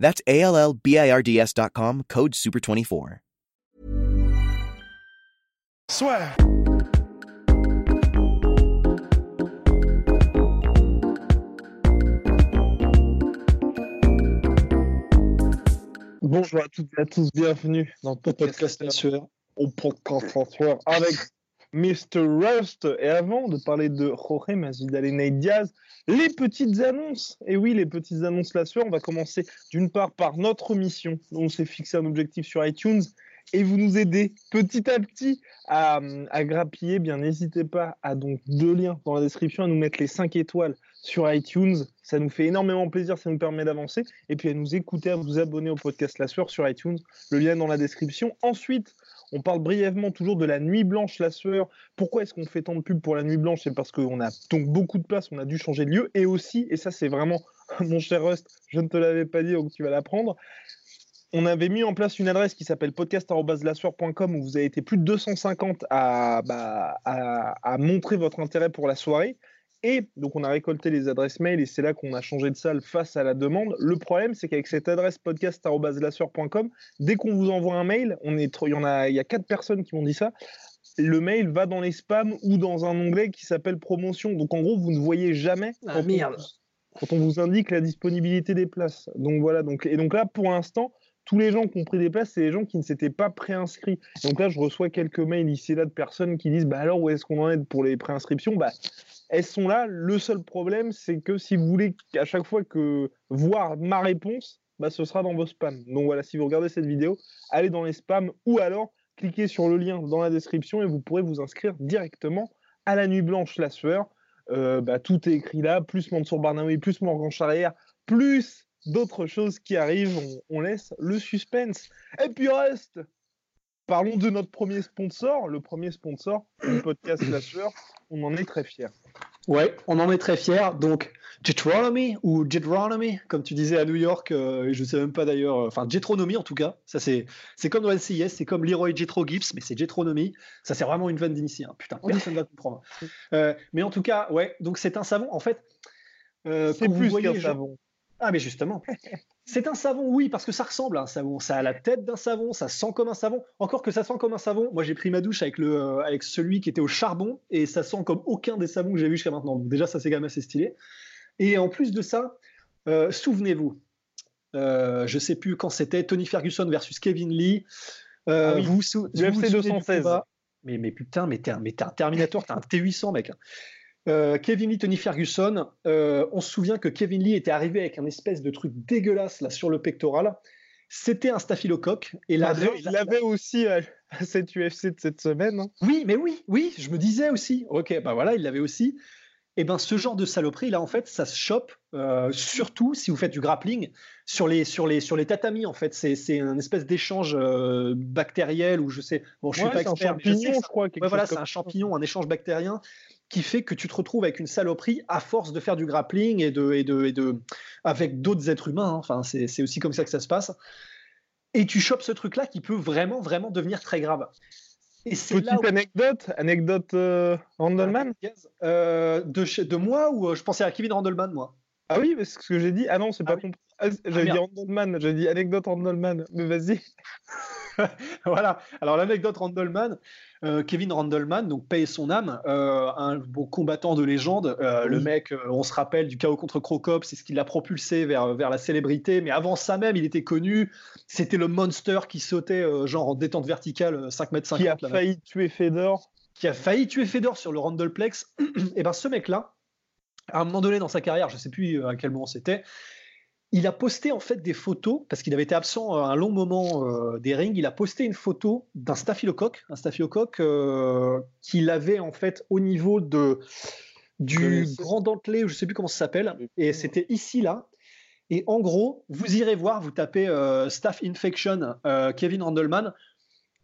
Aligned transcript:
That's 0.00 0.22
A 0.26 0.40
L 0.40 0.56
L 0.56 0.74
B 0.74 0.98
I 0.98 1.10
R 1.10 1.22
D 1.22 1.38
S.com, 1.38 2.04
code 2.08 2.32
SUPER24. 2.32 3.20
Swear. 5.90 6.34
Bonjour 16.22 16.60
à 16.60 16.68
toutes 16.68 16.88
et 16.96 17.00
à 17.00 17.04
tous, 17.06 17.28
bienvenue 17.34 17.92
dans 18.02 18.10
le 18.10 18.16
podcast 18.16 18.80
La 18.80 18.90
Sueur, 18.90 19.26
au 19.56 19.68
podcast 19.68 20.34
La 20.34 20.44
Sueur 20.44 20.78
avec 20.86 21.14
Mr. 21.72 22.20
Rust. 22.26 22.88
Et 22.98 23.08
avant 23.08 23.48
de 23.48 23.56
parler 23.56 23.88
de 23.88 24.08
Jorge 24.08 24.54
Masvidal 24.54 25.04
et 25.04 25.12
Nate 25.12 25.38
Diaz, 25.38 25.74
les 26.08 26.28
petites 26.28 26.80
annonces. 26.80 27.38
Et 27.46 27.56
oui, 27.56 27.74
les 27.74 27.86
petites 27.86 28.22
annonces 28.24 28.54
La 28.54 28.64
Sueur, 28.64 28.84
on 28.86 28.90
va 28.90 29.00
commencer 29.00 29.44
d'une 29.70 29.90
part 29.90 30.12
par 30.12 30.36
notre 30.36 30.74
mission. 30.74 31.18
On 31.32 31.48
s'est 31.48 31.64
fixé 31.64 31.96
un 31.96 32.06
objectif 32.06 32.46
sur 32.46 32.64
iTunes 32.66 33.02
et 33.52 33.62
vous 33.62 33.76
nous 33.76 33.98
aidez 33.98 34.32
petit 34.50 34.88
à 34.90 34.98
petit 35.00 35.40
à, 35.66 36.00
à 36.30 36.44
grappiller, 36.44 36.98
bien 36.98 37.18
n'hésitez 37.18 37.64
pas 37.64 37.96
à 38.02 38.14
donc 38.14 38.40
deux 38.46 38.74
liens 38.74 39.00
dans 39.04 39.14
la 39.14 39.22
description 39.22 39.64
à 39.64 39.66
nous 39.66 39.76
mettre 39.76 39.98
les 39.98 40.06
5 40.06 40.36
étoiles 40.36 40.76
sur 41.02 41.32
iTunes. 41.32 41.84
Ça 42.02 42.18
nous 42.18 42.28
fait 42.28 42.46
énormément 42.46 42.88
plaisir, 42.88 43.18
ça 43.18 43.30
nous 43.30 43.38
permet 43.38 43.64
d'avancer. 43.64 44.04
Et 44.28 44.36
puis 44.36 44.50
à 44.50 44.54
nous 44.54 44.74
écouter, 44.74 45.10
à 45.10 45.16
vous 45.16 45.38
abonner 45.38 45.70
au 45.70 45.76
podcast 45.76 46.18
La 46.18 46.28
Sueur 46.28 46.50
sur 46.50 46.68
iTunes. 46.68 46.98
Le 47.30 47.38
lien 47.38 47.52
est 47.52 47.56
dans 47.56 47.66
la 47.66 47.78
description. 47.78 48.36
Ensuite, 48.42 48.94
on 49.32 49.42
parle 49.42 49.60
brièvement 49.60 50.10
toujours 50.10 50.36
de 50.36 50.44
la 50.44 50.58
nuit 50.58 50.84
blanche, 50.84 51.18
la 51.18 51.30
sueur. 51.30 51.68
Pourquoi 51.96 52.22
est-ce 52.22 52.34
qu'on 52.34 52.44
fait 52.44 52.62
tant 52.62 52.74
de 52.74 52.80
pub 52.80 53.00
pour 53.00 53.16
la 53.16 53.22
nuit 53.22 53.36
blanche? 53.36 53.60
C'est 53.64 53.74
parce 53.74 53.92
qu'on 53.92 54.20
a 54.20 54.28
donc 54.50 54.66
beaucoup 54.66 54.98
de 54.98 55.04
place, 55.04 55.28
on 55.32 55.38
a 55.38 55.44
dû 55.44 55.58
changer 55.58 55.84
de 55.84 55.90
lieu. 55.90 56.10
Et 56.14 56.26
aussi, 56.26 56.66
et 56.70 56.76
ça 56.76 56.90
c'est 56.90 57.08
vraiment, 57.08 57.40
mon 57.80 58.00
cher 58.00 58.24
Rust, 58.24 58.48
je 58.68 58.80
ne 58.80 58.88
te 58.88 58.96
l'avais 58.96 59.26
pas 59.26 59.42
dit, 59.42 59.52
donc 59.52 59.70
tu 59.72 59.82
vas 59.82 59.90
l'apprendre. 59.90 60.36
On 61.32 61.46
avait 61.46 61.68
mis 61.68 61.84
en 61.84 61.94
place 61.94 62.18
une 62.18 62.28
adresse 62.28 62.54
qui 62.54 62.64
s'appelle 62.64 62.92
podcast.lassueur.com 62.92 64.34
où 64.34 64.42
vous 64.42 64.56
avez 64.56 64.66
été 64.66 64.82
plus 64.82 64.98
de 64.98 65.04
250 65.04 65.84
à, 65.88 66.42
bah, 66.44 66.98
à, 67.04 67.54
à 67.62 67.78
montrer 67.78 68.16
votre 68.16 68.40
intérêt 68.40 68.68
pour 68.68 68.88
la 68.88 68.96
soirée. 68.96 69.36
Et 69.82 70.08
donc, 70.16 70.36
on 70.36 70.44
a 70.44 70.48
récolté 70.48 70.90
les 70.90 71.08
adresses 71.08 71.40
mail 71.40 71.58
et 71.60 71.66
c'est 71.66 71.80
là 71.80 71.94
qu'on 71.94 72.12
a 72.12 72.20
changé 72.20 72.50
de 72.50 72.56
salle 72.56 72.82
face 72.82 73.16
à 73.16 73.22
la 73.22 73.32
demande. 73.34 73.74
Le 73.78 73.96
problème, 73.96 74.34
c'est 74.34 74.48
qu'avec 74.48 74.66
cette 74.66 74.88
adresse 74.88 75.16
podcast.lassueur.com, 75.18 76.68
dès 76.98 77.16
qu'on 77.16 77.34
vous 77.34 77.50
envoie 77.50 77.76
un 77.76 77.84
mail, 77.84 78.18
on 78.22 78.36
est, 78.36 78.54
il 78.62 78.68
y 78.68 78.74
en 78.74 78.84
a, 78.84 79.08
il 79.08 79.14
y 79.14 79.20
a 79.20 79.24
quatre 79.24 79.46
personnes 79.46 79.82
qui 79.82 79.94
m'ont 79.94 80.02
dit 80.02 80.14
ça. 80.14 80.32
Le 80.98 81.20
mail 81.20 81.48
va 81.48 81.64
dans 81.64 81.80
les 81.80 81.92
spams 81.92 82.34
ou 82.42 82.58
dans 82.58 82.84
un 82.84 82.98
onglet 82.98 83.30
qui 83.30 83.46
s'appelle 83.46 83.78
promotion. 83.78 84.32
Donc, 84.32 84.52
en 84.52 84.60
gros, 84.60 84.76
vous 84.76 84.90
ne 84.90 84.98
voyez 84.98 85.32
jamais 85.32 85.72
Ah, 85.86 85.94
quand, 85.94 86.06
merde. 86.06 86.36
On, 86.92 86.98
quand 86.98 87.14
on 87.14 87.18
vous 87.18 87.40
indique 87.40 87.70
la 87.70 87.80
disponibilité 87.80 88.52
des 88.52 88.66
places. 88.66 89.08
Donc, 89.14 89.40
voilà. 89.40 89.62
Donc, 89.62 89.86
et 89.86 89.96
donc 89.96 90.12
là, 90.12 90.26
pour 90.26 90.50
l'instant, 90.50 90.92
tous 91.24 91.38
les 91.38 91.52
gens 91.52 91.68
qui 91.68 91.80
ont 91.80 91.84
pris 91.84 91.98
des 91.98 92.10
places, 92.10 92.32
c'est 92.34 92.40
les 92.40 92.52
gens 92.52 92.64
qui 92.64 92.76
ne 92.76 92.82
s'étaient 92.82 93.08
pas 93.08 93.30
préinscrits. 93.30 94.00
Donc 94.24 94.40
là, 94.40 94.48
je 94.48 94.58
reçois 94.58 94.90
quelques 94.90 95.20
mails 95.20 95.48
ici 95.48 95.72
et 95.72 95.74
là 95.76 95.84
de 95.84 95.90
personnes 95.90 96.38
qui 96.38 96.50
disent 96.50 96.66
bah 96.66 96.80
alors 96.80 97.00
où 97.00 97.08
est-ce 97.08 97.24
qu'on 97.24 97.40
en 97.40 97.50
est 97.50 97.64
pour 97.64 97.84
les 97.84 97.96
préinscriptions? 97.96 98.56
Bah 98.56 98.72
elles 99.30 99.44
sont 99.44 99.68
là. 99.68 99.86
Le 99.88 100.18
seul 100.18 100.42
problème, 100.42 100.92
c'est 100.92 101.20
que 101.20 101.38
si 101.38 101.56
vous 101.56 101.66
voulez 101.66 101.96
à 102.14 102.24
chaque 102.24 102.44
fois 102.44 102.62
que 102.64 103.10
voir 103.30 103.76
ma 103.78 104.00
réponse, 104.00 104.60
bah 104.78 104.90
ce 104.90 105.04
sera 105.04 105.22
dans 105.22 105.34
vos 105.34 105.46
spams. 105.46 105.82
Donc 105.86 106.04
voilà, 106.04 106.22
si 106.22 106.36
vous 106.36 106.44
regardez 106.44 106.68
cette 106.68 106.86
vidéo, 106.86 107.16
allez 107.50 107.70
dans 107.70 107.84
les 107.84 107.92
spams 107.92 108.32
ou 108.46 108.58
alors 108.58 108.92
cliquez 109.16 109.46
sur 109.46 109.68
le 109.68 109.76
lien 109.76 110.00
dans 110.00 110.20
la 110.20 110.30
description 110.30 110.82
et 110.82 110.86
vous 110.86 111.00
pourrez 111.00 111.22
vous 111.22 111.40
inscrire 111.40 111.74
directement 111.78 112.50
à 112.86 112.96
la 112.96 113.06
nuit 113.06 113.22
blanche 113.22 113.56
la 113.56 113.70
sueur. 113.70 114.08
Euh, 114.50 114.80
bah, 114.80 114.98
tout 114.98 115.28
est 115.28 115.32
écrit 115.32 115.62
là, 115.62 115.80
plus 115.80 116.10
Mansour 116.10 116.40
Barnaoui, 116.40 116.78
plus 116.78 117.00
Morgan 117.02 117.30
Charrière, 117.30 117.72
plus 118.06 118.66
d'autres 118.86 119.26
choses 119.26 119.60
qui 119.60 119.76
arrivent, 119.76 120.18
on, 120.48 120.56
on, 120.56 120.60
laisse 120.60 120.92
le 120.98 121.18
suspense. 121.18 121.88
Et 122.24 122.30
puis 122.30 122.48
reste, 122.48 122.98
parlons 123.90 124.16
de 124.16 124.30
notre 124.30 124.52
premier 124.52 124.82
sponsor, 124.82 125.48
le 125.48 125.60
premier 125.60 125.90
sponsor 125.90 126.46
du 126.62 126.80
podcast 126.80 127.28
La 127.28 127.40
Sueur, 127.40 127.72
on 128.10 128.22
en 128.22 128.36
est 128.36 128.44
très 128.44 128.62
fiers. 128.62 128.86
Ouais, 129.48 129.74
on 129.88 129.98
en 129.98 130.12
est 130.12 130.18
très 130.18 130.36
fiers. 130.36 130.70
Donc, 130.80 131.12
Jetronomy 131.44 132.16
ou 132.22 132.48
Jetronomy, 132.48 133.18
comme 133.26 133.42
tu 133.42 133.54
disais 133.54 133.78
à 133.78 133.84
New 133.84 133.96
York, 133.96 134.30
euh, 134.30 134.68
je 134.70 134.84
sais 134.84 134.96
même 134.96 135.12
pas 135.12 135.24
d'ailleurs, 135.24 135.58
euh, 135.58 135.66
enfin 135.66 135.88
Jetronomy 135.90 136.36
en 136.36 136.44
tout 136.44 136.54
cas, 136.54 136.76
ça 136.86 137.00
c'est 137.00 137.26
c'est 137.56 137.68
comme 137.68 137.82
dans 137.82 137.98
c'est 137.98 138.44
comme 138.44 138.64
Leroy 138.64 138.94
Jetro 138.94 139.26
Gibbs, 139.26 139.54
mais 139.54 139.60
c'est 139.60 139.76
Jetronomy. 139.76 140.34
Ça 140.62 140.74
c'est 140.74 140.84
vraiment 140.84 141.10
une 141.10 141.16
vanne 141.16 141.34
d'initié. 141.34 141.64
Hein. 141.64 141.74
Putain, 141.76 141.98
personne 142.06 142.34
va 142.34 142.44
comprendre. 142.44 142.82
Euh, 143.32 143.54
mais 143.72 143.82
en 143.82 143.90
tout 143.90 144.02
cas, 144.02 144.30
ouais, 144.30 144.56
donc 144.60 144.78
c'est 144.78 144.96
un 144.96 145.04
savon. 145.04 145.28
En 145.30 145.40
fait, 145.40 145.60
euh, 146.46 146.72
c'est 146.72 146.88
plus 146.88 147.12
qu'un 147.12 147.40
savon. 147.40 147.76
Ah, 148.20 148.30
mais 148.32 148.38
justement. 148.38 148.82
C'est 149.46 149.66
un 149.66 149.74
savon, 149.74 150.06
oui, 150.06 150.28
parce 150.28 150.44
que 150.44 150.52
ça 150.52 150.64
ressemble 150.64 150.98
à 150.98 151.02
un 151.02 151.06
savon. 151.06 151.40
Ça 151.40 151.56
a 151.56 151.62
la 151.62 151.74
tête 151.74 152.04
d'un 152.04 152.16
savon, 152.16 152.52
ça 152.52 152.68
sent 152.68 152.92
comme 152.94 153.08
un 153.08 153.14
savon. 153.14 153.42
Encore 153.58 153.82
que 153.82 153.90
ça 153.90 154.04
sent 154.04 154.14
comme 154.20 154.32
un 154.32 154.38
savon. 154.38 154.70
Moi, 154.72 154.84
j'ai 154.84 154.94
pris 154.94 155.10
ma 155.10 155.20
douche 155.20 155.42
avec, 155.42 155.58
le, 155.58 155.74
euh, 155.74 156.04
avec 156.04 156.22
celui 156.22 156.60
qui 156.60 156.68
était 156.68 156.80
au 156.80 156.86
charbon 156.86 157.40
et 157.50 157.66
ça 157.66 157.82
sent 157.82 158.04
comme 158.04 158.22
aucun 158.26 158.58
des 158.58 158.68
savons 158.68 158.92
que 158.92 158.98
j'ai 158.98 159.08
vu 159.08 159.16
jusqu'à 159.16 159.32
maintenant. 159.32 159.56
Donc, 159.56 159.68
déjà, 159.68 159.86
ça, 159.88 159.98
c'est 159.98 160.10
quand 160.10 160.18
même 160.18 160.24
assez 160.24 160.42
stylé. 160.42 160.76
Et 161.40 161.58
en 161.58 161.68
plus 161.68 161.90
de 161.90 162.02
ça, 162.02 162.36
euh, 162.86 163.10
souvenez-vous, 163.10 163.80
euh, 164.54 165.06
je 165.06 165.18
sais 165.18 165.34
plus 165.34 165.56
quand 165.56 165.70
c'était, 165.70 166.04
Tony 166.04 166.26
Ferguson 166.26 166.68
versus 166.68 167.00
Kevin 167.00 167.30
Lee. 167.30 167.64
Ah 168.26 168.52
oui. 168.54 168.62
vous, 168.62 168.80
vous, 168.94 169.08
du 169.08 169.24
FC 169.24 169.50
216. 169.50 170.06
Mais, 170.62 170.76
mais 170.78 170.92
putain, 170.92 171.26
mais 171.26 171.38
t'es 171.38 171.50
un, 171.50 171.64
un, 171.64 171.88
Terminator, 171.88 172.44
t'es 172.44 172.52
un 172.52 172.60
T800, 172.60 173.14
mec. 173.14 173.32
Euh, 174.08 174.38
Kevin 174.38 174.70
Lee, 174.70 174.78
Tony 174.78 174.96
Ferguson, 174.96 175.68
euh, 175.86 176.26
on 176.32 176.40
se 176.40 176.50
souvient 176.50 176.78
que 176.78 176.88
Kevin 176.88 177.22
Lee 177.22 177.34
était 177.34 177.50
arrivé 177.50 177.80
avec 177.80 177.98
un 177.98 178.06
espèce 178.06 178.42
de 178.42 178.50
truc 178.50 178.72
dégueulasse 178.74 179.40
là 179.40 179.50
sur 179.50 179.70
le 179.70 179.80
pectoral. 179.80 180.36
C'était 180.88 181.30
un 181.30 181.38
staphylocoque. 181.38 182.16
Et 182.28 182.36
là, 182.36 182.54
bah, 182.54 182.60
il 182.76 182.84
l'avait 182.84 183.20
aussi 183.20 183.66
à, 183.66 183.80
à 184.10 184.24
cette 184.24 184.56
UFC 184.56 184.86
de 184.86 184.98
cette 184.98 185.20
semaine. 185.20 185.60
Hein. 185.60 185.70
Oui, 185.82 186.04
mais 186.06 186.16
oui, 186.16 186.42
oui, 186.48 186.74
je 186.78 186.90
me 186.90 186.98
disais 186.98 187.30
aussi. 187.30 187.66
Ok, 187.68 187.94
bah 188.02 188.14
voilà, 188.14 188.34
il 188.34 188.42
l'avait 188.42 188.60
aussi. 188.60 188.98
Et 189.56 189.64
ben 189.64 189.78
ce 189.78 189.98
genre 189.98 190.16
de 190.16 190.24
saloperie 190.24 190.70
là, 190.70 190.80
en 190.80 190.86
fait, 190.86 191.06
ça 191.06 191.26
se 191.26 191.36
chope 191.36 191.72
euh, 191.92 192.30
surtout 192.32 192.94
si 192.94 193.10
vous 193.10 193.16
faites 193.16 193.32
du 193.32 193.40
grappling 193.40 193.90
sur 194.24 194.48
les 194.48 194.64
sur 194.64 194.86
les 194.86 195.00
sur 195.00 195.16
les 195.16 195.26
tatamis. 195.26 195.66
En 195.66 195.74
fait, 195.74 195.92
c'est 195.92 196.14
c'est 196.14 196.40
un 196.40 196.56
espèce 196.56 196.86
d'échange 196.86 197.36
bactériel 197.94 198.80
ou 198.80 198.88
je 198.88 199.02
sais. 199.02 199.22
Bon, 199.42 199.52
je 199.52 199.60
ouais, 199.60 199.66
suis 199.66 199.74
pas 199.74 199.82
expert, 199.82 200.12
un 200.12 200.14
champignon, 200.14 200.40
je, 200.40 200.46
sais 200.46 200.54
je 200.54 200.68
crois. 200.68 200.84
Ouais, 200.86 201.08
voilà, 201.08 201.26
c'est 201.26 201.36
un 201.36 201.44
champignon, 201.44 201.94
un 201.94 202.00
échange 202.00 202.26
bactérien 202.26 202.80
qui 203.30 203.42
fait 203.42 203.62
que 203.62 203.74
tu 203.74 203.88
te 203.88 203.94
retrouves 203.94 204.24
avec 204.24 204.40
une 204.40 204.48
saloperie 204.48 205.02
à 205.08 205.20
force 205.20 205.52
de 205.52 205.60
faire 205.60 205.76
du 205.76 205.86
grappling 205.86 206.42
et 206.42 206.50
de, 206.50 206.72
et 206.72 206.84
de, 206.84 207.04
et 207.06 207.12
de 207.12 207.40
avec 207.84 208.20
d'autres 208.20 208.50
êtres 208.50 208.68
humains. 208.68 208.88
Hein. 208.88 208.96
Enfin, 208.96 209.22
c'est 209.22 209.62
aussi 209.62 209.80
comme 209.80 209.92
ça 209.92 210.04
que 210.04 210.10
ça 210.10 210.20
se 210.20 210.28
passe. 210.28 210.52
Et 211.54 211.64
tu 211.64 211.80
chopes 211.80 212.02
ce 212.02 212.12
truc-là 212.12 212.46
qui 212.46 212.60
peut 212.60 212.74
vraiment, 212.74 213.20
vraiment 213.20 213.50
devenir 213.50 213.80
très 213.80 214.00
grave. 214.00 214.28
Et 215.06 215.10
Petite 215.10 215.46
là 215.46 215.56
où... 215.58 215.66
anecdote, 215.66 216.30
anecdote 216.36 216.92
euh, 216.94 217.36
Randleman? 217.58 218.12
Euh, 218.62 219.22
de, 219.22 219.62
de 219.62 219.76
moi 219.76 220.10
ou 220.10 220.28
euh, 220.28 220.34
je 220.34 220.42
pensais 220.42 220.64
à 220.64 220.70
Kevin 220.70 220.92
Randleman, 220.92 221.32
moi 221.32 221.56
Ah 221.88 221.98
oui, 221.98 222.14
parce 222.16 222.36
que 222.36 222.42
ce 222.42 222.48
que 222.48 222.58
j'ai 222.58 222.72
dit, 222.72 222.86
ah 222.88 222.98
non, 222.98 223.10
c'est 223.12 223.24
ah 223.26 223.32
pas 223.32 223.34
oui. 223.36 223.42
compris. 223.42 223.60
Ah, 223.78 223.88
j'avais 224.04 224.30
ah, 224.30 224.34
dit 224.34 224.38
Randleman, 224.38 225.00
j'avais 225.00 225.14
dit 225.14 225.28
anecdote 225.28 225.66
Randleman, 225.66 226.26
mais 226.32 226.44
vas-y. 226.44 226.80
voilà, 228.24 228.60
alors 228.80 228.96
l'anecdote 228.96 229.36
Randleman, 229.36 229.98
euh, 230.44 230.62
Kevin 230.62 230.92
Randleman, 230.92 231.48
donc 231.48 231.66
paye 231.66 231.86
son 231.86 232.10
âme, 232.10 232.40
euh, 232.46 232.90
un 232.96 233.16
bon 233.16 233.46
combattant 233.46 233.94
de 233.94 234.02
légende. 234.02 234.56
Euh, 234.60 234.84
oui. 234.84 234.90
Le 234.90 235.00
mec, 235.00 235.34
on 235.48 235.62
se 235.62 235.72
rappelle 235.72 236.08
du 236.08 236.16
chaos 236.16 236.36
contre 236.36 236.60
Crocop, 236.60 237.04
c'est 237.04 237.16
ce 237.16 237.24
qui 237.24 237.32
l'a 237.32 237.44
propulsé 237.44 238.06
vers, 238.06 238.34
vers 238.34 238.50
la 238.50 238.58
célébrité. 238.58 239.20
Mais 239.20 239.30
avant 239.30 239.56
ça 239.56 239.78
même, 239.78 239.96
il 239.96 240.04
était 240.04 240.24
connu. 240.24 240.72
C'était 241.06 241.36
le 241.36 241.48
monster 241.48 242.00
qui 242.08 242.20
sautait 242.20 242.64
genre 242.86 243.08
en 243.08 243.14
détente 243.14 243.46
verticale 243.46 244.10
5 244.10 244.32
mètres 244.32 244.48
50. 244.48 244.78
Qui 244.78 244.86
a 244.86 244.88
failli 244.88 245.20
tuer 245.20 245.48
Fedor. 245.48 246.10
Qui 246.34 246.48
a 246.48 246.54
failli 246.54 246.86
tuer 246.88 247.06
Fedor 247.06 247.36
sur 247.36 247.52
le 247.52 247.58
Randleplex. 247.58 248.34
Et 248.76 248.82
ben 248.82 248.92
ce 248.92 249.08
mec-là, 249.08 249.54
à 250.32 250.40
un 250.40 250.44
moment 250.44 250.60
donné 250.60 250.78
dans 250.78 250.88
sa 250.88 251.00
carrière, 251.00 251.28
je 251.28 251.36
sais 251.36 251.50
plus 251.50 251.84
à 251.84 251.96
quel 251.96 252.10
moment 252.10 252.26
c'était, 252.26 252.62
il 253.52 253.66
a 253.66 253.72
posté 253.72 254.12
en 254.12 254.20
fait 254.20 254.42
des 254.42 254.52
photos 254.52 255.02
parce 255.08 255.22
qu'il 255.22 255.34
avait 255.34 255.42
été 255.42 255.54
absent 255.54 255.94
un 255.94 256.14
long 256.14 256.30
moment 256.30 256.86
euh, 256.86 257.18
des 257.18 257.34
rings. 257.34 257.54
Il 257.56 257.66
a 257.66 257.70
posté 257.70 258.04
une 258.04 258.14
photo 258.14 258.68
d'un 258.74 258.94
staphylocoque, 258.94 259.64
un 259.68 259.76
staphylocoque 259.76 260.40
euh, 260.40 261.20
qu'il 261.42 261.70
avait 261.70 261.98
en 261.98 262.12
fait 262.12 262.44
au 262.50 262.60
niveau 262.60 263.00
de 263.00 263.40
du 264.18 264.66
grand 264.76 265.00
dentelé, 265.00 265.44
je 265.46 265.54
sais 265.54 265.64
plus 265.64 265.74
comment 265.74 265.88
ça 265.88 265.96
s'appelle, 265.96 266.36
et 266.58 266.74
c'était 266.74 267.06
ici 267.08 267.40
là. 267.40 267.68
Et 268.28 268.44
en 268.46 268.60
gros, 268.60 269.06
vous 269.08 269.36
irez 269.36 269.54
voir, 269.54 269.80
vous 269.80 269.90
tapez 269.90 270.26
Staff 270.68 271.00
Infection 271.02 271.74
Kevin 272.16 272.42
Randleman. 272.42 272.92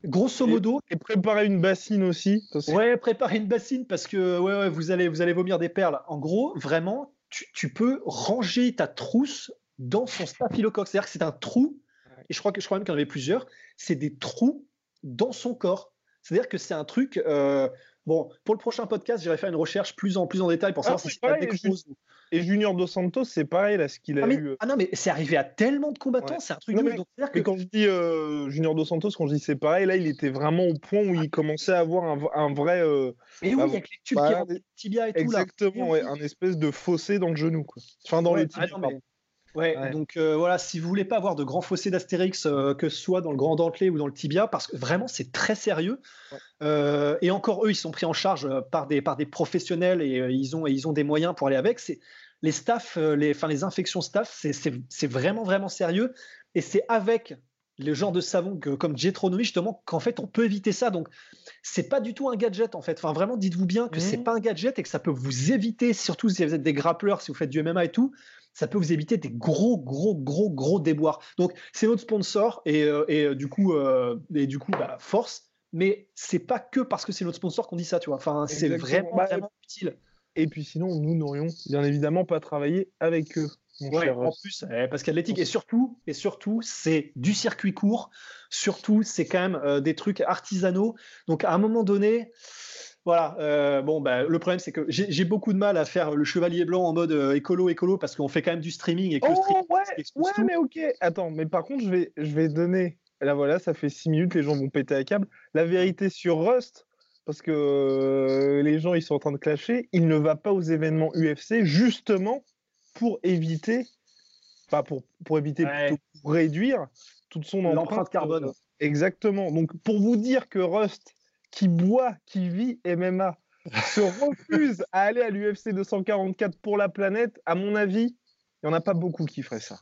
Grosso 0.04 0.46
modo. 0.46 0.80
Et, 0.90 0.96
préparer 0.96 1.46
une 1.46 1.60
bassine 1.60 2.02
aussi. 2.02 2.42
Ouais, 2.68 2.96
préparer 2.96 3.36
une 3.36 3.46
bassine 3.46 3.86
parce 3.86 4.06
que 4.06 4.38
ouais, 4.38 4.68
vous, 4.68 4.90
allez, 4.90 5.08
vous 5.08 5.22
allez 5.22 5.32
vomir 5.32 5.58
des 5.58 5.68
perles. 5.68 6.00
En 6.08 6.18
gros, 6.18 6.52
vraiment, 6.56 7.12
tu, 7.28 7.72
peux 7.72 8.00
ranger 8.04 8.74
ta 8.74 8.86
trousse 8.86 9.52
dans 9.78 10.06
son 10.06 10.26
staphylocoque. 10.26 10.88
C'est-à-dire 10.88 11.06
que 11.06 11.12
c'est 11.12 11.22
un 11.22 11.32
trou, 11.32 11.80
et 12.28 12.34
je 12.34 12.38
crois, 12.38 12.52
que, 12.52 12.60
je 12.60 12.66
crois 12.66 12.78
même 12.78 12.84
qu'il 12.84 12.92
y 12.92 12.94
en 12.94 12.98
avait 12.98 13.06
plusieurs, 13.06 13.46
c'est 13.76 13.94
des 13.94 14.16
trous 14.16 14.66
dans 15.02 15.32
son 15.32 15.54
corps. 15.54 15.92
C'est-à-dire 16.22 16.48
que 16.48 16.58
c'est 16.58 16.74
un 16.74 16.84
truc. 16.84 17.18
Euh, 17.18 17.68
bon, 18.04 18.30
pour 18.44 18.54
le 18.54 18.58
prochain 18.58 18.86
podcast, 18.86 19.22
j'irai 19.22 19.36
faire 19.36 19.48
une 19.48 19.56
recherche 19.56 19.94
plus 19.94 20.16
en, 20.16 20.26
plus 20.26 20.42
en 20.42 20.48
détail 20.48 20.72
pour 20.72 20.82
savoir 20.82 21.00
ah, 21.04 21.08
si 21.08 21.18
c'est 21.22 21.48
des 21.50 21.56
choses. 21.56 21.84
Et 22.32 22.42
Junior 22.42 22.74
Dos 22.74 22.88
Santos, 22.88 23.24
c'est 23.24 23.44
pareil 23.44 23.76
là, 23.76 23.86
ce 23.86 24.00
qu'il 24.00 24.18
a 24.18 24.24
ah, 24.24 24.28
eu. 24.28 24.48
Euh. 24.48 24.56
Ah 24.58 24.66
non, 24.66 24.74
mais 24.76 24.88
c'est 24.92 25.10
arrivé 25.10 25.36
à 25.36 25.44
tellement 25.44 25.92
de 25.92 25.98
combattants, 25.98 26.40
c'est 26.40 26.54
un 26.54 26.56
truc 26.56 26.76
de 26.76 27.26
que... 27.28 27.38
quand 27.38 27.56
je 27.56 27.64
dis 27.64 27.86
euh, 27.86 28.50
Junior 28.50 28.74
Dos 28.74 28.84
Santos, 28.84 29.10
quand 29.16 29.28
je 29.28 29.34
dis 29.34 29.40
c'est 29.40 29.54
pareil, 29.54 29.86
là, 29.86 29.94
il 29.94 30.08
était 30.08 30.30
vraiment 30.30 30.66
au 30.66 30.74
point 30.74 31.02
où 31.02 31.14
il 31.14 31.30
commençait 31.30 31.72
à 31.72 31.78
avoir 31.78 32.04
un, 32.36 32.52
vrai. 32.52 32.80
Euh, 32.80 33.12
et 33.42 33.50
oui, 33.50 33.56
bah, 33.56 33.62
avec 33.62 33.88
les 33.88 33.98
tubes 34.02 34.18
bah, 34.18 34.44
qui 34.48 34.64
tibia 34.74 35.08
et 35.08 35.12
tout 35.12 35.20
Exactement, 35.20 35.94
là. 35.94 36.08
un 36.08 36.16
espèce 36.16 36.56
de 36.56 36.72
fossé 36.72 37.20
dans 37.20 37.30
le 37.30 37.36
genou, 37.36 37.62
quoi. 37.62 37.80
Enfin, 38.04 38.22
dans 38.22 38.34
les 38.34 38.48
tibias. 38.48 38.66
Ah, 38.74 38.88
Ouais, 39.56 39.90
donc 39.90 40.18
euh, 40.18 40.36
voilà, 40.36 40.58
si 40.58 40.78
vous 40.78 40.86
voulez 40.86 41.06
pas 41.06 41.16
avoir 41.16 41.34
de 41.34 41.42
grands 41.42 41.62
fossés 41.62 41.90
d'Astérix, 41.90 42.44
euh, 42.44 42.74
que 42.74 42.90
ce 42.90 42.96
soit 42.98 43.22
dans 43.22 43.30
le 43.30 43.38
grand 43.38 43.56
dentelé 43.56 43.88
ou 43.88 43.96
dans 43.96 44.06
le 44.06 44.12
tibia, 44.12 44.46
parce 44.46 44.66
que 44.66 44.76
vraiment 44.76 45.08
c'est 45.08 45.32
très 45.32 45.54
sérieux. 45.54 46.00
Euh, 46.62 47.16
et 47.22 47.30
encore 47.30 47.64
eux, 47.64 47.70
ils 47.70 47.76
sont 47.76 47.90
pris 47.90 48.04
en 48.04 48.12
charge 48.12 48.48
par 48.70 48.86
des, 48.86 49.00
par 49.00 49.16
des 49.16 49.24
professionnels 49.24 50.02
et 50.02 50.28
ils, 50.30 50.54
ont, 50.54 50.66
ils 50.66 50.86
ont 50.86 50.92
des 50.92 51.04
moyens 51.04 51.34
pour 51.34 51.46
aller 51.46 51.56
avec. 51.56 51.78
C'est 51.78 52.00
les 52.42 52.52
staffs, 52.52 52.96
les, 52.96 53.30
enfin, 53.30 53.48
les 53.48 53.64
infections 53.64 54.02
staff, 54.02 54.44
c'est 54.88 55.06
vraiment 55.06 55.42
vraiment 55.42 55.68
sérieux. 55.68 56.12
Et 56.54 56.60
c'est 56.60 56.84
avec 56.88 57.34
le 57.78 57.94
genre 57.94 58.12
de 58.12 58.20
savon 58.20 58.56
que, 58.56 58.70
comme 58.70 58.96
Jetronomy 58.96 59.44
justement 59.44 59.82
qu'en 59.84 60.00
fait 60.00 60.20
on 60.20 60.26
peut 60.26 60.44
éviter 60.44 60.72
ça. 60.72 60.90
Donc 60.90 61.08
c'est 61.62 61.88
pas 61.88 62.00
du 62.00 62.12
tout 62.12 62.28
un 62.28 62.36
gadget 62.36 62.74
en 62.74 62.82
fait. 62.82 62.98
Enfin 62.98 63.14
vraiment, 63.14 63.38
dites-vous 63.38 63.66
bien 63.66 63.88
que 63.88 64.00
c'est 64.00 64.18
mmh. 64.18 64.24
pas 64.24 64.34
un 64.34 64.40
gadget 64.40 64.78
et 64.78 64.82
que 64.82 64.88
ça 64.88 64.98
peut 64.98 65.10
vous 65.10 65.52
éviter, 65.52 65.94
surtout 65.94 66.28
si 66.28 66.44
vous 66.44 66.54
êtes 66.54 66.62
des 66.62 66.74
grappleurs, 66.74 67.22
si 67.22 67.30
vous 67.30 67.36
faites 67.36 67.50
du 67.50 67.62
MMA 67.62 67.86
et 67.86 67.92
tout 67.92 68.12
ça 68.56 68.66
peut 68.66 68.78
vous 68.78 68.90
éviter 68.90 69.18
des 69.18 69.28
gros, 69.28 69.76
gros, 69.76 70.14
gros, 70.14 70.48
gros 70.48 70.80
déboires. 70.80 71.20
Donc, 71.36 71.52
c'est 71.74 71.86
notre 71.86 72.00
sponsor 72.00 72.62
et, 72.64 72.84
euh, 72.84 73.04
et 73.06 73.24
euh, 73.24 73.34
du 73.34 73.48
coup, 73.48 73.74
euh, 73.74 74.18
et 74.34 74.46
du 74.46 74.58
coup 74.58 74.70
bah, 74.70 74.96
force. 74.98 75.52
Mais 75.74 76.08
c'est 76.14 76.38
pas 76.38 76.58
que 76.58 76.80
parce 76.80 77.04
que 77.04 77.12
c'est 77.12 77.26
notre 77.26 77.36
sponsor 77.36 77.68
qu'on 77.68 77.76
dit 77.76 77.84
ça, 77.84 78.00
tu 78.00 78.08
vois. 78.08 78.16
Enfin, 78.16 78.46
c'est 78.48 78.70
vraiment, 78.70 79.14
bah, 79.14 79.26
vraiment 79.26 79.52
utile. 79.62 79.98
Et 80.36 80.46
puis 80.46 80.64
sinon, 80.64 80.98
nous 80.98 81.14
n'aurions 81.14 81.48
bien 81.66 81.82
évidemment 81.82 82.24
pas 82.24 82.40
travaillé 82.40 82.90
avec 82.98 83.36
eux. 83.36 83.50
Ouais, 83.82 84.08
en 84.08 84.32
plus, 84.40 84.64
parce 84.88 85.02
qu'athlétique 85.02 85.38
et 85.38 85.44
surtout, 85.44 86.00
et 86.06 86.14
surtout, 86.14 86.62
c'est 86.62 87.12
du 87.14 87.34
circuit 87.34 87.74
court. 87.74 88.08
Surtout, 88.48 89.02
c'est 89.02 89.26
quand 89.26 89.50
même 89.50 89.80
des 89.82 89.94
trucs 89.94 90.22
artisanaux. 90.22 90.94
Donc, 91.28 91.44
à 91.44 91.52
un 91.52 91.58
moment 91.58 91.84
donné, 91.84 92.32
voilà. 93.06 93.36
Euh, 93.38 93.82
bon, 93.82 94.00
bah, 94.00 94.24
le 94.24 94.38
problème, 94.40 94.58
c'est 94.58 94.72
que 94.72 94.84
j'ai 94.88 95.24
beaucoup 95.24 95.52
de 95.52 95.58
mal 95.58 95.76
à 95.76 95.84
faire 95.84 96.16
le 96.16 96.24
chevalier 96.24 96.64
blanc 96.64 96.82
en 96.82 96.92
mode 96.92 97.12
euh, 97.12 97.36
écolo, 97.36 97.68
écolo, 97.68 97.96
parce 97.98 98.16
qu'on 98.16 98.26
fait 98.26 98.42
quand 98.42 98.50
même 98.50 98.60
du 98.60 98.72
streaming 98.72 99.14
et 99.14 99.20
que 99.20 99.28
oh, 99.30 99.34
streaming, 99.36 99.64
ouais, 99.70 100.04
ouais 100.16 100.44
mais 100.44 100.56
ok. 100.56 100.78
Attends, 101.00 101.30
mais 101.30 101.46
par 101.46 101.62
contre, 101.62 101.84
je 101.84 101.88
vais, 101.88 102.12
je 102.16 102.34
vais 102.34 102.48
donner. 102.48 102.98
Là, 103.20 103.34
voilà, 103.34 103.60
ça 103.60 103.74
fait 103.74 103.88
six 103.88 104.10
minutes, 104.10 104.34
les 104.34 104.42
gens 104.42 104.56
vont 104.56 104.68
péter 104.68 104.96
à 104.96 105.04
câble. 105.04 105.28
La 105.54 105.64
vérité 105.64 106.10
sur 106.10 106.44
Rust, 106.44 106.86
parce 107.24 107.42
que 107.42 107.52
euh, 107.52 108.62
les 108.62 108.80
gens, 108.80 108.94
ils 108.94 109.02
sont 109.02 109.14
en 109.14 109.20
train 109.20 109.32
de 109.32 109.38
clasher. 109.38 109.88
Il 109.92 110.08
ne 110.08 110.16
va 110.16 110.34
pas 110.34 110.52
aux 110.52 110.60
événements 110.60 111.12
UFC 111.14 111.62
justement 111.62 112.44
pour 112.94 113.20
éviter, 113.22 113.86
pas 114.68 114.82
pour, 114.82 115.04
pour 115.24 115.38
éviter, 115.38 115.64
plutôt 115.64 116.02
pour 116.22 116.32
réduire 116.32 116.88
toute 117.30 117.46
son 117.46 117.64
empreinte 117.66 118.10
carbone. 118.10 118.50
Exactement. 118.80 119.52
Donc, 119.52 119.76
pour 119.84 120.00
vous 120.00 120.16
dire 120.16 120.48
que 120.48 120.58
Rust 120.58 121.15
qui 121.50 121.68
boit, 121.68 122.14
qui 122.26 122.48
vit 122.48 122.80
MMA, 122.86 123.36
se 123.94 124.00
refuse 124.00 124.84
à 124.92 125.02
aller 125.02 125.22
à 125.22 125.30
l'UFC 125.30 125.70
244 125.72 126.58
pour 126.58 126.76
la 126.76 126.88
planète, 126.88 127.40
à 127.46 127.54
mon 127.54 127.74
avis, 127.74 128.16
il 128.62 128.68
n'y 128.68 128.70
en 128.70 128.72
a 128.72 128.80
pas 128.80 128.94
beaucoup 128.94 129.24
qui 129.24 129.42
feraient 129.42 129.60
ça. 129.60 129.78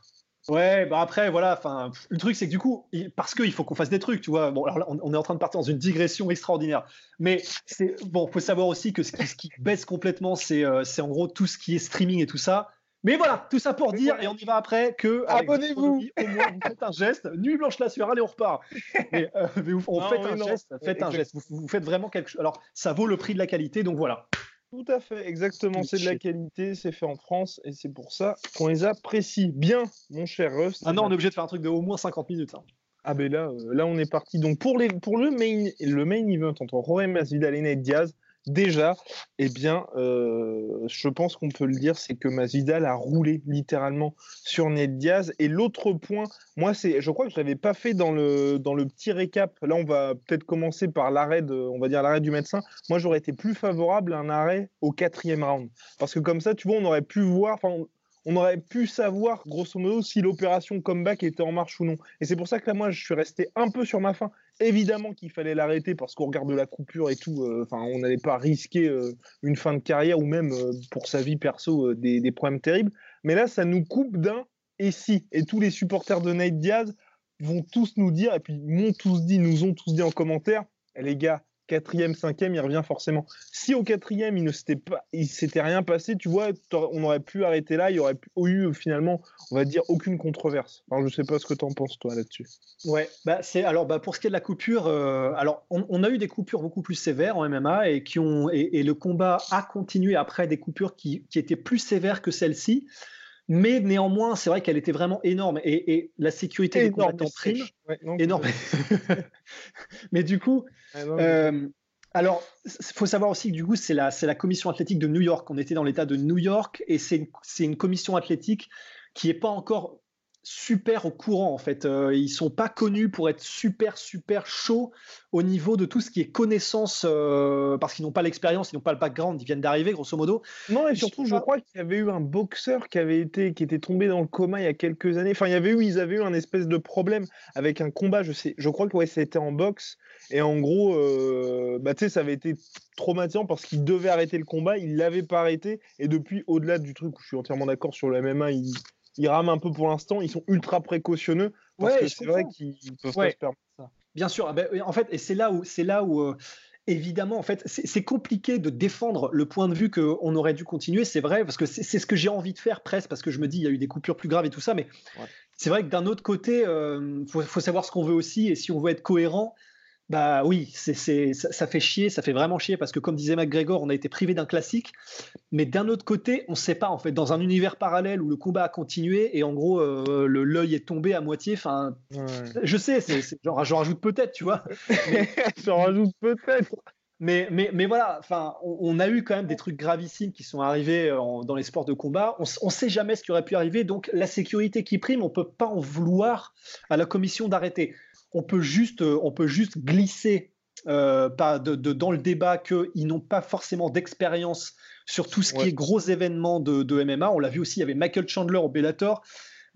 Ouais, 0.47 0.85
bah 0.85 1.01
après, 1.01 1.31
voilà, 1.31 1.57
enfin, 1.57 1.91
le 2.09 2.17
truc, 2.17 2.35
c'est 2.35 2.45
que 2.45 2.51
du 2.51 2.59
coup, 2.59 2.87
parce 3.15 3.33
qu'il 3.33 3.51
faut 3.51 3.63
qu'on 3.63 3.73
fasse 3.73 3.89
des 3.89 3.97
trucs, 3.97 4.21
tu 4.21 4.29
vois. 4.29 4.51
Bon, 4.51 4.63
alors 4.65 4.77
là, 4.77 4.85
on, 4.87 5.13
est 5.13 5.17
en 5.17 5.23
train 5.23 5.33
de 5.33 5.39
partir 5.39 5.59
dans 5.59 5.65
une 5.65 5.79
digression 5.79 6.29
extraordinaire. 6.29 6.85
Mais 7.17 7.41
c'est 7.65 7.95
bon, 8.05 8.27
faut 8.27 8.39
savoir 8.39 8.67
aussi 8.67 8.93
que 8.93 9.01
ce 9.01 9.11
qui, 9.11 9.25
ce 9.25 9.35
qui 9.35 9.49
baisse 9.57 9.85
complètement, 9.85 10.35
c'est 10.35 10.63
euh, 10.63 10.83
en 10.99 11.07
gros 11.07 11.27
tout 11.27 11.47
ce 11.47 11.57
qui 11.57 11.75
est 11.75 11.79
streaming 11.79 12.21
et 12.21 12.27
tout 12.27 12.37
ça. 12.37 12.69
Mais 13.05 13.17
voilà, 13.17 13.47
tout 13.51 13.59
ça 13.59 13.75
pour 13.75 13.93
dire, 13.93 14.19
et 14.19 14.27
on 14.27 14.35
y 14.35 14.45
va 14.45 14.55
après, 14.55 14.95
que 14.97 15.25
abonnez-vous. 15.27 16.01
Au 16.17 16.27
moins, 16.27 16.51
vous 16.51 16.59
faites 16.67 16.81
un 16.81 16.91
geste. 16.91 17.29
Nuit 17.37 17.55
blanche 17.55 17.77
là 17.77 17.87
sur 17.87 18.09
allez, 18.09 18.21
on 18.21 18.25
repart. 18.25 18.63
Mais, 19.11 19.29
euh, 19.35 19.45
vous, 19.57 19.83
on 19.87 20.01
fait 20.01 20.17
un 20.17 20.35
geste, 20.35 20.73
faites 20.83 21.03
un 21.03 21.11
geste. 21.11 21.35
Vous, 21.49 21.67
faites 21.67 21.83
vraiment 21.83 22.09
quelque 22.09 22.31
chose. 22.31 22.39
Alors, 22.39 22.59
ça 22.73 22.93
vaut 22.93 23.05
le 23.05 23.15
prix 23.15 23.33
de 23.35 23.37
la 23.37 23.45
qualité, 23.45 23.83
donc 23.83 23.95
voilà. 23.95 24.27
Tout 24.71 24.85
à 24.87 24.99
fait, 24.99 25.27
exactement. 25.27 25.83
C'est 25.83 25.99
de 25.99 26.05
la 26.05 26.15
qualité, 26.15 26.73
c'est 26.73 26.91
fait 26.91 27.05
en 27.05 27.15
France, 27.15 27.61
et 27.63 27.73
c'est 27.73 27.93
pour 27.93 28.11
ça 28.11 28.37
qu'on 28.57 28.69
les 28.69 28.83
apprécie 28.83 29.51
bien, 29.51 29.83
mon 30.09 30.25
cher 30.25 30.51
Rust. 30.51 30.81
Ah 30.87 30.91
non, 30.91 31.03
on 31.03 31.11
est 31.11 31.13
obligé 31.13 31.29
de 31.29 31.35
faire 31.35 31.43
un 31.43 31.47
truc 31.47 31.61
de 31.61 31.69
au 31.69 31.83
moins 31.83 31.97
50 31.97 32.27
minutes. 32.27 32.55
Hein. 32.55 32.63
Ah 33.03 33.13
ben 33.13 33.31
là, 33.31 33.49
euh, 33.49 33.73
là 33.73 33.85
on 33.85 33.99
est 33.99 34.09
parti. 34.09 34.39
Donc 34.39 34.57
pour, 34.57 34.79
les, 34.79 34.87
pour 34.87 35.19
le, 35.19 35.29
main, 35.29 35.69
le 35.79 36.05
main 36.05 36.27
event 36.27 36.55
entre 36.59 36.81
Jorge 36.83 37.05
Masvidal 37.05 37.53
et 37.53 37.75
Diaz, 37.75 38.15
déjà, 38.47 38.95
eh 39.39 39.49
bien, 39.49 39.85
euh, 39.95 40.85
je 40.87 41.09
pense 41.09 41.35
qu'on 41.35 41.49
peut 41.49 41.65
le 41.65 41.75
dire, 41.75 41.97
c'est 41.97 42.15
que 42.15 42.27
Masvidal 42.27 42.85
a 42.85 42.93
roulé 42.93 43.41
littéralement 43.45 44.15
sur 44.43 44.69
Ned 44.69 44.97
Diaz. 44.97 45.33
Et 45.39 45.47
l'autre 45.47 45.93
point, 45.93 46.25
moi, 46.57 46.73
c'est, 46.73 47.01
je 47.01 47.11
crois 47.11 47.25
que 47.25 47.31
je 47.31 47.37
l'avais 47.37 47.55
pas 47.55 47.73
fait 47.73 47.93
dans 47.93 48.11
le 48.11 48.57
dans 48.59 48.73
le 48.73 48.85
petit 48.85 49.11
récap. 49.11 49.57
Là, 49.61 49.75
on 49.75 49.83
va 49.83 50.13
peut-être 50.15 50.43
commencer 50.43 50.87
par 50.87 51.11
l'arrêt 51.11 51.43
on 51.49 51.79
va 51.79 51.87
dire 51.87 52.01
l'arrêt 52.01 52.21
du 52.21 52.31
médecin. 52.31 52.61
Moi, 52.89 52.99
j'aurais 52.99 53.17
été 53.17 53.33
plus 53.33 53.55
favorable 53.55 54.13
à 54.13 54.19
un 54.19 54.29
arrêt 54.29 54.69
au 54.81 54.91
quatrième 54.91 55.43
round, 55.43 55.69
parce 55.99 56.13
que 56.13 56.19
comme 56.19 56.41
ça, 56.41 56.55
tu 56.55 56.67
vois, 56.67 56.77
on 56.77 56.85
aurait 56.85 57.01
pu 57.01 57.21
voir, 57.21 57.59
on 58.25 58.35
aurait 58.35 58.57
pu 58.57 58.87
savoir, 58.87 59.43
grosso 59.45 59.79
modo, 59.79 60.01
si 60.01 60.21
l'opération 60.21 60.81
comeback 60.81 61.23
était 61.23 61.43
en 61.43 61.51
marche 61.51 61.79
ou 61.79 61.85
non. 61.85 61.95
Et 62.21 62.25
c'est 62.25 62.35
pour 62.35 62.47
ça 62.47 62.59
que 62.59 62.67
là, 62.67 62.73
moi, 62.73 62.89
je 62.89 63.03
suis 63.03 63.13
resté 63.13 63.49
un 63.55 63.69
peu 63.69 63.85
sur 63.85 64.01
ma 64.01 64.13
faim. 64.13 64.31
Évidemment 64.61 65.13
qu'il 65.13 65.31
fallait 65.31 65.53
l'arrêter 65.53 65.95
parce 65.95 66.15
qu'on 66.15 66.27
regarde 66.27 66.49
la 66.51 66.65
coupure 66.65 67.09
et 67.09 67.17
tout. 67.17 67.43
Euh, 67.43 67.63
enfin, 67.63 67.81
on 67.81 67.99
n'allait 67.99 68.17
pas 68.17 68.37
risquer 68.37 68.87
euh, 68.87 69.11
une 69.43 69.57
fin 69.57 69.73
de 69.73 69.79
carrière 69.79 70.17
ou 70.19 70.25
même 70.25 70.51
euh, 70.53 70.71
pour 70.91 71.07
sa 71.07 71.21
vie 71.21 71.35
perso 71.35 71.93
des, 71.93 72.31
problèmes 72.31 72.61
terribles. 72.61 72.91
Mais 73.23 73.35
là, 73.35 73.47
ça 73.47 73.65
nous 73.65 73.83
coupe 73.83 74.17
d'un 74.17 74.45
et 74.79 74.91
si. 74.91 75.27
Et 75.33 75.43
tous 75.43 75.59
les 75.59 75.71
supporters 75.71 76.21
de 76.21 76.31
Nate 76.31 76.57
Diaz 76.59 76.95
vont 77.41 77.63
tous 77.63 77.97
nous 77.97 78.11
dire, 78.11 78.33
et 78.33 78.39
puis 78.39 78.57
m'ont 78.57 78.93
tous 78.93 79.25
dit, 79.25 79.39
nous 79.39 79.65
ont 79.65 79.73
tous 79.73 79.93
dit 79.93 80.01
en 80.01 80.11
commentaire, 80.11 80.63
les 80.97 81.17
gars, 81.17 81.43
quatrième, 81.67 82.15
cinquième, 82.15 82.55
il 82.55 82.59
revient 82.59 82.81
forcément. 82.85 83.25
Si 83.51 83.73
au 83.73 83.83
quatrième, 83.83 84.37
il 84.37 84.43
ne 84.43 84.51
s'était 84.51 84.75
pas, 84.75 85.05
il 85.13 85.27
s'était 85.27 85.61
rien 85.61 85.83
passé, 85.83 86.15
tu 86.15 86.29
vois, 86.29 86.49
on 86.73 87.03
aurait 87.03 87.19
pu 87.19 87.43
arrêter 87.43 87.77
là, 87.77 87.91
il 87.91 87.97
y 87.97 87.99
aurait 87.99 88.17
eu 88.37 88.73
finalement, 88.73 89.21
on 89.51 89.55
va 89.55 89.65
dire, 89.65 89.81
aucune 89.87 90.17
controverse. 90.17 90.83
Alors, 90.91 91.07
je 91.07 91.13
sais 91.13 91.23
pas 91.23 91.39
ce 91.39 91.45
que 91.45 91.53
tu 91.53 91.65
en 91.65 91.71
penses 91.71 91.97
toi 91.99 92.15
là-dessus. 92.15 92.45
Ouais, 92.85 93.09
bah 93.25 93.39
c'est 93.41 93.63
alors 93.63 93.85
bah 93.85 93.99
pour 93.99 94.15
ce 94.15 94.19
qui 94.19 94.27
est 94.27 94.29
de 94.29 94.33
la 94.33 94.41
coupure, 94.41 94.87
euh, 94.87 95.31
alors 95.35 95.65
on, 95.69 96.03
a 96.03 96.09
eu 96.09 96.17
des 96.17 96.27
coupures 96.27 96.61
beaucoup 96.61 96.81
plus 96.81 96.95
sévères 96.95 97.37
en 97.37 97.47
MMA 97.49 97.89
et 97.89 98.03
qui 98.03 98.19
ont 98.19 98.49
et, 98.49 98.83
le 98.83 98.93
combat 98.93 99.37
a 99.51 99.63
continué 99.63 100.15
après 100.15 100.47
des 100.47 100.59
coupures 100.59 100.95
qui, 100.95 101.25
qui 101.29 101.39
étaient 101.39 101.55
plus 101.55 101.79
sévères 101.79 102.21
que 102.21 102.31
celles-ci. 102.31 102.87
Mais 103.47 103.79
néanmoins, 103.79 104.35
c'est 104.35 104.49
vrai 104.49 104.61
qu'elle 104.61 104.77
était 104.77 104.91
vraiment 104.91 105.19
énorme 105.23 105.59
et, 105.63 106.11
la 106.17 106.31
sécurité 106.31 106.81
des 106.81 106.91
combattants 106.91 107.29
prime. 107.35 107.63
énorme. 108.17 108.43
mais 110.11 110.23
du 110.23 110.39
coup, 110.39 110.65
euh, 110.95 111.67
alors, 112.13 112.41
il 112.65 112.93
faut 112.93 113.05
savoir 113.05 113.29
aussi 113.29 113.49
que 113.49 113.55
du 113.55 113.65
coup, 113.65 113.75
c'est 113.75 113.93
la, 113.93 114.09
la 114.21 114.35
commission 114.35 114.69
athlétique 114.69 114.99
de 114.99 115.07
New 115.07 115.21
York. 115.21 115.49
On 115.49 115.57
était 115.57 115.73
dans 115.73 115.83
l'État 115.83 116.05
de 116.05 116.15
New 116.15 116.37
York 116.37 116.83
et 116.87 116.97
c'est 116.97 117.27
une 117.59 117.75
commission 117.77 118.15
athlétique 118.15 118.69
qui 119.13 119.27
n'est 119.27 119.33
pas 119.33 119.49
encore 119.49 119.99
super 120.45 121.05
au 121.05 121.11
courant 121.11 121.51
en 121.51 121.57
fait. 121.57 121.85
Euh, 121.85 122.13
ils 122.15 122.29
sont 122.29 122.51
pas 122.51 122.69
connus 122.69 123.09
pour 123.09 123.29
être 123.29 123.41
super 123.41 123.97
super 123.97 124.45
chauds 124.45 124.91
au 125.31 125.41
niveau 125.41 125.75
de 125.75 125.85
tout 125.85 126.01
ce 126.01 126.11
qui 126.11 126.21
est 126.21 126.29
connaissance 126.29 127.03
euh, 127.09 127.79
parce 127.79 127.95
qu'ils 127.95 128.05
n'ont 128.05 128.11
pas 128.11 128.21
l'expérience, 128.21 128.71
ils 128.71 128.75
n'ont 128.75 128.81
pas 128.81 128.93
le 128.93 128.99
background, 128.99 129.41
ils 129.41 129.45
viennent 129.45 129.59
d'arriver 129.59 129.91
grosso 129.91 130.15
modo. 130.15 130.43
Non 130.69 130.87
et 130.87 130.95
surtout 130.95 131.25
je, 131.25 131.35
crois 131.35 131.59
qu'il 131.59 131.77
y 131.77 131.79
avait 131.79 131.97
eu 131.97 132.11
un 132.11 132.21
boxeur 132.21 132.89
qui 132.89 132.99
avait 132.99 133.19
été 133.19 133.53
qui 133.53 133.63
était 133.63 133.79
tombé 133.79 134.07
dans 134.07 134.21
le 134.21 134.27
coma 134.27 134.61
il 134.61 134.65
y 134.65 134.67
a 134.67 134.75
quelques 134.75 135.17
années. 135.17 135.31
Enfin 135.31 135.47
il 135.47 135.51
y 135.51 135.55
avait 135.55 135.71
eu 135.71 135.83
ils 135.83 135.99
avaient 135.99 136.17
eu 136.17 136.23
un 136.23 136.33
espèce 136.33 136.67
de 136.67 136.77
problème 136.77 137.25
avec 137.55 137.81
un 137.81 137.89
combat. 137.89 138.21
Je 138.21 138.31
sais, 138.31 138.53
je 138.59 138.69
crois 138.69 138.87
que 138.87 138.95
ouais 138.95 139.07
c'était 139.07 139.39
en 139.39 139.51
boxe 139.51 139.97
et 140.29 140.41
en 140.41 140.59
gros 140.59 140.95
euh, 140.95 141.79
bah 141.81 141.95
tu 141.95 142.05
sais 142.05 142.09
ça 142.09 142.19
avait 142.19 142.33
été 142.33 142.53
traumatisant 142.97 143.47
parce 143.47 143.65
qu'il 143.65 143.83
devait 143.83 144.09
arrêter 144.09 144.37
le 144.37 144.45
combat, 144.45 144.77
il 144.77 144.95
l'avait 144.95 145.23
pas 145.23 145.41
arrêté 145.41 145.79
et 145.97 146.07
depuis 146.07 146.43
au-delà 146.45 146.77
du 146.77 146.93
truc 146.93 147.17
où 147.17 147.21
je 147.21 147.27
suis 147.27 147.37
entièrement 147.37 147.65
d'accord 147.65 147.95
sur 147.95 148.09
le 148.09 148.21
MMA 148.21 148.51
il 148.51 148.71
ils 149.17 149.27
rament 149.27 149.49
un 149.49 149.57
peu 149.57 149.71
pour 149.71 149.87
l'instant. 149.87 150.21
Ils 150.21 150.29
sont 150.29 150.43
ultra 150.47 150.81
précautionneux 150.81 151.53
parce 151.77 151.97
que 151.97 152.07
c'est 152.07 152.25
vrai 152.25 152.45
qu'ils 152.53 152.75
peuvent 153.01 153.13
pas 153.13 153.31
se 153.31 153.37
permettre 153.37 153.59
ça. 153.77 153.89
Bien 154.13 154.29
sûr. 154.29 154.47
Ah 154.47 154.53
ben, 154.53 154.67
en 154.81 154.91
fait, 154.91 155.07
et 155.11 155.17
c'est 155.17 155.35
là 155.35 155.51
où 155.51 155.63
c'est 155.63 155.83
là 155.83 156.03
où 156.03 156.21
euh, 156.21 156.37
évidemment, 156.87 157.37
en 157.37 157.43
fait, 157.43 157.63
c'est 157.65 158.03
compliqué 158.03 158.59
de 158.59 158.69
défendre 158.69 159.29
le 159.33 159.45
point 159.45 159.67
de 159.67 159.73
vue 159.73 159.89
qu'on 159.89 160.35
aurait 160.35 160.53
dû 160.53 160.63
continuer, 160.63 161.03
c'est 161.03 161.19
vrai, 161.19 161.43
parce 161.43 161.57
que 161.57 161.65
c'est 161.65 161.99
ce 161.99 162.05
que 162.05 162.15
j'ai 162.15 162.29
envie 162.29 162.53
de 162.53 162.59
faire 162.59 162.81
presque, 162.81 163.09
parce 163.09 163.21
que 163.21 163.31
je 163.31 163.39
me 163.39 163.47
dis, 163.47 163.57
il 163.57 163.63
y 163.63 163.67
a 163.67 163.71
eu 163.71 163.77
des 163.77 163.87
coupures 163.87 164.15
plus 164.15 164.29
graves 164.29 164.45
et 164.45 164.49
tout 164.49 164.61
ça, 164.61 164.73
mais 164.73 164.87
c'est 165.57 165.69
vrai 165.69 165.83
que 165.83 165.89
d'un 165.89 166.05
autre 166.05 166.21
côté, 166.21 166.59
il 166.59 166.65
euh, 166.65 167.25
faut, 167.27 167.59
savoir 167.59 167.85
ce 167.85 167.91
qu'on 167.91 168.03
veut 168.03 168.13
aussi, 168.13 168.49
et 168.49 168.55
si 168.55 168.71
on 168.71 168.79
veut 168.79 168.91
être 168.91 169.01
cohérent, 169.01 169.55
bah 170.09 170.43
oui, 170.45 170.71
c'est, 170.75 171.33
ça, 171.33 171.65
fait 171.65 171.79
chier, 171.79 172.09
ça 172.09 172.21
fait 172.21 172.31
vraiment 172.31 172.59
chier 172.59 172.77
parce 172.77 172.91
que 172.91 172.99
comme 172.99 173.15
disait 173.15 173.35
McGregor, 173.35 173.81
on 173.81 173.89
a 173.89 173.93
été 173.95 174.07
privé 174.07 174.35
d'un 174.35 174.45
classique, 174.45 174.93
mais 175.51 175.65
d'un 175.65 175.87
autre 175.87 176.05
côté, 176.05 176.45
on 176.47 176.51
ne 176.51 176.57
sait 176.57 176.75
pas 176.75 176.89
en 176.89 176.99
fait 176.99 177.11
dans 177.11 177.33
un 177.33 177.39
univers 177.39 177.75
parallèle 177.75 178.21
où 178.21 178.29
le 178.29 178.35
combat 178.35 178.65
a 178.65 178.69
continué 178.69 179.35
et 179.35 179.41
en 179.41 179.53
gros 179.53 179.79
euh, 179.79 180.27
le 180.27 180.43
l'œil 180.43 180.75
est 180.75 180.87
tombé 180.87 181.15
à 181.15 181.21
moitié. 181.21 181.53
Enfin, 181.53 181.97
je 182.61 182.77
sais, 182.77 183.01
c'est, 183.01 183.21
genre 183.43 183.65
j'en 183.65 183.77
rajoute 183.77 183.99
peut-être, 183.99 184.31
tu 184.31 184.43
vois. 184.43 184.63
j'en 185.65 185.77
rajoute 185.83 186.11
peut-être. 186.21 186.75
Mais, 187.19 187.47
mais, 187.49 187.69
mais 187.73 187.85
voilà, 187.85 188.17
enfin, 188.19 188.55
on, 188.61 188.99
a 188.99 189.07
eu 189.07 189.23
quand 189.23 189.37
même 189.37 189.47
des 189.47 189.55
trucs 189.55 189.77
gravissime 189.77 190.33
qui 190.33 190.43
sont 190.43 190.59
arrivés 190.59 191.09
euh, 191.09 191.43
dans 191.43 191.55
les 191.55 191.63
sports 191.63 191.85
de 191.85 191.93
combat. 191.93 192.35
On 192.39 192.65
ne 192.65 192.71
sait 192.71 192.89
jamais 192.89 193.15
ce 193.15 193.23
qui 193.23 193.31
aurait 193.31 193.45
pu 193.45 193.55
arriver. 193.55 193.85
Donc 193.85 194.09
la 194.11 194.27
sécurité 194.27 194.83
qui 194.83 194.97
prime, 194.97 195.23
on 195.23 195.29
peut 195.29 195.47
pas 195.47 195.67
en 195.67 195.79
vouloir 195.79 196.53
à 196.89 196.97
la 196.97 197.05
commission 197.05 197.47
d'arrêter 197.47 197.95
on 198.35 198.43
peut 198.43 198.61
juste, 198.61 199.01
euh, 199.01 199.17
on 199.23 199.31
peut 199.31 199.47
juste 199.47 199.77
glisser 199.79 200.51
euh, 200.87 201.29
de, 201.29 201.75
dans 201.93 202.11
le 202.11 202.17
débat 202.17 202.57
qu'ils 202.57 203.07
n'ont 203.07 203.21
pas 203.21 203.41
forcément 203.41 203.89
d'expérience 203.89 204.75
sur 205.05 205.29
tout 205.29 205.41
ce 205.41 205.53
qui 205.53 205.69
est 205.69 205.73
gros 205.73 205.99
événements 205.99 206.59
de, 206.59 207.03
MMA. 207.03 207.31
On 207.31 207.39
l'a 207.39 207.49
vu 207.49 207.61
aussi, 207.61 207.79
il 207.79 207.79
y 207.79 207.83
avait 207.83 207.93
Michael 207.93 208.27
Chandler 208.27 208.59
au 208.59 208.69
Bellator. 208.69 209.23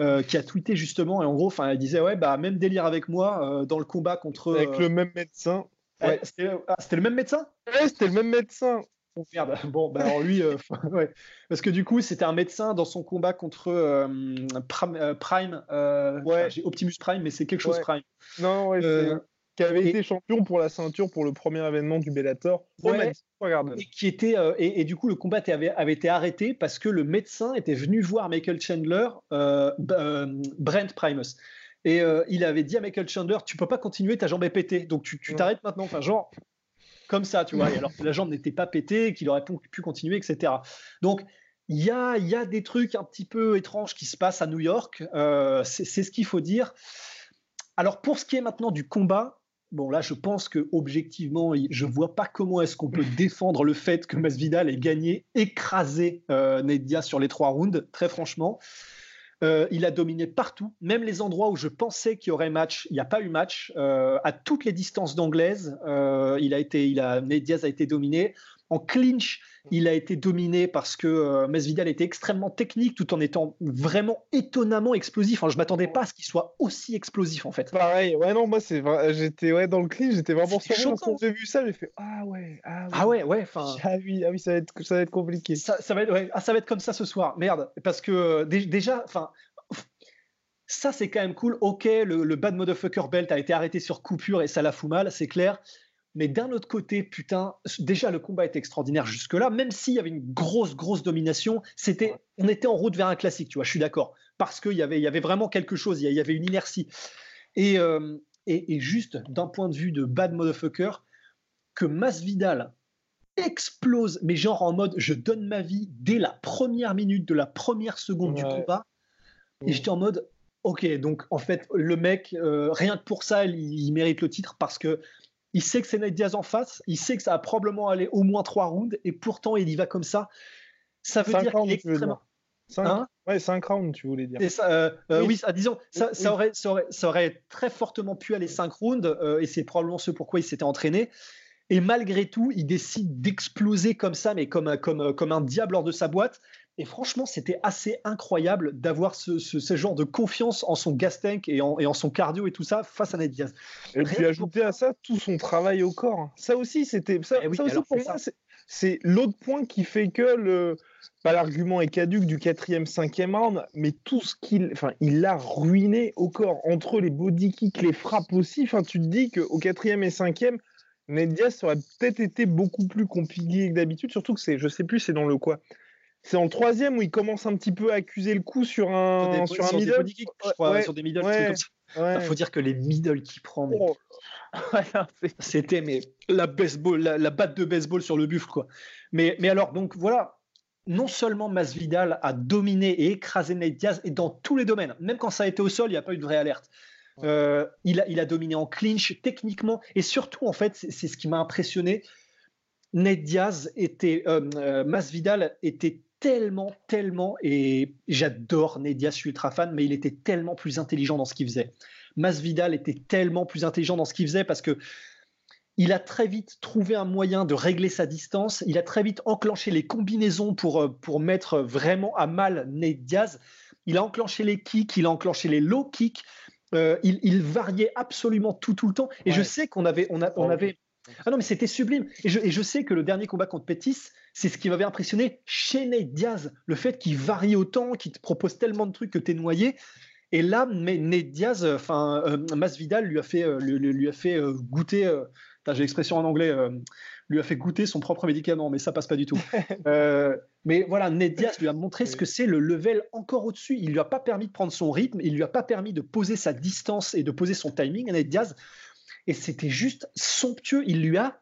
Euh, 0.01 0.24
qui 0.24 0.38
a 0.38 0.44
tweeté 0.44 0.78
justement 0.78 1.22
et 1.22 1.25
en 1.25 1.34
gros, 1.34 1.48
enfin, 1.48 1.74
il 1.74 1.78
disait 1.78 2.00
ouais 2.00 2.16
bah 2.16 2.38
même 2.38 2.58
délire 2.58 2.86
avec 2.86 3.10
moi 3.10 3.66
dans 3.68 3.80
le 3.80 3.84
combat 3.84 4.16
contre 4.16 4.56
avec 4.56 4.78
le 4.80 4.88
même 4.88 5.12
médecin. 5.13 5.66
Ouais. 6.01 6.22
Ah, 6.70 6.75
c'était 6.80 6.96
le 6.96 7.01
même 7.01 7.16
médecin? 7.16 7.46
Ouais, 7.68 7.89
c'était 7.89 8.08
le 8.08 8.13
même 8.13 8.30
médecin. 8.30 8.80
Oh, 9.16 9.25
merde. 9.34 9.56
Bon, 9.72 9.89
bah 9.89 10.01
alors 10.01 10.22
lui, 10.22 10.42
ouais. 10.92 11.12
parce 11.50 11.62
que 11.62 11.70
du 11.70 11.84
coup, 11.84 12.01
c'était 12.01 12.25
un 12.25 12.34
médecin 12.34 12.74
dans 12.74 12.86
son 12.86 13.04
combat 13.04 13.34
contre 13.34 14.08
Prime. 14.68 15.63
ouais, 16.25 16.50
j'ai 16.50 16.63
Optimus 16.63 16.94
Prime, 17.00 17.22
mais 17.22 17.32
c'est 17.32 17.46
quelque 17.46 17.62
chose 17.62 17.80
Prime. 17.80 18.01
Non, 18.39 18.70
ouais, 18.70 18.80
euh, 18.84 19.20
qui 19.56 19.63
avait 19.63 19.89
été 19.89 20.04
champion 20.04 20.44
pour 20.44 20.60
la 20.60 20.70
ceinture 20.70 21.10
pour 21.10 21.25
le 21.25 21.34
premier 21.34 21.66
événement 21.68 22.00
du 22.00 22.12
Bellator. 22.12 22.66
Ouais, 22.84 23.12
et, 23.78 23.86
qui 23.86 24.08
était, 24.08 24.38
euh, 24.38 24.54
et, 24.58 24.86
du 24.86 24.96
coup, 24.96 25.10
le 25.10 25.16
combat 25.16 25.42
avait, 25.48 25.70
avait, 25.70 25.94
été 25.94 26.08
arrêté 26.08 26.54
parce 26.54 26.80
que 26.80 26.88
le 26.88 27.04
médecin 27.04 27.54
était 27.56 27.74
venu 27.74 28.01
voir 28.01 28.30
Michael 28.30 28.62
Chandler, 28.62 29.10
euh, 29.34 29.72
Brent 29.78 30.94
Primus. 30.96 31.36
Et 31.86 32.01
il 32.28 32.44
avait 32.44 32.63
dit 32.63 32.78
à 32.78 32.82
Michael 32.82 33.08
Chandler 33.08 33.38
Tu 33.46 33.58
peux 33.58 33.68
pas 33.68 33.78
continuer, 33.78 34.18
ta 34.18 34.28
jambe 34.28 34.44
est 34.44 34.50
pétée, 34.50 34.82
donc 34.82 35.04
tu 35.04 35.36
t'arrêtes 35.36 35.63
maintenant. 35.63 35.84
Enfin, 35.84 36.01
genre, 36.01 36.32
comme 37.10 37.25
ça, 37.25 37.44
tu 37.44 37.58
vois. 37.58 37.66
alors 37.66 37.94
que 37.94 38.04
la 38.04 38.13
jambe 38.13 38.30
n'était 38.30 38.54
pas 38.54 38.68
pétée, 38.68 39.13
qu'il 39.13 39.30
aurait 39.30 39.44
pu 39.44 39.82
continuer, 39.82 40.16
etc. 40.16 40.54
Donc, 41.01 41.22
il 41.68 41.84
y 41.84 41.92
a, 41.92 42.18
y 42.18 42.36
a, 42.36 42.46
des 42.46 42.63
trucs 42.63 42.96
un 42.96 43.04
petit 43.04 43.25
peu 43.25 43.58
étranges 43.58 43.94
qui 43.94 44.06
se 44.06 44.16
passent 44.16 44.42
à 44.42 44.48
New 44.48 44.60
York. 44.60 45.04
c'est 45.66 46.04
ce 46.04 46.12
qu'il 46.12 46.25
faut 46.25 46.39
dire. 46.39 46.74
Alors 47.80 48.01
pour 48.01 48.20
ce 48.20 48.25
qui 48.25 48.36
est 48.36 48.42
maintenant 48.42 48.72
du 48.72 48.89
combat, 48.89 49.39
bon 49.72 49.89
là 49.89 50.01
je 50.01 50.13
pense 50.13 50.50
que 50.50 50.68
objectivement 50.74 51.54
je 51.70 51.86
vois 51.86 52.13
pas 52.13 52.25
comment 52.25 52.60
est-ce 52.62 52.75
qu'on 52.75 52.89
peut 52.89 53.06
défendre 53.18 53.63
le 53.63 53.74
fait 53.74 54.06
que 54.06 54.18
Masvidal 54.18 54.70
ait 54.70 54.75
gagné, 54.75 55.25
écrasé 55.34 56.25
euh, 56.30 56.62
Nedia 56.62 57.01
sur 57.01 57.22
les 57.22 57.30
trois 57.30 57.48
rounds, 57.48 57.88
très 57.94 58.10
franchement. 58.10 58.60
Euh, 59.41 59.67
il 59.72 59.86
a 59.86 59.91
dominé 59.91 60.27
partout, 60.27 60.74
même 60.81 61.03
les 61.03 61.22
endroits 61.22 61.50
où 61.50 61.55
je 61.55 61.69
pensais 61.69 62.17
qu'il 62.17 62.31
y 62.31 62.34
aurait 62.34 62.50
match, 62.50 62.88
il 62.89 62.93
n'y 62.93 63.00
a 63.00 63.05
pas 63.05 63.22
eu 63.22 63.29
match. 63.29 63.72
Euh, 63.77 64.19
à 64.24 64.34
toutes 64.34 64.65
les 64.65 64.74
distances 64.74 65.15
d'anglaise, 65.15 65.77
il 65.86 66.53
a 66.53 66.60
été, 66.60 66.89
il 66.89 66.96
Ned 67.25 67.51
a 67.63 67.67
été 67.67 67.86
dominé. 67.86 68.34
En 68.70 68.80
clinch, 68.80 69.42
il 69.72 69.88
a 69.88 69.94
été 69.94 70.16
dominé 70.16 70.68
parce 70.68 70.96
que 70.96 71.08
euh, 71.08 71.48
Masvidal 71.48 71.88
était 71.88 72.04
extrêmement 72.04 72.50
technique 72.50 72.96
tout 72.96 73.14
en 73.14 73.20
étant 73.20 73.56
vraiment 73.60 74.26
étonnamment 74.32 74.94
explosif. 74.94 75.42
Enfin, 75.42 75.52
je 75.52 75.58
m'attendais 75.58 75.88
pas 75.88 76.02
à 76.02 76.06
ce 76.06 76.14
qu'il 76.14 76.26
soit 76.26 76.56
aussi 76.60 76.96
explosif 76.96 77.46
en 77.46 77.52
fait. 77.52 77.72
Pareil, 77.72 78.16
ouais 78.16 78.34
non, 78.34 78.48
moi 78.48 78.60
c'est 78.60 78.84
j'étais 79.14 79.52
ouais 79.52 79.68
dans 79.68 79.82
le 79.82 79.88
clinch, 79.88 80.16
j'étais 80.16 80.34
vraiment 80.34 80.60
surpris 80.60 80.84
quand 81.02 81.18
j'ai 81.20 81.32
vu 81.32 81.46
ça, 81.46 81.66
j'ai 81.66 81.74
fait 81.74 81.92
ah 81.98 82.24
ouais, 82.26 82.60
ah, 82.64 82.88
ah 82.92 83.08
ouais, 83.08 83.24
ouais, 83.24 83.46
ah 83.56 83.96
oui, 84.04 84.24
ah 84.26 84.30
oui, 84.32 84.40
ça 84.40 84.52
va 84.52 84.58
être 84.58 84.74
ça 84.84 84.96
va 84.96 85.02
être 85.02 85.10
compliqué. 85.10 85.56
Ça, 85.56 85.76
va 85.90 86.04
être 86.04 86.30
ah, 86.34 86.42
ça 86.42 86.54
va 86.54 86.60
être 86.60 86.68
comme 86.68 86.80
ça 86.80 86.94
ce 86.94 87.06
soir. 87.06 87.38
Merde, 87.38 87.70
parce 87.84 88.02
que 88.02 88.12
euh, 88.12 88.46
déjà 88.46 89.04
enfin 89.04 89.30
ça 90.68 90.92
c'est 90.92 91.10
quand 91.10 91.22
même 91.22 91.34
cool. 91.34 91.58
OK, 91.62 91.86
le, 91.86 92.24
le 92.24 92.36
bad 92.36 92.56
motherfucker 92.56 93.04
belt 93.12 93.32
a 93.32 93.40
été 93.40 93.54
arrêté 93.54 93.80
sur 93.80 94.02
coupure 94.02 94.42
et 94.42 94.48
ça 94.48 94.62
la 94.62 94.72
fout 94.72 94.90
mal, 94.90 95.12
c'est 95.12 95.28
clair. 95.28 95.60
Mais 96.16 96.28
d'un 96.28 96.51
autre 96.51 96.68
côté, 96.68 97.04
putain, 97.04 97.54
déjà 97.78 98.10
le 98.10 98.20
combat 98.20 98.46
était 98.46 98.60
extraordinaire 98.60 99.06
jusque-là, 99.06 99.50
même 99.50 99.72
s'il 99.72 99.94
y 99.94 100.00
avait 100.00 100.10
une 100.10 100.34
grosse, 100.34 100.75
grosse 100.75 101.04
domination, 101.04 101.62
c'était, 101.75 102.16
on 102.38 102.48
était 102.48 102.68
en 102.68 102.75
route 102.75 102.96
vers 102.96 103.08
un 103.08 103.16
classique, 103.16 103.50
tu 103.50 103.58
vois, 103.58 103.63
je 103.63 103.70
suis 103.70 103.80
d'accord, 103.80 104.16
parce 104.38 104.60
qu'il 104.60 104.74
y 104.74 104.82
avait, 104.82 105.00
il 105.00 105.04
y 105.04 105.08
avait 105.08 105.20
vraiment 105.20 105.50
quelque 105.50 105.75
chose, 105.75 106.01
il 106.01 106.12
y 106.12 106.20
avait 106.20 106.34
une 106.34 106.46
inertie. 106.46 106.88
Et, 107.56 107.78
euh, 107.78 108.18
et, 108.48 108.80
juste 108.80 109.18
d'un 109.30 109.48
point 109.48 109.70
de 109.70 109.75
vue 109.75 109.92
de 109.92 110.04
bad 110.04 110.34
motherfucker, 110.34 111.04
que 111.75 111.86
Masvidal 111.86 112.74
explose, 113.38 114.20
mais 114.24 114.36
genre 114.36 114.63
en 114.63 114.74
mode 114.74 114.96
je 114.98 115.13
donne 115.13 115.48
ma 115.48 115.62
vie 115.62 115.88
dès 115.92 116.18
la 116.18 116.32
première 116.32 116.96
minute 116.96 117.25
de 117.28 117.36
la 117.36 117.46
première 117.46 118.00
seconde 118.00 118.34
du 118.34 118.44
combat, 118.44 118.86
et 119.66 119.72
j'étais 119.72 119.89
en 119.89 119.98
mode 119.98 120.28
ok, 120.63 120.86
donc 121.00 121.24
en 121.30 121.38
fait, 121.38 121.68
le 121.74 121.96
mec, 121.96 122.34
euh, 122.34 122.72
rien 122.72 122.98
que 122.98 123.04
pour 123.04 123.24
ça, 123.24 123.46
il, 123.46 123.92
mérite 123.94 124.22
le 124.22 124.30
titre 124.30 124.56
parce 124.60 124.78
que 124.78 125.00
il 125.53 125.63
sait 125.63 125.82
que 125.82 125.88
c'est 125.88 125.98
Ned 125.98 126.13
Diaz 126.13 126.36
en 126.36 126.44
face, 126.44 126.82
il 126.88 126.98
sait 126.98 127.18
que 127.18 127.24
ça 127.24 127.32
va 127.32 127.39
probablement 127.39 127.89
aller 127.89 128.08
au 128.12 128.24
moins 128.24 128.44
trois 128.44 128.65
rounds, 128.65 128.98
et 129.03 129.12
pourtant 129.12 129.56
il 129.56 129.70
y 129.70 129.75
va 129.75 129.86
comme 129.86 130.03
ça. 130.03 130.29
Ça 131.03 131.24
veut 131.24 131.39
dire 131.39 131.51
qu'il 131.51 131.72
est 131.72 131.75
extrêmement. 131.75 132.22
5, 132.70 132.86
hein? 132.86 133.08
Ouais, 133.27 133.39
5 133.39 133.65
rounds, 133.65 133.98
tu 133.98 134.08
voulais 134.08 134.27
dire. 134.27 134.39
Euh, 134.62 134.91
euh, 135.12 135.25
oui, 135.25 135.39
ah, 135.44 135.53
disons, 135.53 135.77
ça, 135.91 136.06
aurait, 136.32 136.51
ça, 136.53 136.72
aurait, 136.72 136.86
ça, 136.89 137.08
aurait, 137.10 137.44
très 137.50 137.70
fortement 137.70 138.15
pu 138.15 138.36
aller 138.36 138.48
5 138.48 138.72
rounds, 138.72 139.06
euh, 139.08 139.39
et 139.39 139.48
c'est 139.48 139.63
probablement 139.63 139.98
ce 139.98 140.12
pourquoi 140.12 140.39
il 140.39 140.44
s'était 140.44 140.63
entraîné. 140.63 141.10
Et 141.72 141.82
malgré 141.82 142.29
tout, 142.29 142.51
il 142.56 142.65
décide 142.65 143.22
d'exploser 143.22 143.96
comme 143.96 144.13
ça, 144.13 144.34
mais 144.34 144.48
comme, 144.48 144.77
comme, 144.77 145.13
comme 145.13 145.32
un 145.32 145.41
diable 145.41 145.75
hors 145.75 145.84
de 145.84 145.91
sa 145.91 146.08
boîte. 146.08 146.41
Et 146.80 146.86
franchement, 146.86 147.26
c'était 147.26 147.60
assez 147.62 147.98
incroyable 148.06 148.72
d'avoir 148.80 149.14
ce, 149.14 149.38
ce, 149.38 149.76
genre 149.76 149.96
de 149.96 150.06
confiance 150.06 150.64
en 150.66 150.76
son 150.76 150.94
gas 150.94 151.20
tank 151.22 151.50
et 151.50 151.60
en, 151.60 151.78
et 151.78 151.86
en, 151.86 151.94
son 151.94 152.10
cardio 152.10 152.48
et 152.48 152.54
tout 152.54 152.64
ça 152.64 152.84
face 152.84 153.14
à 153.14 153.18
Ned 153.18 153.32
Diaz. 153.32 153.54
Et 153.96 154.04
puis 154.04 154.26
ajouter 154.26 154.64
à 154.64 154.72
ça 154.72 154.94
tout 155.04 155.20
son 155.20 155.36
travail 155.36 155.84
au 155.84 155.92
corps. 155.92 156.32
Ça 156.38 156.56
aussi, 156.56 156.86
c'était 156.86 157.20
ça, 157.22 157.36
eh 157.44 157.54
ça 157.54 157.64
aussi 157.64 157.76
pour 157.76 157.98
moi, 157.98 158.16
c'est 158.66 159.00
l'autre 159.04 159.38
point 159.38 159.66
qui 159.66 159.84
fait 159.84 160.08
que 160.08 160.38
le 160.38 160.78
pas 161.22 161.34
l'argument 161.34 161.82
est 161.82 161.90
caduque 161.90 162.24
du 162.24 162.40
quatrième, 162.40 162.86
cinquième 162.86 163.36
round, 163.36 163.66
mais 163.74 163.92
tout 163.92 164.22
ce 164.22 164.36
qu'il, 164.42 164.70
enfin, 164.72 164.94
il 165.02 165.20
l'a 165.20 165.36
ruiné 165.36 166.14
au 166.16 166.30
corps 166.30 166.62
entre 166.64 167.02
les 167.02 167.10
body 167.10 167.52
kicks, 167.52 167.82
les 167.82 167.92
frappes 167.92 168.32
aussi. 168.32 168.64
Enfin, 168.64 168.84
tu 168.84 169.02
te 169.02 169.06
dis 169.06 169.32
qu'au 169.32 169.60
quatrième 169.60 170.02
et 170.04 170.12
cinquième, 170.12 170.60
Ned 171.10 171.34
Diaz 171.34 171.62
aurait 171.64 171.76
peut-être 172.00 172.22
été 172.22 172.46
beaucoup 172.46 172.88
plus 172.88 173.06
compliqué 173.06 173.68
que 173.68 173.74
d'habitude, 173.74 174.12
surtout 174.12 174.34
que 174.34 174.40
c'est, 174.40 174.58
je 174.58 174.70
sais 174.70 174.86
plus, 174.86 175.02
c'est 175.02 175.12
dans 175.12 175.26
le 175.26 175.38
quoi 175.38 175.60
c'est 176.24 176.38
en 176.38 176.50
troisième 176.50 176.98
où 176.98 177.02
il 177.02 177.12
commence 177.12 177.46
un 177.46 177.56
petit 177.56 177.72
peu 177.72 177.92
à 177.92 177.96
accuser 177.96 178.34
le 178.34 178.42
coup 178.42 178.66
sur 178.66 178.92
un, 178.92 179.46
sur, 179.46 179.66
un 179.66 179.78
middle. 179.78 180.04
Des 180.04 180.14
je 180.18 180.52
crois, 180.54 180.82
sur 180.82 180.94
des 180.94 181.04
middle 181.04 181.22
Il 181.96 182.22
faut 182.22 182.36
dire 182.36 182.52
que 182.52 182.60
les 182.60 182.74
middle 182.74 183.22
qu'il 183.22 183.42
prend, 183.42 183.70
oh. 183.74 183.96
c'était 185.40 185.82
mais 185.82 186.02
la 186.28 186.48
baseball, 186.48 187.00
la, 187.00 187.30
batte 187.30 187.56
de 187.56 187.66
baseball 187.66 188.02
sur 188.02 188.18
le 188.18 188.26
buffle 188.26 188.48
quoi. 188.48 188.68
Mais, 189.12 189.38
mais 189.40 189.50
alors 189.50 189.72
donc 189.74 189.96
voilà, 189.96 190.40
non 190.88 191.08
seulement 191.08 191.50
Masvidal 191.50 192.20
a 192.22 192.34
dominé 192.34 192.90
et 192.90 193.12
écrasé 193.12 193.56
Nate 193.56 193.76
Diaz 193.76 194.02
et 194.04 194.12
dans 194.12 194.30
tous 194.30 194.58
les 194.58 194.66
domaines, 194.66 194.96
même 195.00 195.18
quand 195.18 195.30
ça 195.30 195.44
a 195.44 195.48
été 195.48 195.62
au 195.62 195.70
sol, 195.70 195.90
il 195.90 195.94
n'y 195.94 195.98
a 195.98 196.02
pas 196.02 196.14
eu 196.14 196.18
de 196.18 196.24
vraie 196.24 196.38
alerte. 196.38 196.70
Euh, 197.24 197.66
il, 197.84 198.00
a, 198.00 198.08
il 198.08 198.20
a 198.20 198.26
dominé 198.26 198.56
en 198.56 198.66
clinch 198.66 199.22
techniquement 199.22 199.82
et 199.94 200.02
surtout 200.02 200.48
en 200.48 200.54
fait 200.54 200.76
c'est 200.76 201.08
ce 201.08 201.18
qui 201.18 201.28
m'a 201.28 201.38
impressionné. 201.38 202.04
Ned 202.94 203.24
Diaz 203.24 203.72
était, 203.76 204.24
euh, 204.26 204.50
euh, 204.56 204.84
Masvidal 204.84 205.58
était 205.62 206.02
tellement, 206.20 206.74
tellement, 206.88 207.36
et 207.42 207.96
j'adore 208.08 208.80
Nedia, 208.80 209.10
je 209.10 209.16
suis 209.16 209.30
ultra 209.30 209.52
fan, 209.52 209.74
mais 209.74 209.86
il 209.86 209.92
était 209.92 210.12
tellement 210.12 210.56
plus 210.56 210.80
intelligent 210.80 211.18
dans 211.18 211.26
ce 211.26 211.34
qu'il 211.34 211.48
faisait. 211.48 211.74
Masvidal 212.18 212.74
était 212.74 213.02
tellement 213.08 213.46
plus 213.46 213.64
intelligent 213.64 213.96
dans 213.96 214.06
ce 214.06 214.14
qu'il 214.14 214.28
faisait 214.28 214.44
parce 214.44 214.62
que 214.62 214.78
il 215.78 215.94
a 215.94 216.00
très 216.00 216.28
vite 216.28 216.58
trouvé 216.60 216.96
un 216.96 217.06
moyen 217.06 217.46
de 217.46 217.54
régler 217.54 217.88
sa 217.88 218.06
distance. 218.06 218.66
Il 218.68 218.78
a 218.78 218.84
très 218.84 219.02
vite 219.02 219.22
enclenché 219.24 219.72
les 219.72 219.88
combinaisons 219.88 220.54
pour, 220.54 220.82
euh, 220.82 220.90
pour 220.90 221.22
mettre 221.22 221.60
vraiment 221.60 222.14
à 222.18 222.28
mal 222.28 222.68
Nate 222.70 223.06
Diaz. 223.06 223.40
Il 223.86 223.98
a 223.98 224.04
enclenché 224.04 224.44
les 224.44 224.62
kicks, 224.62 224.98
il 224.98 225.06
a 225.06 225.10
enclenché 225.10 225.48
les 225.48 225.62
low 225.62 225.86
kicks. 225.86 226.24
Euh, 226.76 226.98
il, 227.02 227.42
variait 227.42 227.92
absolument 227.96 228.54
tout, 228.54 228.74
tout 228.74 228.90
le 228.90 228.94
temps. 228.94 229.10
Et 229.26 229.32
je 229.32 229.42
sais 229.42 229.68
qu'on 229.68 229.86
avait, 229.86 230.06
on, 230.10 230.20
on 230.36 230.50
avait. 230.50 230.78
Ah 231.26 231.32
non, 231.32 231.38
mais 231.38 231.44
c'était 231.44 231.66
sublime. 231.66 232.06
Et 232.26 232.30
je, 232.30 232.40
et 232.40 232.52
je, 232.52 232.62
sais 232.62 232.84
que 232.84 232.94
le 232.94 233.02
dernier 233.02 233.26
combat 233.26 233.46
contre 233.46 233.66
Pettis, 233.66 234.10
c'est 234.39 234.50
ce 234.50 234.58
qui 234.58 234.69
m'avait 234.69 234.86
impressionné 234.86 235.41
chez 235.46 235.86
Nate 235.86 236.13
Diaz, 236.13 236.53
le 236.65 236.75
fait 236.75 236.98
qu'il 236.98 237.17
varie 237.17 237.55
autant, 237.55 237.91
qu'il 237.91 238.12
te 238.12 238.19
propose 238.19 238.58
tellement 238.58 238.86
de 238.86 238.93
trucs 238.93 239.12
que 239.12 239.19
tu 239.19 239.31
es 239.31 239.34
noyé. 239.34 239.75
Et 240.31 240.41
là, 240.41 240.65
Ned 240.65 241.31
Diaz, 241.31 241.65
enfin, 241.65 242.24
Masvidal 242.55 243.05
lui 243.05 243.19
a 243.19 243.24
fait, 243.24 243.46
lui, 243.60 244.08
a 244.08 244.12
fait 244.13 244.39
goûter. 244.69 245.12
J'ai 245.67 245.81
l'expression 245.81 246.17
en 246.17 246.24
anglais 246.24 246.55
lui 247.29 247.39
a 247.39 247.43
fait 247.43 247.55
goûter 247.55 247.86
son 247.86 248.00
propre 248.00 248.25
médicament, 248.25 248.69
mais 248.69 248.79
ça 248.79 248.91
passe 248.91 249.08
pas 249.08 249.15
du 249.15 249.25
tout. 249.25 249.39
Euh, 249.88 250.36
mais 250.65 250.86
voilà, 250.88 251.10
Ned 251.10 251.36
Diaz 251.36 251.60
lui 251.60 251.67
a 251.67 251.74
montré 251.74 252.05
ce 252.05 252.15
que 252.15 252.25
c'est 252.25 252.46
le 252.46 252.60
level 252.60 253.03
encore 253.12 253.46
au-dessus. 253.46 253.77
Il 253.79 253.91
lui 253.91 254.00
a 254.00 254.03
pas 254.03 254.19
permis 254.19 254.48
de 254.48 254.51
prendre 254.51 254.72
son 254.72 254.91
rythme, 254.91 255.19
il 255.22 255.36
lui 255.36 255.43
a 255.43 255.48
pas 255.48 255.63
permis 255.63 255.93
de 255.93 256.01
poser 256.01 256.36
sa 256.36 256.53
distance 256.53 257.13
et 257.13 257.24
de 257.24 257.31
poser 257.31 257.53
son 257.53 257.72
timing 257.72 258.10
à 258.10 258.13
Ned 258.13 258.27
Diaz. 258.27 258.55
Et 259.27 259.34
c'était 259.34 259.69
juste 259.69 260.10
somptueux. 260.15 260.84
Il 260.88 261.01
lui 261.01 261.17
a 261.17 261.41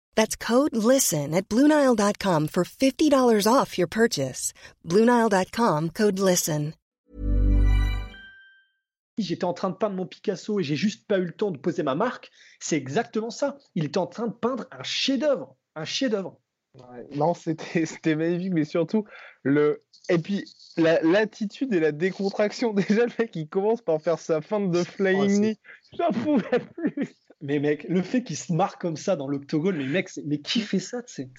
That's 0.15 0.35
code 0.35 0.75
LISTEN 0.75 1.33
at 1.33 1.49
Bluenile.com 1.49 2.47
for 2.47 2.63
$50 2.63 3.47
off 3.47 3.77
your 3.77 3.87
purchase. 3.87 4.53
Bluenile.com 4.87 5.89
code 5.91 6.19
LISTEN. 6.19 6.73
J'étais 9.17 9.45
en 9.45 9.53
train 9.53 9.69
de 9.69 9.75
peindre 9.75 9.95
mon 9.95 10.05
Picasso 10.05 10.59
et 10.59 10.63
j'ai 10.63 10.75
juste 10.75 11.05
pas 11.07 11.19
eu 11.19 11.25
le 11.25 11.31
temps 11.31 11.51
de 11.51 11.57
poser 11.57 11.83
ma 11.83 11.95
marque. 11.95 12.31
C'est 12.59 12.77
exactement 12.77 13.29
ça. 13.29 13.57
Il 13.75 13.85
était 13.85 13.97
en 13.97 14.07
train 14.07 14.27
de 14.27 14.33
peindre 14.33 14.65
un 14.71 14.83
chef-d'œuvre. 14.83 15.55
Un 15.75 15.85
chef-d'œuvre. 15.85 16.39
non, 17.15 17.33
c'était 17.33 18.15
magnifique, 18.15 18.53
mais 18.53 18.65
surtout, 18.65 19.05
le. 19.43 19.83
Et 20.09 20.17
puis, 20.17 20.45
l'attitude 20.77 21.73
et 21.73 21.79
la 21.79 21.91
décontraction. 21.91 22.73
Déjà, 22.73 23.05
le 23.05 23.11
mec, 23.19 23.35
il 23.35 23.47
commence 23.47 23.81
par 23.81 24.01
faire 24.01 24.17
sa 24.17 24.41
feinte 24.41 24.71
de 24.71 24.83
flying 24.83 25.39
knee. 25.39 25.59
J'en 25.97 26.11
pouvais 26.11 26.59
plus. 26.59 27.15
Mais 27.41 27.59
mec, 27.59 27.85
le 27.89 28.01
fait 28.01 28.23
qu'il 28.23 28.37
se 28.37 28.53
marre 28.53 28.77
comme 28.77 28.95
ça 28.95 29.15
dans 29.15 29.27
l'octogone, 29.27 29.77
mais 29.77 29.85
mec, 29.85 30.09
mais 30.25 30.39
qui 30.39 30.61
fait 30.61 30.79
ça 30.79 31.01
C'est 31.05 31.29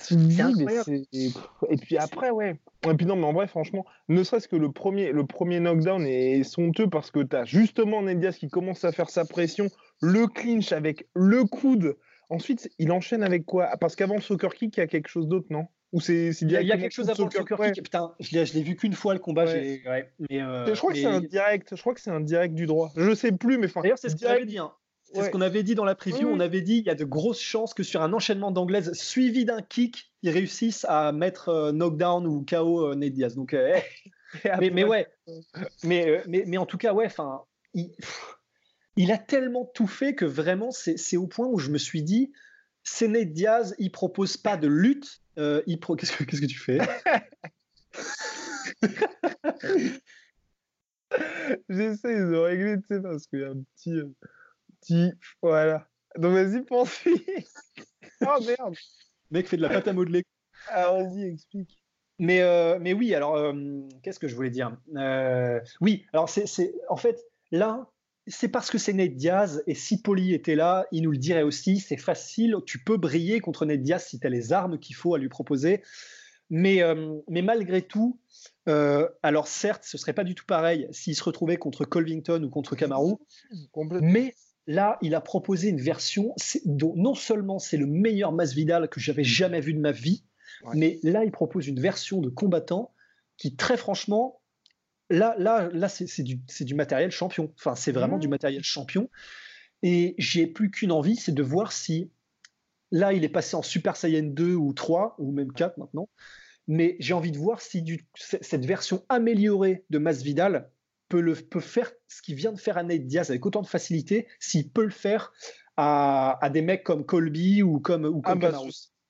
incroyable. 0.41 1.03
Et 1.13 1.77
puis 1.81 1.97
après, 1.97 2.31
ouais. 2.31 2.59
Et 2.89 2.95
puis 2.95 3.07
non, 3.07 3.17
mais 3.17 3.27
en 3.27 3.33
vrai, 3.33 3.47
franchement, 3.47 3.85
ne 4.09 4.23
serait-ce 4.25 4.49
que 4.49 4.57
le 4.57 4.73
premier, 4.73 5.13
le 5.13 5.25
premier 5.25 5.61
knockdown 5.61 6.05
est 6.05 6.43
somptueux 6.43 6.89
parce 6.89 7.11
que 7.11 7.21
tu 7.21 7.37
as 7.37 7.45
justement 7.45 8.03
Nedias 8.03 8.33
qui 8.33 8.49
commence 8.49 8.85
à 8.85 8.91
faire 8.91 9.11
sa 9.11 9.25
pression, 9.25 9.69
le 10.01 10.27
clinch 10.27 10.73
avec 10.73 11.07
le 11.15 11.45
coude. 11.45 11.97
Ensuite, 12.29 12.71
il 12.79 12.91
enchaîne 12.91 13.23
avec 13.23 13.45
quoi? 13.45 13.77
Parce 13.81 13.95
qu'avant 13.95 14.17
le 14.17 14.21
soccer 14.21 14.55
kick, 14.55 14.77
il 14.77 14.81
y 14.81 14.83
a 14.83 14.87
quelque 14.87 15.09
chose 15.09 15.29
d'autre, 15.29 15.47
non? 15.51 15.67
Ou 15.93 16.01
c'est 16.01 16.31
il, 16.41 16.51
y 16.51 16.57
a, 16.57 16.79
quelque 16.79 16.91
chose 16.91 17.11
avant 17.11 17.27
le 17.27 17.31
soccer 17.31 17.59
kick? 17.59 17.85
Putain, 17.85 18.15
je 18.19 18.35
l'ai 18.55 18.63
vu 18.63 18.75
qu'une 18.77 18.95
fois 18.95 19.13
le 19.13 19.21
combat. 19.21 19.45
Mais, 19.45 19.83
euh, 20.33 20.75
je 20.75 20.79
crois 20.79 20.93
que 20.93 20.99
c'est 20.99 21.05
un 21.05 21.21
direct. 21.21 21.77
Je 21.77 21.81
crois 21.81 21.93
que 21.93 22.01
c'est 22.01 22.11
un 22.11 22.21
direct 22.21 22.55
du 22.55 22.65
droit. 22.67 22.91
Je 22.97 23.15
sais 23.15 23.31
plus, 23.31 23.59
mais 23.59 23.69
D'ailleurs, 23.69 23.99
c'est 23.99 24.09
ce 24.09 24.17
qu'il 24.17 24.27
avait 24.27 24.47
dit. 24.47 24.59
Hein. 24.59 24.73
C'est 25.15 25.25
ce 25.25 25.31
qu'on 25.31 25.41
avait 25.41 25.63
dit 25.63 25.75
dans 25.75 25.85
la 25.85 25.95
preview. 25.95 26.29
On 26.29 26.41
avait 26.41 26.63
dit 26.63 26.79
il 26.79 26.85
y 26.85 26.91
a 26.91 26.95
de 26.95 27.05
grosses 27.05 27.41
chances 27.41 27.75
que 27.75 27.83
sur 27.83 28.03
un 28.03 28.13
enchaînement 28.13 28.51
d'anglaises 28.51 28.93
suivi 28.95 29.45
d'un 29.45 29.63
kick, 29.63 30.13
ils 30.23 30.31
réussissent 30.31 30.87
à 30.89 31.13
mettre 31.13 31.49
euh, 31.49 31.73
knockdown 31.73 32.27
ou 32.27 32.45
KO 32.49 32.91
euh, 32.91 32.95
Ned 32.95 33.13
Diaz. 33.13 33.35
Donc, 33.35 33.55
euh, 33.55 33.79
mais, 34.61 34.85
ouais, 34.85 35.09
mais, 35.85 36.23
mais, 36.27 36.59
en 36.59 36.67
tout 36.67 36.79
cas, 36.79 36.95
ouais, 36.95 37.07
enfin, 37.07 37.43
il, 37.75 39.13
a 39.13 39.19
tellement 39.19 39.71
tout 39.75 39.87
fait 39.87 40.15
que 40.15 40.25
vraiment, 40.25 40.71
c'est 40.71 41.17
au 41.17 41.27
point 41.27 41.47
où 41.47 41.59
je 41.59 41.71
me 41.71 41.79
suis 41.79 42.03
dit, 42.03 42.33
c'est 42.83 43.09
Ned 43.09 43.33
Diaz, 43.33 43.75
il 43.79 43.93
propose 43.93 44.37
pas 44.37 44.57
de 44.57 44.69
lutte. 44.69 45.21
il 45.37 45.79
pro... 45.81 45.97
Qu'est-ce 45.97 46.17
que, 46.17 46.25
que 46.25 46.47
tu 46.47 46.59
fais? 46.59 46.79
J'essaie 51.69 52.19
de 52.19 52.35
régler, 52.35 52.79
tu 52.79 52.87
sais, 52.89 53.03
parce 53.03 53.27
qu'il 53.27 53.41
y 53.41 53.45
a 53.45 53.51
un 53.51 53.63
petit 53.77 54.01
voilà. 55.43 55.89
Donc 56.19 56.33
vas-y, 56.33 56.63
poursuis. 56.63 57.25
oh 58.21 58.39
merde. 58.47 58.75
mec 59.31 59.49
fait 59.49 59.57
de 59.57 59.63
la 59.63 59.69
pâte 59.69 59.89
à 59.89 59.93
modeler. 59.93 60.25
Ah, 60.69 60.93
vas-y, 60.93 61.25
explique. 61.25 61.83
Mais, 62.19 62.41
euh, 62.43 62.79
mais 62.81 62.93
oui, 62.93 63.15
alors, 63.15 63.37
euh, 63.37 63.53
qu'est-ce 64.03 64.21
que 64.21 64.29
je 64.29 64.37
voulais 64.37 64.51
dire? 64.51 64.77
Euh, 64.97 65.59
Oui, 65.81 66.07
alors, 66.13 66.29
c'est 66.29 66.75
en 66.89 66.97
fait, 66.97 67.21
là, 67.51 67.91
c'est 68.29 68.49
parce 68.49 68.71
que 68.71 68.79
c'est 68.79 68.93
Ned 68.93 69.17
Diaz, 69.17 69.63
et 69.67 69.75
si 69.75 70.01
Poli 70.01 70.33
était 70.33 70.55
là, 70.55 70.87
il 70.93 71.03
nous 71.03 71.11
le 71.11 71.19
dirait 71.19 71.43
aussi, 71.43 71.81
c'est 71.81 71.97
facile, 71.97 72.55
tu 72.65 72.79
peux 72.79 72.97
briller 72.97 73.41
contre 73.41 73.67
Ned 73.67 73.83
Diaz 73.83 74.05
si 74.05 74.21
tu 74.21 74.27
as 74.27 74.31
les 74.31 74.53
armes 74.53 74.79
qu'il 74.79 74.95
faut 74.95 75.15
à 75.15 75.19
lui 75.19 75.29
proposer. 75.29 75.83
Mais, 76.49 76.83
mais 77.29 77.41
malgré 77.41 77.81
tout, 77.81 78.21
alors 78.67 79.49
certes, 79.49 79.85
ce 79.85 79.97
serait 79.97 80.13
pas 80.13 80.23
du 80.23 80.35
tout 80.35 80.45
pareil 80.47 80.87
s'il 80.93 81.17
se 81.17 81.25
retrouvait 81.25 81.57
contre 81.57 81.87
Colvington 81.87 82.43
ou 82.45 82.51
contre 82.51 82.77
Kamaru, 82.77 83.15
mais 84.03 84.35
Là, 84.67 84.99
il 85.03 85.15
a 85.15 85.21
proposé 85.21 85.69
une 85.69 85.81
version 85.81 86.35
dont 86.65 86.95
non 86.97 87.15
seulement 87.15 87.59
c'est 87.59 87.77
le 87.77 87.87
meilleur 87.87 88.33
Masvidal 88.33 88.89
que 88.89 89.01
j'avais 89.01 89.25
jamais 89.25 89.61
vu 89.61 89.75
de 89.75 89.81
ma 89.81 89.93
vie, 89.93 90.25
mais 90.75 91.01
là, 91.03 91.25
il 91.25 91.33
propose 91.33 91.67
une 91.67 91.81
version 91.81 92.21
de 92.21 92.29
combattant 92.29 92.95
qui, 93.37 93.57
très 93.57 93.77
franchement, 93.77 94.41
là, 95.11 95.35
là, 95.39 95.69
là 95.73 95.89
c'est 95.89 96.23
du, 96.23 96.41
du, 96.61 96.75
matériel 96.75 97.11
champion. 97.11 97.53
Enfin, 97.59 97.75
c'est 97.75 97.93
vraiment 97.93 98.19
du 98.19 98.29
mmh. 98.29 98.31
matériel 98.31 98.63
champion. 98.63 99.11
Et 99.83 100.15
j'ai 100.19 100.47
plus 100.47 100.71
qu'une 100.71 100.93
envie, 100.93 101.17
c'est 101.17 101.33
de 101.33 101.43
voir 101.43 101.73
si 101.73 102.11
là, 102.91 103.13
il 103.13 103.25
est 103.25 103.29
passé 103.29 103.57
en 103.57 103.63
Super 103.63 103.97
Saiyan 103.97 104.23
2 104.23 104.55
ou 104.55 104.73
3, 104.73 105.17
ou 105.19 105.33
même 105.33 105.53
4 105.53 105.79
maintenant. 105.79 106.09
Mais 106.69 106.97
j'ai 107.01 107.15
envie 107.15 107.33
de 107.33 107.39
voir 107.39 107.61
si 107.61 107.83
du, 107.83 108.07
cette 108.15 108.65
version 108.65 109.05
améliorée 109.09 109.85
de 109.91 109.99
Masvidal 109.99 110.71
peut, 111.13 111.21
le, 111.21 111.35
peut 111.35 111.61
faire 111.61 111.93
ce 112.09 112.23
qu'il 112.23 112.37
vient 112.37 112.53
de 112.53 112.59
faire 112.59 112.79
à 112.79 112.83
Nate 112.83 113.05
Diaz 113.05 113.29
avec 113.29 113.45
autant 113.45 113.61
de 113.61 113.67
facilité, 113.67 114.27
s'il 114.41 114.71
peut 114.71 114.85
le 114.85 114.91
faire 114.91 115.31
à, 115.77 116.39
à, 116.41 116.49
des 116.49 116.63
mecs 116.63 116.85
comme 116.85 117.05
Colby 117.05 117.63
ou 117.63 117.81
comme, 117.81 118.07
ou 118.07 118.23
comme 118.23 118.43
ah 118.43 118.53
bah, 118.53 118.59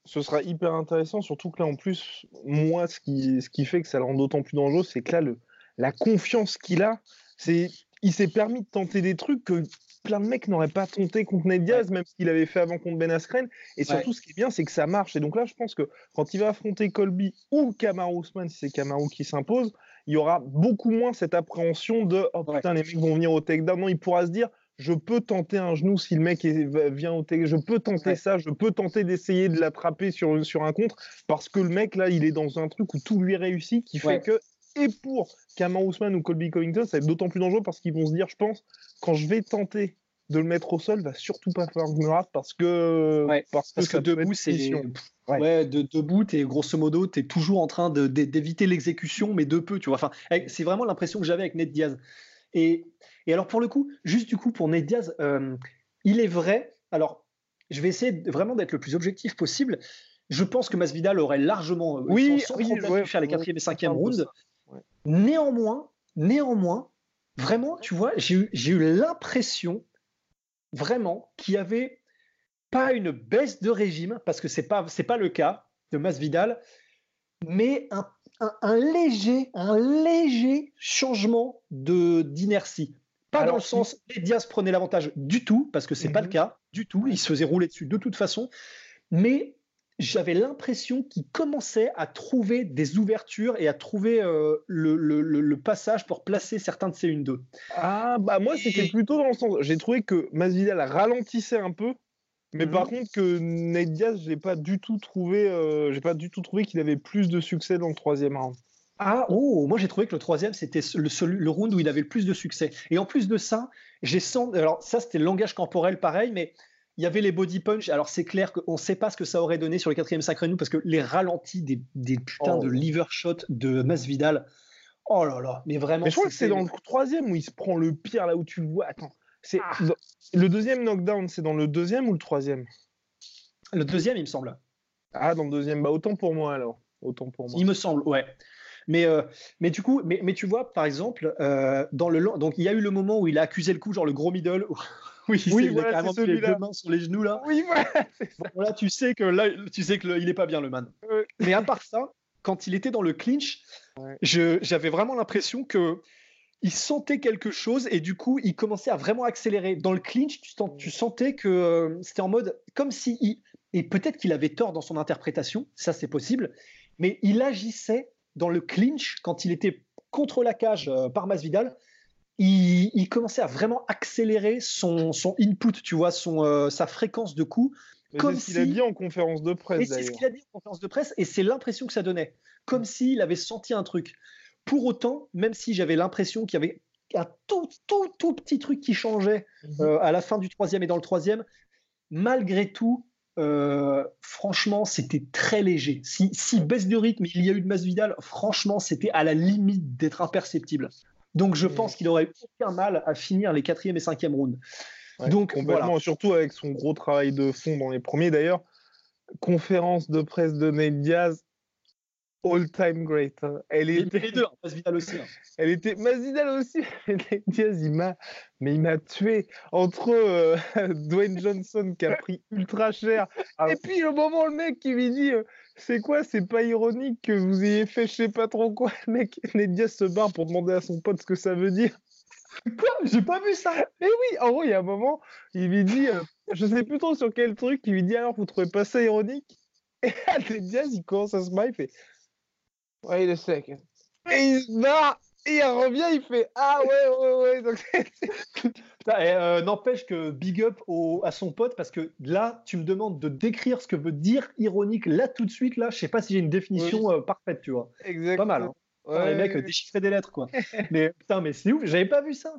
ce, 0.04 0.20
sera 0.20 0.42
hyper 0.42 0.74
intéressant, 0.74 1.20
surtout 1.20 1.52
que 1.52 1.62
là, 1.62 1.68
en 1.68 1.76
plus, 1.76 2.26
moi, 2.44 2.88
ce 2.88 2.98
qui, 2.98 3.40
ce 3.40 3.48
qui 3.48 3.64
fait 3.64 3.82
que 3.82 3.88
ça 3.88 3.98
le 3.98 4.04
rend 4.04 4.14
d'autant 4.14 4.42
plus 4.42 4.56
dangereux, 4.56 4.82
c'est 4.82 5.02
que 5.02 5.12
là, 5.12 5.20
le, 5.20 5.38
la 5.78 5.92
confiance 5.92 6.58
qu'il 6.58 6.82
a, 6.82 7.00
c'est 7.36 7.70
il 8.02 8.12
s'est 8.12 8.26
permis 8.26 8.62
de 8.62 8.66
tenter 8.66 9.00
des 9.00 9.14
trucs 9.14 9.44
que 9.44 9.62
plein 10.02 10.18
de 10.18 10.26
mecs 10.26 10.48
n'auraient 10.48 10.66
pas 10.66 10.88
tenté 10.88 11.24
contre 11.24 11.46
Ned 11.46 11.64
Diaz, 11.64 11.88
même 11.90 12.02
ce 12.04 12.16
qu'il 12.16 12.28
avait 12.28 12.46
fait 12.46 12.58
avant 12.58 12.78
contre 12.78 12.98
Ben 12.98 13.12
Askren. 13.12 13.48
Et 13.76 13.84
surtout, 13.84 14.12
ce 14.12 14.20
qui 14.20 14.30
est 14.30 14.34
bien, 14.34 14.50
c'est 14.50 14.64
que 14.64 14.72
ça 14.72 14.88
marche. 14.88 15.14
Et 15.14 15.20
donc 15.20 15.36
là, 15.36 15.44
je 15.44 15.54
pense 15.54 15.76
que 15.76 15.88
quand 16.12 16.34
il 16.34 16.40
va 16.40 16.48
affronter 16.48 16.90
Colby 16.90 17.32
ou 17.52 17.72
Kamaru 17.72 18.22
Usman, 18.22 18.48
si 18.48 18.58
c'est 18.58 18.70
Kamaru 18.70 19.08
qui 19.08 19.22
s'impose, 19.22 19.72
il 20.06 20.14
y 20.14 20.16
aura 20.16 20.40
beaucoup 20.44 20.90
moins 20.90 21.12
cette 21.12 21.34
appréhension 21.34 22.04
de 22.04 22.28
oh 22.34 22.44
putain, 22.44 22.74
les 22.74 22.82
mecs 22.82 22.96
vont 22.96 23.14
venir 23.14 23.32
au 23.32 23.40
takedown. 23.40 23.80
Non, 23.80 23.88
il 23.88 23.98
pourra 23.98 24.26
se 24.26 24.32
dire 24.32 24.48
je 24.78 24.92
peux 24.92 25.20
tenter 25.20 25.58
un 25.58 25.74
genou 25.74 25.98
si 25.98 26.14
le 26.14 26.22
mec 26.22 26.44
vient 26.44 27.12
au 27.12 27.22
takedown. 27.22 27.46
Je 27.46 27.56
peux 27.56 27.78
tenter 27.78 28.16
ça, 28.16 28.38
je 28.38 28.50
peux 28.50 28.72
tenter 28.72 29.04
d'essayer 29.04 29.48
de 29.48 29.60
l'attraper 29.60 30.10
sur, 30.10 30.44
sur 30.44 30.64
un 30.64 30.72
contre 30.72 30.96
parce 31.26 31.48
que 31.48 31.60
le 31.60 31.68
mec 31.68 31.94
là, 31.94 32.08
il 32.08 32.24
est 32.24 32.32
dans 32.32 32.58
un 32.58 32.68
truc 32.68 32.92
où 32.94 32.98
tout 32.98 33.20
lui 33.20 33.36
réussit 33.36 33.84
qui 33.84 33.98
fait 33.98 34.20
que. 34.20 34.40
Et 34.74 34.88
pour 35.02 35.28
Kamar 35.56 35.84
Ousmane 35.84 36.14
ou 36.14 36.22
Colby 36.22 36.50
Covington, 36.50 36.86
ça 36.86 36.96
va 36.96 36.98
être 37.02 37.06
d'autant 37.06 37.28
plus 37.28 37.40
dangereux 37.40 37.62
parce 37.62 37.78
qu'ils 37.78 37.92
vont 37.92 38.06
se 38.06 38.14
dire, 38.14 38.26
je 38.30 38.36
pense, 38.36 38.64
quand 39.02 39.12
je 39.12 39.26
vais 39.28 39.42
tenter 39.42 39.98
de 40.30 40.38
le 40.38 40.44
mettre 40.44 40.72
au 40.72 40.78
sol, 40.78 41.02
va 41.02 41.12
surtout 41.12 41.50
pas 41.52 41.66
falloir 41.66 41.92
que 41.92 42.00
je 42.00 42.06
me 42.06 42.10
rate 42.10 42.30
parce 42.32 42.54
que 42.54 43.26
parce, 43.52 43.72
que, 43.72 43.98
debout 43.98 44.32
c'est 44.32 44.72
Ouais. 45.40 45.66
de, 45.66 45.82
debout, 45.82 46.24
es, 46.34 46.42
grosso 46.44 46.76
modo, 46.78 47.06
tu 47.06 47.20
es 47.20 47.22
toujours 47.24 47.60
en 47.60 47.66
train 47.66 47.90
d'éviter 47.90 48.66
l'exécution, 48.66 49.34
mais 49.34 49.44
de 49.44 49.58
peu, 49.58 49.78
tu 49.78 49.90
vois. 49.90 49.96
Enfin, 49.96 50.10
c'est 50.46 50.64
vraiment 50.64 50.84
l'impression 50.84 51.20
que 51.20 51.26
j'avais 51.26 51.42
avec 51.42 51.54
Ned 51.54 51.72
Diaz. 51.72 51.98
Et, 52.54 52.86
et, 53.26 53.32
alors, 53.32 53.46
pour 53.46 53.60
le 53.60 53.68
coup, 53.68 53.90
juste 54.04 54.28
du 54.28 54.36
coup, 54.36 54.52
pour 54.52 54.68
Ned 54.68 54.86
Diaz, 54.86 55.14
euh, 55.20 55.56
il 56.04 56.20
est 56.20 56.26
vrai. 56.26 56.76
Alors, 56.90 57.24
je 57.70 57.80
vais 57.80 57.88
essayer 57.88 58.22
vraiment 58.28 58.54
d'être 58.54 58.72
le 58.72 58.78
plus 58.78 58.94
objectif 58.94 59.34
possible. 59.34 59.78
Je 60.30 60.44
pense 60.44 60.68
que 60.68 60.76
Masvidal 60.76 61.18
aurait 61.18 61.38
largement 61.38 61.98
euh, 61.98 62.04
oui, 62.06 62.40
sans, 62.40 62.56
oui, 62.56 62.72
pu 62.74 63.06
faire 63.06 63.20
les 63.20 63.28
quatrième 63.28 63.56
et 63.56 63.60
cinquième 63.60 63.92
rounds. 63.92 64.24
Néanmoins, 65.04 65.90
néanmoins, 66.16 66.88
vraiment, 67.36 67.76
tu 67.78 67.94
vois, 67.94 68.12
j'ai 68.16 68.34
eu, 68.34 68.50
eu 68.52 68.96
l'impression 68.96 69.84
vraiment 70.72 71.32
qu'il 71.36 71.54
y 71.54 71.56
avait 71.56 72.01
pas 72.72 72.92
une 72.94 73.12
baisse 73.12 73.62
de 73.62 73.70
régime, 73.70 74.18
parce 74.24 74.40
que 74.40 74.48
ce 74.48 74.60
n'est 74.60 74.66
pas, 74.66 74.84
pas 75.06 75.16
le 75.16 75.28
cas 75.28 75.66
de 75.92 75.98
Masvidal, 75.98 76.58
mais 77.46 77.86
un, 77.90 78.08
un, 78.40 78.76
léger, 78.76 79.50
un 79.54 79.78
léger 79.78 80.72
changement 80.76 81.62
de, 81.70 82.22
d'inertie. 82.22 82.96
Pas 83.30 83.44
dans 83.44 83.54
le 83.54 83.60
sens 83.60 83.96
que 84.08 84.20
Diaz 84.20 84.46
prenait 84.46 84.72
l'avantage 84.72 85.12
du 85.16 85.44
tout, 85.44 85.70
parce 85.72 85.86
que 85.86 85.94
c'est 85.94 86.08
n'est 86.08 86.12
pas 86.12 86.20
le 86.20 86.26
mhm. 86.26 86.32
cas 86.32 86.58
du 86.72 86.86
tout. 86.86 87.06
Il 87.06 87.18
se 87.18 87.26
faisait 87.26 87.44
rouler 87.44 87.66
dessus 87.66 87.86
de 87.86 87.96
toute 87.96 88.16
façon. 88.16 88.50
Mais 89.10 89.54
j'avais 89.98 90.34
l'impression 90.34 91.02
qu'il 91.02 91.24
commençait 91.28 91.90
à 91.96 92.06
trouver 92.06 92.64
des 92.64 92.98
ouvertures 92.98 93.54
et 93.58 93.68
à 93.68 93.74
trouver 93.74 94.22
euh, 94.22 94.56
le, 94.66 94.96
le, 94.96 95.20
le, 95.22 95.60
passage 95.60 96.06
pour 96.06 96.24
placer 96.24 96.58
certains 96.58 96.88
de 96.88 96.94
ses 96.94 97.08
1-2. 97.08 97.38
Ah, 97.76 98.16
bah 98.18 98.38
moi, 98.38 98.56
c'était 98.56 98.88
plutôt 98.88 99.18
dans 99.18 99.28
le 99.28 99.34
sens. 99.34 99.56
J'ai 99.60 99.76
trouvé 99.76 100.02
que 100.02 100.28
Masvidal 100.32 100.80
ralentissait 100.80 101.58
un 101.58 101.72
peu, 101.72 101.94
mais 102.52 102.66
par 102.66 102.86
mhm. 102.86 102.98
contre, 102.98 103.12
que 103.12 103.38
Nate 103.38 103.92
Diaz, 103.92 104.20
j'ai 104.24 104.36
pas 104.36 104.56
du 104.56 104.78
tout 104.78 104.98
trouvé, 104.98 105.48
euh, 105.48 105.92
j'ai 105.92 106.00
pas 106.00 106.14
du 106.14 106.30
tout 106.30 106.42
trouvé 106.42 106.64
qu'il 106.64 106.80
avait 106.80 106.96
plus 106.96 107.28
de 107.28 107.40
succès 107.40 107.78
dans 107.78 107.88
le 107.88 107.94
troisième 107.94 108.36
round. 108.36 108.54
Ah, 108.98 109.26
oh, 109.30 109.66
moi 109.66 109.78
j'ai 109.78 109.88
trouvé 109.88 110.06
que 110.06 110.14
le 110.14 110.18
troisième, 110.18 110.52
c'était 110.52 110.80
le, 110.94 111.26
le, 111.26 111.50
round 111.50 111.74
où 111.74 111.80
il 111.80 111.88
avait 111.88 112.02
le 112.02 112.08
plus 112.08 112.26
de 112.26 112.34
succès. 112.34 112.70
Et 112.90 112.98
en 112.98 113.06
plus 113.06 113.26
de 113.26 113.36
ça, 113.36 113.70
j'ai 114.02 114.20
senti. 114.20 114.58
Alors, 114.58 114.82
ça, 114.82 115.00
c'était 115.00 115.18
le 115.18 115.24
langage 115.24 115.54
corporel 115.54 115.98
pareil, 115.98 116.30
mais 116.30 116.52
il 116.98 117.04
y 117.04 117.06
avait 117.06 117.22
les 117.22 117.32
body 117.32 117.60
punch. 117.60 117.88
Alors, 117.88 118.08
c'est 118.08 118.24
clair 118.24 118.52
qu'on 118.52 118.72
ne 118.72 118.78
sait 118.78 118.94
pas 118.94 119.10
ce 119.10 119.16
que 119.16 119.24
ça 119.24 119.42
aurait 119.42 119.58
donné 119.58 119.78
sur 119.78 119.90
le 119.90 119.96
quatrième 119.96 120.22
sacré 120.22 120.46
nous 120.46 120.56
parce 120.56 120.68
que 120.68 120.80
les 120.84 121.02
ralentis 121.02 121.62
des, 121.62 121.82
des 121.94 122.16
putains 122.16 122.58
de 122.58 122.68
oh. 122.68 122.70
liver 122.70 123.04
shot 123.08 123.38
de 123.48 123.82
Masvidal. 123.82 124.46
Oh 125.06 125.24
là 125.24 125.40
là, 125.40 125.62
mais 125.66 125.78
vraiment. 125.78 126.04
Mais 126.04 126.10
je 126.10 126.16
crois 126.16 126.28
que 126.28 126.34
c'est 126.34 126.48
dans 126.48 126.60
le 126.60 126.68
troisième 126.84 127.30
où 127.30 127.34
il 127.34 127.42
se 127.42 127.50
prend 127.50 127.76
le 127.76 127.94
pire, 127.94 128.26
là 128.26 128.36
où 128.36 128.44
tu 128.44 128.60
le 128.60 128.68
vois. 128.68 128.86
Attends, 128.86 129.10
c'est 129.42 129.60
ah. 129.62 129.76
le 130.34 130.48
deuxième 130.48 130.84
knockdown, 130.84 131.28
c'est 131.28 131.42
dans 131.42 131.54
le 131.54 131.66
deuxième 131.66 132.08
ou 132.08 132.12
le 132.12 132.18
troisième? 132.18 132.64
Le 133.72 133.84
deuxième, 133.84 134.16
il 134.16 134.22
me 134.22 134.26
semble. 134.26 134.56
Ah, 135.12 135.34
dans 135.34 135.44
le 135.44 135.50
deuxième. 135.50 135.82
Bah, 135.82 135.90
autant 135.90 136.16
pour 136.16 136.34
moi 136.34 136.54
alors. 136.54 136.80
Autant 137.00 137.30
pour 137.30 137.50
moi. 137.50 137.58
Il 137.58 137.66
me 137.66 137.74
semble, 137.74 138.02
ouais. 138.02 138.24
Mais, 138.88 139.04
euh, 139.04 139.22
mais 139.60 139.70
du 139.70 139.82
coup, 139.82 140.00
mais, 140.04 140.20
mais, 140.22 140.34
tu 140.34 140.46
vois, 140.46 140.72
par 140.72 140.84
exemple, 140.84 141.34
euh, 141.40 141.86
dans 141.92 142.08
le 142.08 142.20
donc 142.38 142.54
il 142.58 142.64
y 142.64 142.68
a 142.68 142.72
eu 142.72 142.80
le 142.80 142.90
moment 142.90 143.20
où 143.20 143.28
il 143.28 143.38
a 143.38 143.42
accusé 143.42 143.72
le 143.72 143.78
coup, 143.78 143.92
genre 143.92 144.06
le 144.06 144.12
gros 144.12 144.30
middle. 144.30 144.66
oui, 145.28 145.42
oui 145.52 145.68
il 145.70 145.78
a 145.78 145.90
carrément 145.90 146.12
les 146.16 146.40
deux 146.40 146.56
mains 146.56 146.72
sur 146.72 146.90
les 146.90 147.00
genoux 147.00 147.22
là. 147.22 147.40
Oui, 147.46 147.62
voilà. 147.66 147.88
Bon, 148.54 148.62
là, 148.62 148.72
tu 148.72 148.88
sais 148.88 149.14
que 149.14 149.24
là, 149.24 149.48
tu 149.72 149.82
sais 149.82 149.98
que 149.98 150.18
il 150.18 150.28
est 150.28 150.34
pas 150.34 150.46
bien 150.46 150.60
le 150.60 150.70
man. 150.70 150.90
Mais 151.38 151.52
à 151.54 151.62
part 151.62 151.82
ça, 151.82 152.12
quand 152.42 152.66
il 152.66 152.74
était 152.74 152.90
dans 152.90 153.02
le 153.02 153.12
clinch, 153.12 153.62
j'avais 154.20 154.90
vraiment 154.90 155.14
l'impression 155.14 155.64
que 155.64 156.00
il 156.62 156.70
sentait 156.70 157.18
quelque 157.18 157.50
chose 157.50 157.88
et 157.90 158.00
du 158.00 158.14
coup, 158.14 158.38
il 158.42 158.54
commençait 158.54 158.90
à 158.90 158.96
vraiment 158.96 159.24
accélérer. 159.24 159.76
Dans 159.76 159.92
le 159.92 160.00
clinch, 160.00 160.40
tu, 160.40 160.54
tu 160.78 160.90
sentais 160.90 161.34
que 161.34 161.48
euh, 161.48 162.02
c'était 162.02 162.22
en 162.22 162.28
mode 162.28 162.58
comme 162.74 162.92
si 162.92 163.18
il, 163.20 163.40
et 163.72 163.82
peut-être 163.82 164.16
qu'il 164.16 164.32
avait 164.32 164.50
tort 164.50 164.72
dans 164.72 164.80
son 164.80 164.96
interprétation, 164.96 165.66
ça 165.74 165.92
c'est 165.92 166.08
possible, 166.08 166.52
mais 166.98 167.18
il 167.22 167.42
agissait 167.42 168.10
dans 168.36 168.48
le 168.48 168.60
clinch, 168.60 169.18
quand 169.22 169.44
il 169.44 169.50
était 169.52 169.82
contre 170.10 170.44
la 170.44 170.54
cage 170.54 170.88
euh, 170.88 171.08
par 171.08 171.26
Masvidal, 171.26 171.76
il, 172.38 172.90
il, 172.94 173.08
commençait 173.08 173.42
à 173.42 173.46
vraiment 173.46 173.84
accélérer 173.88 174.58
son, 174.60 175.12
son 175.12 175.34
input, 175.38 175.72
tu 175.82 175.94
vois, 175.94 176.10
son, 176.10 176.44
euh, 176.44 176.70
sa 176.70 176.86
fréquence 176.86 177.34
de 177.34 177.42
coup. 177.42 177.74
Comme 178.18 178.36
c'est 178.36 178.40
ce 178.40 178.46
qu'il 178.46 178.58
a 178.58 178.66
dit 178.66 178.80
en 178.80 178.92
conférence 178.92 179.42
de 179.42 179.52
presse. 179.54 179.88
C'est 179.88 180.02
ce 180.02 180.10
qu'il 180.10 180.24
a 180.24 180.30
dit 180.30 180.42
en 180.52 180.58
conférence 180.58 180.80
de 180.80 180.86
presse, 180.86 181.14
et 181.16 181.24
c'est 181.24 181.42
l'impression 181.42 181.86
que 181.86 181.92
ça 181.92 182.02
donnait, 182.02 182.36
comme 182.66 182.84
s'il 182.84 183.20
avait 183.20 183.36
senti 183.36 183.74
un 183.74 183.82
truc. 183.82 184.14
Pour 184.64 184.84
autant, 184.84 185.28
même 185.34 185.54
si 185.54 185.74
j'avais 185.74 185.96
l'impression 185.96 186.46
qu'il 186.46 186.60
y 186.60 186.64
avait 186.64 186.80
un 187.14 187.26
tout, 187.46 187.68
tout, 187.86 188.08
tout 188.18 188.34
petit 188.34 188.58
truc 188.58 188.80
qui 188.80 188.94
changeait 188.94 189.46
mhm. 189.64 189.80
euh, 189.80 189.98
à 190.00 190.12
la 190.12 190.20
fin 190.20 190.38
du 190.38 190.48
troisième 190.48 190.82
et 190.82 190.86
dans 190.86 190.96
le 190.96 191.02
troisième, 191.02 191.44
malgré 192.10 192.72
tout, 192.72 193.06
euh, 193.38 194.04
franchement, 194.20 194.84
c'était 194.84 195.24
très 195.32 195.62
léger. 195.62 196.00
Si, 196.04 196.30
si, 196.32 196.60
baisse 196.60 196.86
de 196.86 196.96
rythme 196.96 197.24
il 197.24 197.44
y 197.44 197.50
a 197.50 197.52
eu 197.52 197.60
de 197.60 197.66
Masvidal, 197.66 198.14
franchement, 198.20 198.78
c'était 198.78 199.10
à 199.10 199.24
la 199.24 199.34
limite 199.34 199.96
d'être 199.96 200.20
imperceptible. 200.20 200.90
Donc, 201.34 201.54
je 201.54 201.66
pense 201.66 201.96
qu'il 201.96 202.08
aurait 202.08 202.30
aucun 202.42 202.72
mal 202.72 203.02
à 203.06 203.14
finir 203.14 203.54
les 203.54 203.62
quatrième 203.62 203.96
et 203.96 204.00
cinquième 204.00 204.34
rounds. 204.34 204.58
Donc, 205.28 205.54
complètement, 205.54 205.98
surtout 205.98 206.34
avec 206.34 206.52
son 206.52 206.70
gros 206.70 206.92
travail 206.92 207.32
de 207.32 207.52
fond 207.52 207.78
dans 207.78 207.90
les 207.90 208.00
premiers. 208.00 208.30
D'ailleurs, 208.30 208.60
conférence 209.40 210.10
de 210.10 210.20
presse 210.20 210.54
de 210.54 210.70
Nate 210.70 211.00
Diaz, 211.00 211.42
all-time 212.44 213.04
great. 213.04 213.34
Hein. 213.42 213.60
Elle 213.68 213.90
était... 213.90 214.18
Les 214.18 214.32
deux, 214.32 214.44
hein, 214.44 214.50
Masvidal 214.62 214.96
aussi. 214.96 215.16
Hein. 215.16 215.24
Elle 215.58 215.70
était 215.70 215.94
Masvidal 215.94 216.48
aussi. 216.48 216.82
Diaz, 217.46 217.80
il 217.82 217.92
m'a, 217.92 218.16
mais 218.60 218.74
il 218.74 218.80
m'a 218.80 218.98
tué 218.98 219.46
entre 219.70 220.10
euh, 220.10 220.56
Dwayne 220.94 221.38
Johnson 221.38 221.94
qui 221.98 222.06
a 222.06 222.16
pris 222.16 222.42
ultra 222.50 222.92
cher. 222.92 223.26
Ah 223.58 223.70
et 223.70 223.76
puis 223.76 224.02
au 224.04 224.12
moment 224.12 224.46
le 224.46 224.54
mec 224.54 224.80
qui 224.80 224.92
lui 224.92 225.10
dit, 225.10 225.32
euh, 225.32 225.44
c'est 225.76 226.00
quoi, 226.00 226.24
c'est 226.24 226.46
pas 226.46 226.62
ironique 226.62 227.20
que 227.22 227.32
vous 227.32 227.64
ayez 227.64 227.86
fait 227.86 228.06
je 228.06 228.14
sais 228.14 228.28
pas 228.28 228.48
trop 228.48 228.72
quoi. 228.72 228.92
Le 229.06 229.12
mec, 229.12 229.40
Ned 229.54 229.72
Diaz 229.72 229.92
se 229.94 230.04
barre 230.04 230.32
pour 230.32 230.46
demander 230.46 230.74
à 230.74 230.80
son 230.80 231.00
pote 231.00 231.20
ce 231.20 231.26
que 231.26 231.34
ça 231.34 231.54
veut 231.54 231.70
dire. 231.70 231.98
Quoi? 232.64 232.90
J'ai 233.04 233.22
pas 233.22 233.40
vu 233.40 233.54
ça. 233.54 233.72
Mais 234.00 234.08
oui, 234.08 234.38
en 234.40 234.50
gros, 234.50 234.64
il 234.64 234.70
y 234.70 234.74
a 234.74 234.80
un 234.80 234.82
moment, 234.82 235.22
il 235.54 235.68
lui 235.68 235.84
dit, 235.84 236.08
euh, 236.08 236.20
je 236.52 236.66
sais 236.66 236.82
plus 236.82 236.98
trop 236.98 237.14
sur 237.14 237.32
quel 237.32 237.54
truc, 237.54 237.80
il 237.84 237.94
lui 237.94 238.02
dit 238.02 238.16
alors 238.16 238.34
vous 238.34 238.44
trouvez 238.44 238.68
pas 238.68 238.84
ça 238.84 239.00
ironique 239.00 239.58
Et 240.02 240.12
Ned 240.50 240.64
Diaz, 240.64 240.88
il 240.92 241.04
commence 241.04 241.34
à 241.34 241.42
se 241.42 241.50
marrer, 241.50 241.68
il 241.68 241.74
fait 241.74 241.90
Wait 243.02 243.30
a 243.30 243.36
second. 243.36 243.78
Et 244.30 244.38
il 244.38 244.60
se 244.60 244.80
bat, 244.80 245.18
et 245.46 245.56
il 245.56 245.62
revient, 245.64 246.04
il 246.12 246.22
fait 246.22 246.48
Ah 246.54 246.80
ouais, 246.82 247.60
ouais, 247.60 247.60
ouais. 247.60 248.04
Euh, 249.08 249.62
n'empêche 249.62 250.06
que 250.06 250.30
big 250.30 250.62
up 250.62 250.80
à 251.24 251.32
son 251.32 251.50
pote, 251.50 251.74
parce 251.76 251.90
que 251.90 252.12
là, 252.20 252.62
tu 252.66 252.76
me 252.76 252.84
demandes 252.84 253.18
de 253.18 253.28
décrire 253.28 253.80
ce 253.80 253.88
que 253.88 253.96
veut 253.96 254.12
dire 254.12 254.52
ironique, 254.58 255.06
là, 255.06 255.26
tout 255.26 255.44
de 255.44 255.50
suite, 255.50 255.76
là, 255.76 255.90
je 255.90 255.98
sais 255.98 256.06
pas 256.06 256.22
si 256.22 256.34
j'ai 256.34 256.38
une 256.38 256.50
définition 256.50 257.10
euh, 257.10 257.20
parfaite, 257.20 257.62
tu 257.62 257.72
vois. 257.72 257.90
Exactement. 258.04 258.36
Pas 258.36 258.60
mal. 258.60 258.70
Hein. 259.08 259.26
les 259.26 259.34
mecs 259.34 259.56
déchiffrer 259.56 260.00
des 260.00 260.10
lettres, 260.10 260.30
quoi. 260.30 260.46
mais 260.92 261.10
putain, 261.18 261.40
mais 261.40 261.52
c'est 261.52 261.72
ouf, 261.72 261.84
j'avais 261.84 262.06
pas 262.06 262.22
vu 262.22 262.32
ça. 262.32 262.54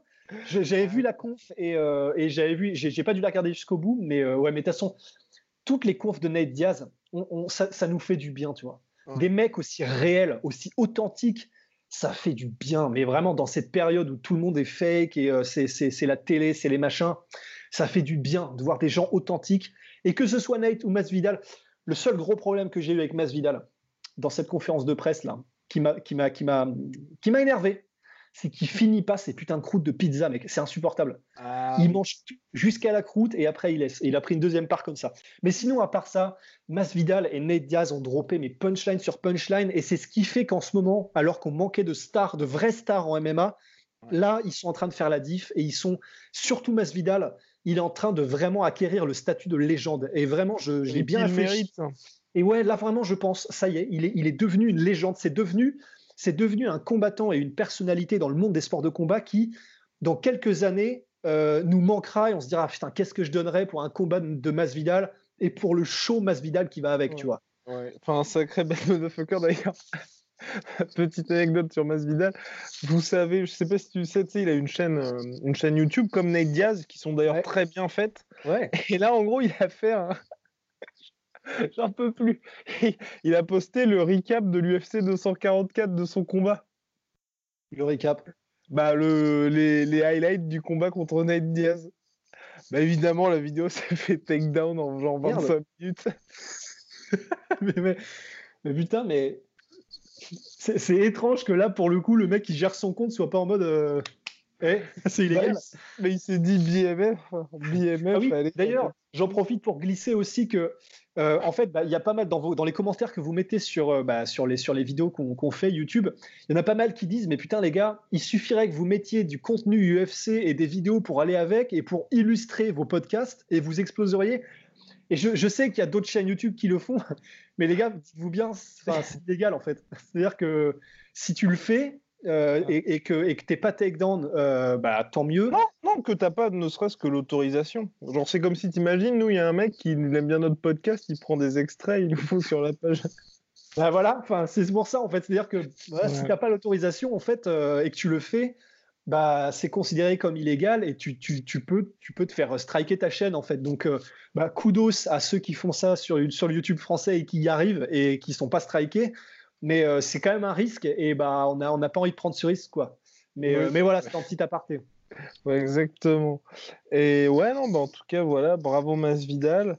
J'avais 0.49 0.87
vu 0.87 1.01
la 1.01 1.13
conf 1.13 1.51
et, 1.55 1.75
euh, 1.75 2.11
et 2.17 2.27
j'avais 2.27 2.55
vu, 2.55 2.71
j'ai 2.75 3.03
pas 3.03 3.13
dû 3.13 3.21
la 3.21 3.29
regarder 3.29 3.53
jusqu'au 3.53 3.77
bout, 3.77 3.99
mais 4.01 4.25
ouais, 4.25 4.51
mais 4.51 4.61
de 4.61 4.65
toute 4.65 4.73
façon, 4.73 4.97
toutes 5.63 5.85
les 5.85 5.95
confs 5.95 6.19
de 6.19 6.27
Nate 6.27 6.51
Diaz, 6.51 6.91
on, 7.13 7.47
ça, 7.47 7.71
ça, 7.71 7.87
nous 7.87 7.99
fait 7.99 8.17
du 8.17 8.31
bien, 8.31 8.53
tu 8.53 8.65
vois. 8.65 8.81
Des 9.17 9.29
mecs 9.29 9.57
aussi 9.57 9.83
réels, 9.83 10.39
aussi 10.43 10.71
authentiques, 10.77 11.49
ça 11.89 12.11
fait 12.11 12.33
du 12.33 12.47
bien. 12.47 12.89
Mais 12.89 13.03
vraiment, 13.03 13.33
dans 13.33 13.45
cette 13.45 13.71
période 13.71 14.09
où 14.09 14.17
tout 14.17 14.33
le 14.33 14.39
monde 14.39 14.57
est 14.57 14.65
fake 14.65 15.17
et 15.17 15.29
euh, 15.29 15.43
c'est 15.43 16.05
la 16.05 16.17
télé, 16.17 16.53
c'est 16.53 16.69
les 16.69 16.77
machins, 16.77 17.13
ça 17.71 17.87
fait 17.87 18.01
du 18.01 18.17
bien 18.17 18.53
de 18.57 18.63
voir 18.63 18.79
des 18.79 18.89
gens 18.89 19.09
authentiques. 19.11 19.71
Et 20.05 20.13
que 20.13 20.25
ce 20.25 20.39
soit 20.39 20.57
Nate 20.57 20.83
ou 20.83 20.89
Masvidal, 20.89 21.41
le 21.85 21.95
seul 21.95 22.17
gros 22.17 22.35
problème 22.35 22.69
que 22.69 22.81
j'ai 22.81 22.93
eu 22.93 22.99
avec 22.99 23.13
Masvidal 23.13 23.67
dans 24.17 24.29
cette 24.29 24.47
conférence 24.47 24.85
de 24.85 24.93
presse 24.93 25.23
là, 25.23 25.43
qui 25.69 25.79
m'a 25.81 25.99
énervé, 27.25 27.85
c'est 28.33 28.49
qu'il 28.49 28.67
finit 28.67 29.03
pas 29.03 29.15
ces 29.15 29.33
putains 29.33 29.57
de 29.57 29.61
croûtes 29.61 29.83
de 29.83 29.91
pizza, 29.91 30.27
mec. 30.27 30.45
C'est 30.47 30.59
insupportable. 30.59 31.21
Ah 31.37 31.77
il 31.79 31.91
mange 31.91 32.17
jusqu'à 32.51 32.91
la 32.91 33.03
croûte 33.03 33.35
et 33.35 33.45
après 33.45 33.73
il 33.73 33.79
laisse. 33.79 34.01
Et 34.01 34.07
il 34.07 34.15
a 34.15 34.21
pris 34.21 34.33
une 34.33 34.39
deuxième 34.39 34.67
part 34.67 34.81
comme 34.81 34.95
ça. 34.95 35.13
Mais 35.43 35.51
sinon, 35.51 35.81
à 35.81 35.87
part 35.87 36.07
ça, 36.07 36.37
Masvidal 36.67 37.29
et 37.31 37.39
Nate 37.39 37.67
Diaz 37.67 37.91
ont 37.91 38.01
droppé 38.01 38.39
mes 38.39 38.49
punchline 38.49 38.99
sur 38.99 39.21
punchline 39.21 39.69
et 39.71 39.83
c'est 39.83 39.97
ce 39.97 40.07
qui 40.07 40.23
fait 40.23 40.47
qu'en 40.47 40.61
ce 40.61 40.75
moment, 40.75 41.11
alors 41.13 41.39
qu'on 41.39 41.51
manquait 41.51 41.83
de 41.83 41.93
stars, 41.93 42.35
de 42.35 42.43
vrais 42.43 42.71
stars 42.71 43.07
en 43.07 43.21
MMA, 43.21 43.55
là, 44.09 44.41
ils 44.45 44.51
sont 44.51 44.67
en 44.67 44.73
train 44.73 44.87
de 44.87 44.93
faire 44.93 45.09
la 45.09 45.19
diff 45.19 45.51
et 45.55 45.61
ils 45.61 45.71
sont 45.71 45.99
surtout 46.31 46.73
Masvidal. 46.73 47.35
Il 47.65 47.77
est 47.77 47.81
en 47.81 47.91
train 47.91 48.13
de 48.13 48.23
vraiment 48.23 48.63
acquérir 48.63 49.05
le 49.05 49.13
statut 49.13 49.47
de 49.47 49.57
légende. 49.57 50.09
Et 50.15 50.25
vraiment, 50.25 50.57
je, 50.57 50.81
l'ai 50.81 51.03
bien 51.03 51.27
mérite. 51.27 51.79
Et 52.33 52.41
ouais, 52.41 52.63
là 52.63 52.75
vraiment, 52.75 53.03
je 53.03 53.13
pense, 53.13 53.45
ça 53.51 53.69
y 53.69 53.77
est, 53.77 53.87
il 53.91 54.05
est, 54.05 54.11
il 54.15 54.25
est 54.25 54.31
devenu 54.31 54.67
une 54.67 54.79
légende. 54.79 55.17
C'est 55.17 55.33
devenu 55.33 55.79
c'est 56.15 56.35
devenu 56.35 56.67
un 56.67 56.79
combattant 56.79 57.31
et 57.31 57.37
une 57.37 57.53
personnalité 57.53 58.19
dans 58.19 58.29
le 58.29 58.35
monde 58.35 58.53
des 58.53 58.61
sports 58.61 58.81
de 58.81 58.89
combat 58.89 59.21
qui, 59.21 59.55
dans 60.01 60.15
quelques 60.15 60.63
années, 60.63 61.05
euh, 61.25 61.63
nous 61.63 61.79
manquera 61.79 62.31
et 62.31 62.33
on 62.33 62.41
se 62.41 62.47
dira 62.47 62.67
putain 62.67 62.91
qu'est-ce 62.91 63.13
que 63.13 63.23
je 63.23 63.31
donnerais 63.31 63.65
pour 63.65 63.81
un 63.81 63.89
combat 63.89 64.19
de 64.19 64.51
Masvidal 64.51 65.13
et 65.39 65.49
pour 65.49 65.75
le 65.75 65.83
show 65.83 66.19
Masvidal 66.19 66.69
qui 66.69 66.81
va 66.81 66.93
avec, 66.93 67.15
tu 67.15 67.25
vois. 67.25 67.41
Enfin, 67.65 68.19
un 68.19 68.23
sacré 68.23 68.63
bel 68.65 68.77
motherfucker 68.87 69.39
d'ailleurs. 69.41 69.73
Petite 70.95 71.31
anecdote 71.31 71.71
sur 71.71 71.85
Masvidal. 71.85 72.33
Vous 72.83 72.99
savez, 72.99 73.45
je 73.45 73.51
sais 73.51 73.67
pas 73.67 73.77
si 73.77 73.89
tu 73.89 74.05
sais, 74.05 74.25
il 74.35 74.49
a 74.49 74.53
une 74.53 74.67
chaîne, 74.67 74.97
euh, 74.97 75.21
une 75.45 75.55
chaîne 75.55 75.77
YouTube 75.77 76.07
comme 76.11 76.31
Nate 76.31 76.51
Diaz 76.51 76.85
qui 76.85 76.99
sont 76.99 77.13
d'ailleurs 77.13 77.41
très 77.41 77.65
bien 77.65 77.87
faites. 77.87 78.25
Ouais. 78.43 78.69
Et 78.89 78.97
là, 78.97 79.13
en 79.13 79.23
gros, 79.23 79.39
il 79.39 79.53
a 79.59 79.69
fait 79.69 79.93
un, 79.93 80.09
J'en 81.75 81.91
peux 81.91 82.11
plus. 82.11 82.41
Il 83.23 83.35
a 83.35 83.43
posté 83.43 83.85
le 83.85 84.01
recap 84.01 84.49
de 84.49 84.59
l'UFC 84.59 85.03
244 85.03 85.95
de 85.95 86.05
son 86.05 86.23
combat. 86.23 86.65
Le 87.71 87.83
recap 87.83 88.29
Bah, 88.69 88.93
le, 88.93 89.47
les, 89.47 89.85
les 89.85 90.03
highlights 90.03 90.47
du 90.47 90.61
combat 90.61 90.91
contre 90.91 91.23
Nate 91.23 91.51
Diaz. 91.53 91.91
Bah, 92.71 92.79
évidemment, 92.79 93.29
la 93.29 93.39
vidéo 93.39 93.69
s'est 93.69 93.95
fait 93.95 94.17
takedown 94.17 94.79
en 94.79 94.99
genre 94.99 95.19
25 95.19 95.63
minutes. 95.79 96.07
mais, 97.61 97.97
mais, 98.63 98.73
putain, 98.73 99.03
mais 99.03 99.41
c'est 100.49 100.97
étrange 100.97 101.43
que 101.43 101.53
là, 101.53 101.69
pour 101.69 101.89
le 101.89 101.99
coup, 101.99 102.15
le 102.15 102.27
mec 102.27 102.43
qui 102.43 102.55
gère 102.55 102.75
son 102.75 102.93
compte 102.93 103.11
soit 103.11 103.29
pas 103.29 103.37
en 103.39 103.45
mode. 103.45 103.63
Euh, 103.63 104.01
eh, 104.63 104.81
c'est 105.05 105.25
illégal. 105.25 105.53
Bah, 105.53 105.79
mais 105.99 106.11
il 106.11 106.19
s'est 106.19 106.39
dit 106.39 106.57
BMF. 106.57 107.19
BMF 107.53 108.23
ah 108.31 108.49
D'ailleurs, 108.55 108.91
j'en 109.13 109.27
profite 109.27 109.61
pour 109.61 109.79
glisser 109.79 110.13
aussi 110.13 110.47
que 110.47 110.73
euh, 111.19 111.39
en 111.43 111.51
fait, 111.51 111.67
bah, 111.67 111.83
il 111.83 111.91
y 111.91 111.95
a 111.95 111.99
pas 111.99 112.13
mal 112.13 112.27
dans, 112.27 112.55
dans 112.55 112.63
les 112.63 112.71
commentaires 112.71 113.13
que 113.13 113.21
vous 113.21 113.33
mettez 113.33 113.59
sur, 113.59 113.91
euh, 113.91 114.03
bah, 114.03 114.25
sur, 114.25 114.47
les, 114.47 114.57
sur 114.57 114.73
les 114.73 114.83
vidéos 114.83 115.11
qu'on 115.11 115.51
fait 115.51 115.71
YouTube, 115.71 116.09
il 116.47 116.53
y 116.53 116.55
en 116.55 116.59
a 116.59 116.63
pas 116.63 116.73
mal 116.73 116.93
qui 116.93 117.05
disent 117.05 117.27
Mais 117.27 117.37
putain, 117.37 117.61
les 117.61 117.71
gars, 117.71 117.99
il 118.11 118.19
suffirait 118.19 118.67
que 118.69 118.73
vous 118.73 118.85
mettiez 118.85 119.23
du 119.23 119.39
contenu 119.39 120.01
UFC 120.01 120.29
et 120.29 120.53
des 120.53 120.65
vidéos 120.65 121.01
pour 121.01 121.21
aller 121.21 121.35
avec 121.35 121.73
et 121.73 121.83
pour 121.83 122.07
illustrer 122.11 122.71
vos 122.71 122.85
podcasts 122.85 123.45
et 123.51 123.59
vous 123.59 123.79
exploseriez. 123.79 124.43
Et 125.09 125.15
je, 125.15 125.47
sais 125.47 125.69
qu'il 125.69 125.79
y 125.79 125.81
a 125.81 125.85
d'autres 125.85 126.09
chaînes 126.09 126.27
YouTube 126.27 126.55
qui 126.55 126.67
le 126.67 126.79
font, 126.79 126.97
mais 127.57 127.67
les 127.67 127.75
gars, 127.75 127.91
dites-vous 127.91 128.31
bien, 128.31 128.53
c'est 128.53 129.19
illégal 129.27 129.53
en 129.53 129.59
fait. 129.59 129.83
C'est-à-dire 129.91 130.37
que 130.37 130.79
si 131.13 131.35
tu 131.35 131.47
le 131.47 131.55
fais, 131.55 131.99
euh, 132.25 132.63
et, 132.69 133.01
que 133.01 133.25
et 133.25 133.35
que 133.35 133.43
t'es 133.43 133.57
pas 133.57 133.73
takedown, 133.73 134.29
euh, 134.35 134.77
bah 134.77 135.07
tant 135.11 135.23
mieux. 135.23 135.49
Non, 135.49 135.65
non, 135.83 136.01
que 136.01 136.13
t'as 136.13 136.31
pas 136.31 136.49
ne 136.49 136.69
serait-ce 136.69 136.95
que 136.95 137.07
l'autorisation. 137.07 137.89
Genre 138.01 138.27
c'est 138.27 138.39
comme 138.39 138.55
si 138.55 138.69
t'imagines, 138.69 139.17
nous 139.17 139.29
il 139.29 139.35
y 139.35 139.39
a 139.39 139.47
un 139.47 139.53
mec 139.53 139.73
qui 139.73 139.91
aime 139.91 140.27
bien 140.27 140.39
notre 140.39 140.55
podcast, 140.55 141.05
il 141.09 141.19
prend 141.19 141.35
des 141.35 141.57
extraits, 141.59 142.01
il 142.01 142.07
nous 142.09 142.17
fout 142.17 142.41
sur 142.41 142.61
la 142.61 142.73
page. 142.73 143.01
Bah 143.75 143.89
voilà, 143.89 144.19
enfin 144.21 144.45
c'est 144.45 144.71
pour 144.71 144.85
ça 144.85 145.01
en 145.01 145.09
fait, 145.09 145.25
c'est-à-dire 145.25 145.49
que 145.49 145.63
si 145.73 146.23
t'as 146.27 146.37
pas 146.37 146.47
l'autorisation 146.47 147.15
en 147.15 147.19
fait 147.19 147.47
euh, 147.47 147.83
et 147.83 147.89
que 147.89 147.95
tu 147.95 148.07
le 148.07 148.19
fais, 148.19 148.55
bah 149.07 149.51
c'est 149.51 149.71
considéré 149.71 150.19
comme 150.19 150.37
illégal 150.37 150.83
et 150.87 150.95
tu, 150.95 151.17
tu, 151.17 151.43
tu, 151.43 151.59
peux 151.59 151.91
tu 151.99 152.13
peux 152.13 152.27
te 152.27 152.33
faire 152.33 152.59
striker 152.59 152.99
ta 152.99 153.09
chaîne 153.09 153.33
en 153.33 153.41
fait. 153.41 153.63
Donc 153.63 153.89
bah 154.35 154.53
kudos 154.55 155.07
à 155.07 155.19
ceux 155.19 155.39
qui 155.39 155.55
font 155.55 155.71
ça 155.71 155.95
sur 155.95 156.19
sur 156.31 156.47
le 156.47 156.53
YouTube 156.53 156.77
français 156.77 157.17
et 157.17 157.25
qui 157.25 157.39
y 157.39 157.49
arrivent 157.49 157.87
et 157.89 158.19
qui 158.19 158.33
sont 158.33 158.47
pas 158.47 158.59
strikés 158.59 159.11
mais 159.63 159.85
euh, 159.85 160.01
c'est 160.01 160.19
quand 160.19 160.33
même 160.33 160.43
un 160.43 160.53
risque 160.53 160.85
et 160.85 161.15
bah, 161.15 161.47
on 161.47 161.55
n'a 161.55 161.73
on 161.73 161.81
a 161.81 161.87
pas 161.87 162.01
envie 162.01 162.11
de 162.11 162.15
prendre 162.15 162.35
ce 162.35 162.45
risque. 162.45 162.69
quoi. 162.69 162.97
Mais, 163.37 163.55
euh, 163.55 163.69
mais 163.71 163.81
voilà, 163.81 164.01
c'est 164.01 164.13
un 164.13 164.21
petit 164.21 164.43
aparté. 164.43 164.81
exactement. 165.49 166.41
Et 166.91 167.29
ouais, 167.29 167.53
non, 167.53 167.69
bah, 167.69 167.79
en 167.79 167.87
tout 167.87 168.03
cas, 168.07 168.23
voilà, 168.23 168.57
bravo 168.57 168.95
Masvidal. 168.95 169.77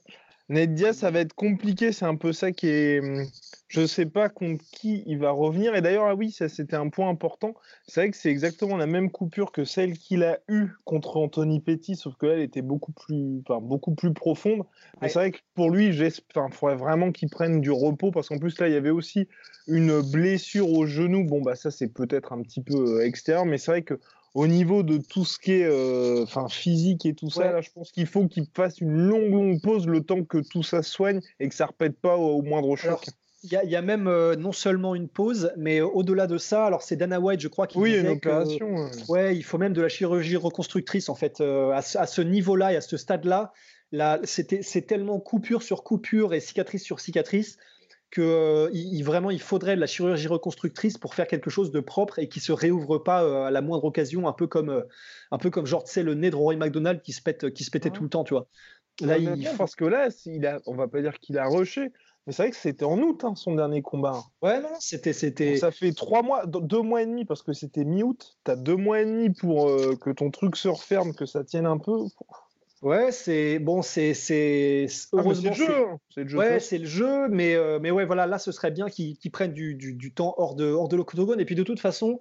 Ned 0.49 0.93
ça 0.93 1.11
va 1.11 1.21
être 1.21 1.35
compliqué, 1.35 1.93
c'est 1.93 2.07
un 2.07 2.17
peu 2.17 2.33
ça 2.33 2.51
qui 2.51 2.69
est. 2.69 3.01
Je 3.75 3.87
sais 3.87 4.07
pas 4.07 4.29
contre 4.29 4.65
qui 4.71 5.03
il 5.05 5.19
va 5.19 5.33
revenir. 5.33 5.75
Et 5.75 5.83
d'ailleurs, 5.83 6.07
ah 6.07 6.15
oui, 6.15 6.31
ça 6.31 6.49
c'était 6.49 6.77
un 6.77 6.89
point 6.91 7.09
important. 7.09 7.55
C'est 7.89 8.03
vrai 8.03 8.11
que 8.11 8.17
c'est 8.17 8.31
exactement 8.31 8.77
la 8.77 8.87
même 8.87 9.11
coupure 9.11 9.51
que 9.51 9.65
celle 9.65 9.99
qu'il 9.99 10.23
a 10.23 10.39
eue 10.49 10.69
contre 10.85 11.17
Anthony 11.17 11.59
Petty, 11.59 11.97
sauf 11.97 12.15
que 12.17 12.27
là, 12.27 12.35
elle 12.35 12.43
était 12.43 12.63
beaucoup 12.63 12.93
plus, 12.93 13.41
enfin, 13.41 13.61
beaucoup 13.61 13.93
plus 13.93 14.13
profonde. 14.13 14.63
Mais 15.03 15.09
c'est 15.09 15.19
vrai 15.19 15.33
que 15.33 15.39
pour 15.55 15.71
lui, 15.71 15.89
il 15.89 16.13
faudrait 16.53 16.77
vraiment 16.77 17.11
qu'il 17.11 17.29
prenne 17.29 17.61
du 17.61 17.73
repos 17.73 18.13
parce 18.13 18.29
qu'en 18.29 18.39
plus 18.39 18.61
là, 18.61 18.69
il 18.69 18.75
y 18.75 18.77
avait 18.77 18.91
aussi 18.91 19.27
une 19.67 20.01
blessure 20.03 20.71
au 20.71 20.87
genou. 20.87 21.25
Bon, 21.25 21.43
bah 21.43 21.57
ça, 21.57 21.73
c'est 21.73 21.89
peut-être 21.89 22.33
un 22.33 22.43
petit 22.43 22.63
peu 22.63 23.01
euh, 23.01 23.05
extérieur, 23.05 23.45
mais 23.45 23.59
c'est 23.59 23.73
vrai 23.73 23.83
que 23.83 23.99
au 24.35 24.47
niveau 24.47 24.85
de 24.85 24.99
tout 24.99 25.25
ce 25.25 25.39
qui 25.39 25.53
est 25.53 25.65
euh, 25.65 26.23
enfin 26.23 26.49
physique 26.49 27.07
et 27.07 27.15
tout 27.15 27.31
ça, 27.31 27.51
là, 27.51 27.61
je 27.61 27.71
pense 27.71 27.91
qu'il 27.91 28.07
faut 28.07 28.29
qu'il 28.29 28.47
fasse 28.55 28.81
une 28.81 28.97
longue, 28.97 29.33
longue 29.33 29.61
pause 29.61 29.89
le 29.89 30.03
temps 30.03 30.23
que 30.23 30.39
tout 30.39 30.63
ça 30.63 30.83
soigne 30.83 31.21
et 31.41 31.49
que 31.49 31.55
ça 31.57 31.65
ne 31.65 31.69
répète 31.69 31.99
pas 32.01 32.17
au, 32.17 32.43
moindre 32.43 32.77
choc. 32.77 33.05
Il 33.45 33.71
y, 33.71 33.77
a 33.77 33.83
même 33.83 34.09
euh, 34.09 34.37
non 34.37 34.53
seulement 34.53 34.95
une 34.95 35.09
pause, 35.09 35.53
mais 35.57 35.83
au-delà 35.83 36.27
de 36.27 36.39
ça, 36.39 36.65
alors 36.65 36.83
c'est 36.83 36.97
Dana 36.97 37.21
White, 37.21 37.41
je 37.41 37.49
crois, 37.49 37.67
qui 37.67 37.77
oui, 37.77 37.91
disait 37.91 38.01
une 38.01 38.17
opération. 38.17 38.91
ouais, 39.09 39.37
il 39.37 39.45
faut 39.45 39.59
même 39.59 39.75
de 39.75 39.83
la 39.83 39.91
chirurgie 39.91 40.37
reconstructrice 40.37 41.11
en 41.11 41.15
fait 41.15 41.41
à, 41.41 41.83
ce 41.83 42.23
niveau-là 42.23 42.73
et 42.73 42.77
à 42.77 42.81
ce 42.81 42.97
stade-là. 42.97 43.53
Là, 43.93 44.19
c'est 44.25 44.87
tellement 44.87 45.21
coupure 45.21 45.63
sur 45.63 45.85
coupure 45.85 46.35
et 46.35 46.41
cicatrice 46.41 46.83
sur 46.83 47.01
cicatrice 47.01 47.59
que 48.15 48.23
euh, 48.23 48.71
il, 48.73 49.03
vraiment 49.03 49.31
il 49.31 49.41
faudrait 49.41 49.75
de 49.75 49.81
la 49.81 49.89
chirurgie 49.89 50.29
reconstructrice 50.29 50.99
pour 50.99 51.15
faire 51.15 51.27
quelque 51.27 51.51
chose 51.51 51.73
de 51.73 51.81
propre 51.81 52.21
et 52.21 52.29
qui 52.29 52.39
se 52.39 52.53
réouvre 52.53 52.99
pas 52.99 53.25
euh, 53.25 53.47
à 53.47 53.51
la 53.51 53.61
moindre 53.61 53.85
occasion, 53.85 54.29
un 54.29 54.33
peu 54.33 54.47
comme 54.47 54.71
euh, 54.71 54.83
un 55.33 55.39
peu 55.39 55.51
comme 55.51 55.67
genre 55.67 55.83
tu 55.83 55.93
sais 55.93 56.05
le 56.05 56.15
nez 56.15 56.31
de 56.31 56.37
Rory 56.37 56.57
McDonald 56.57 57.03
qui 57.03 57.13
se 57.13 57.21
pète 57.21 57.53
qui 57.53 57.65
se 57.65 57.73
pétait 57.73 57.91
tout 57.91 58.05
le 58.05 58.09
temps, 58.09 58.23
tu 58.23 58.35
vois. 58.35 58.47
Là, 59.01 59.19
il... 59.19 59.49
parce 59.59 59.75
que 59.75 59.85
là, 59.85 60.09
il 60.27 60.47
a, 60.47 60.61
on 60.67 60.77
va 60.77 60.87
pas 60.87 61.01
dire 61.01 61.19
qu'il 61.19 61.37
a 61.39 61.49
rushé, 61.49 61.91
mais 62.27 62.33
c'est 62.33 62.43
vrai 62.43 62.51
que 62.51 62.57
c'était 62.57 62.85
en 62.85 62.99
août 63.01 63.23
hein, 63.25 63.35
son 63.35 63.55
dernier 63.55 63.83
combat. 63.83 64.23
Ouais, 64.43 64.61
non, 64.61 64.71
c'était, 64.81 65.13
c'était. 65.13 65.57
Ça 65.57 65.71
fait 65.71 65.93
trois 65.93 66.23
mois, 66.23 66.47
deux 66.47 66.83
mois 66.83 67.03
et 67.03 67.07
demi 67.07 67.25
parce 67.25 67.43
que 67.43 67.53
c'était 67.53 67.85
mi-août. 67.85 68.39
T'as 68.45 68.57
deux 68.57 68.77
mois 68.77 69.01
et 69.01 69.05
demi 69.05 69.31
pour 69.31 69.67
que 70.01 70.11
ton 70.11 70.31
truc 70.31 70.57
se 70.57 70.69
referme, 70.69 71.15
que 71.15 71.27
ça 71.27 71.45
tienne 71.45 71.67
un 71.67 71.79
peu. 71.79 71.99
Ouais, 72.85 73.13
c'est 73.13 73.59
bon, 73.59 73.81
c'est 73.81 74.13
c'est 74.13 74.87
ah, 74.91 75.17
heureusement 75.17 75.51
le 75.51 75.57
jeu. 75.57 75.87
C'est 76.11 76.23
le 76.25 76.29
jeu. 76.29 76.39
Ouais, 76.39 76.61
c'est 76.61 76.77
le 76.77 76.85
jeu, 76.85 77.29
mais 77.31 77.55
euh, 77.55 77.79
mais 77.81 77.91
ouais, 77.91 78.05
voilà, 78.05 78.27
là, 78.27 78.39
ce 78.39 78.53
serait 78.53 78.71
bien 78.71 78.91
qu'ils 78.91 79.17
prennent 79.33 79.55
du, 79.55 79.75
du, 79.75 79.95
du, 79.95 80.13
temps 80.13 80.35
hors 80.37 80.55
de 80.55 80.67
hors 80.67 80.89
de 80.89 80.97
l'octogone. 80.97 81.41
Et 81.41 81.47
puis 81.47 81.55
de 81.55 81.63
toute 81.63 81.81
façon, 81.81 82.21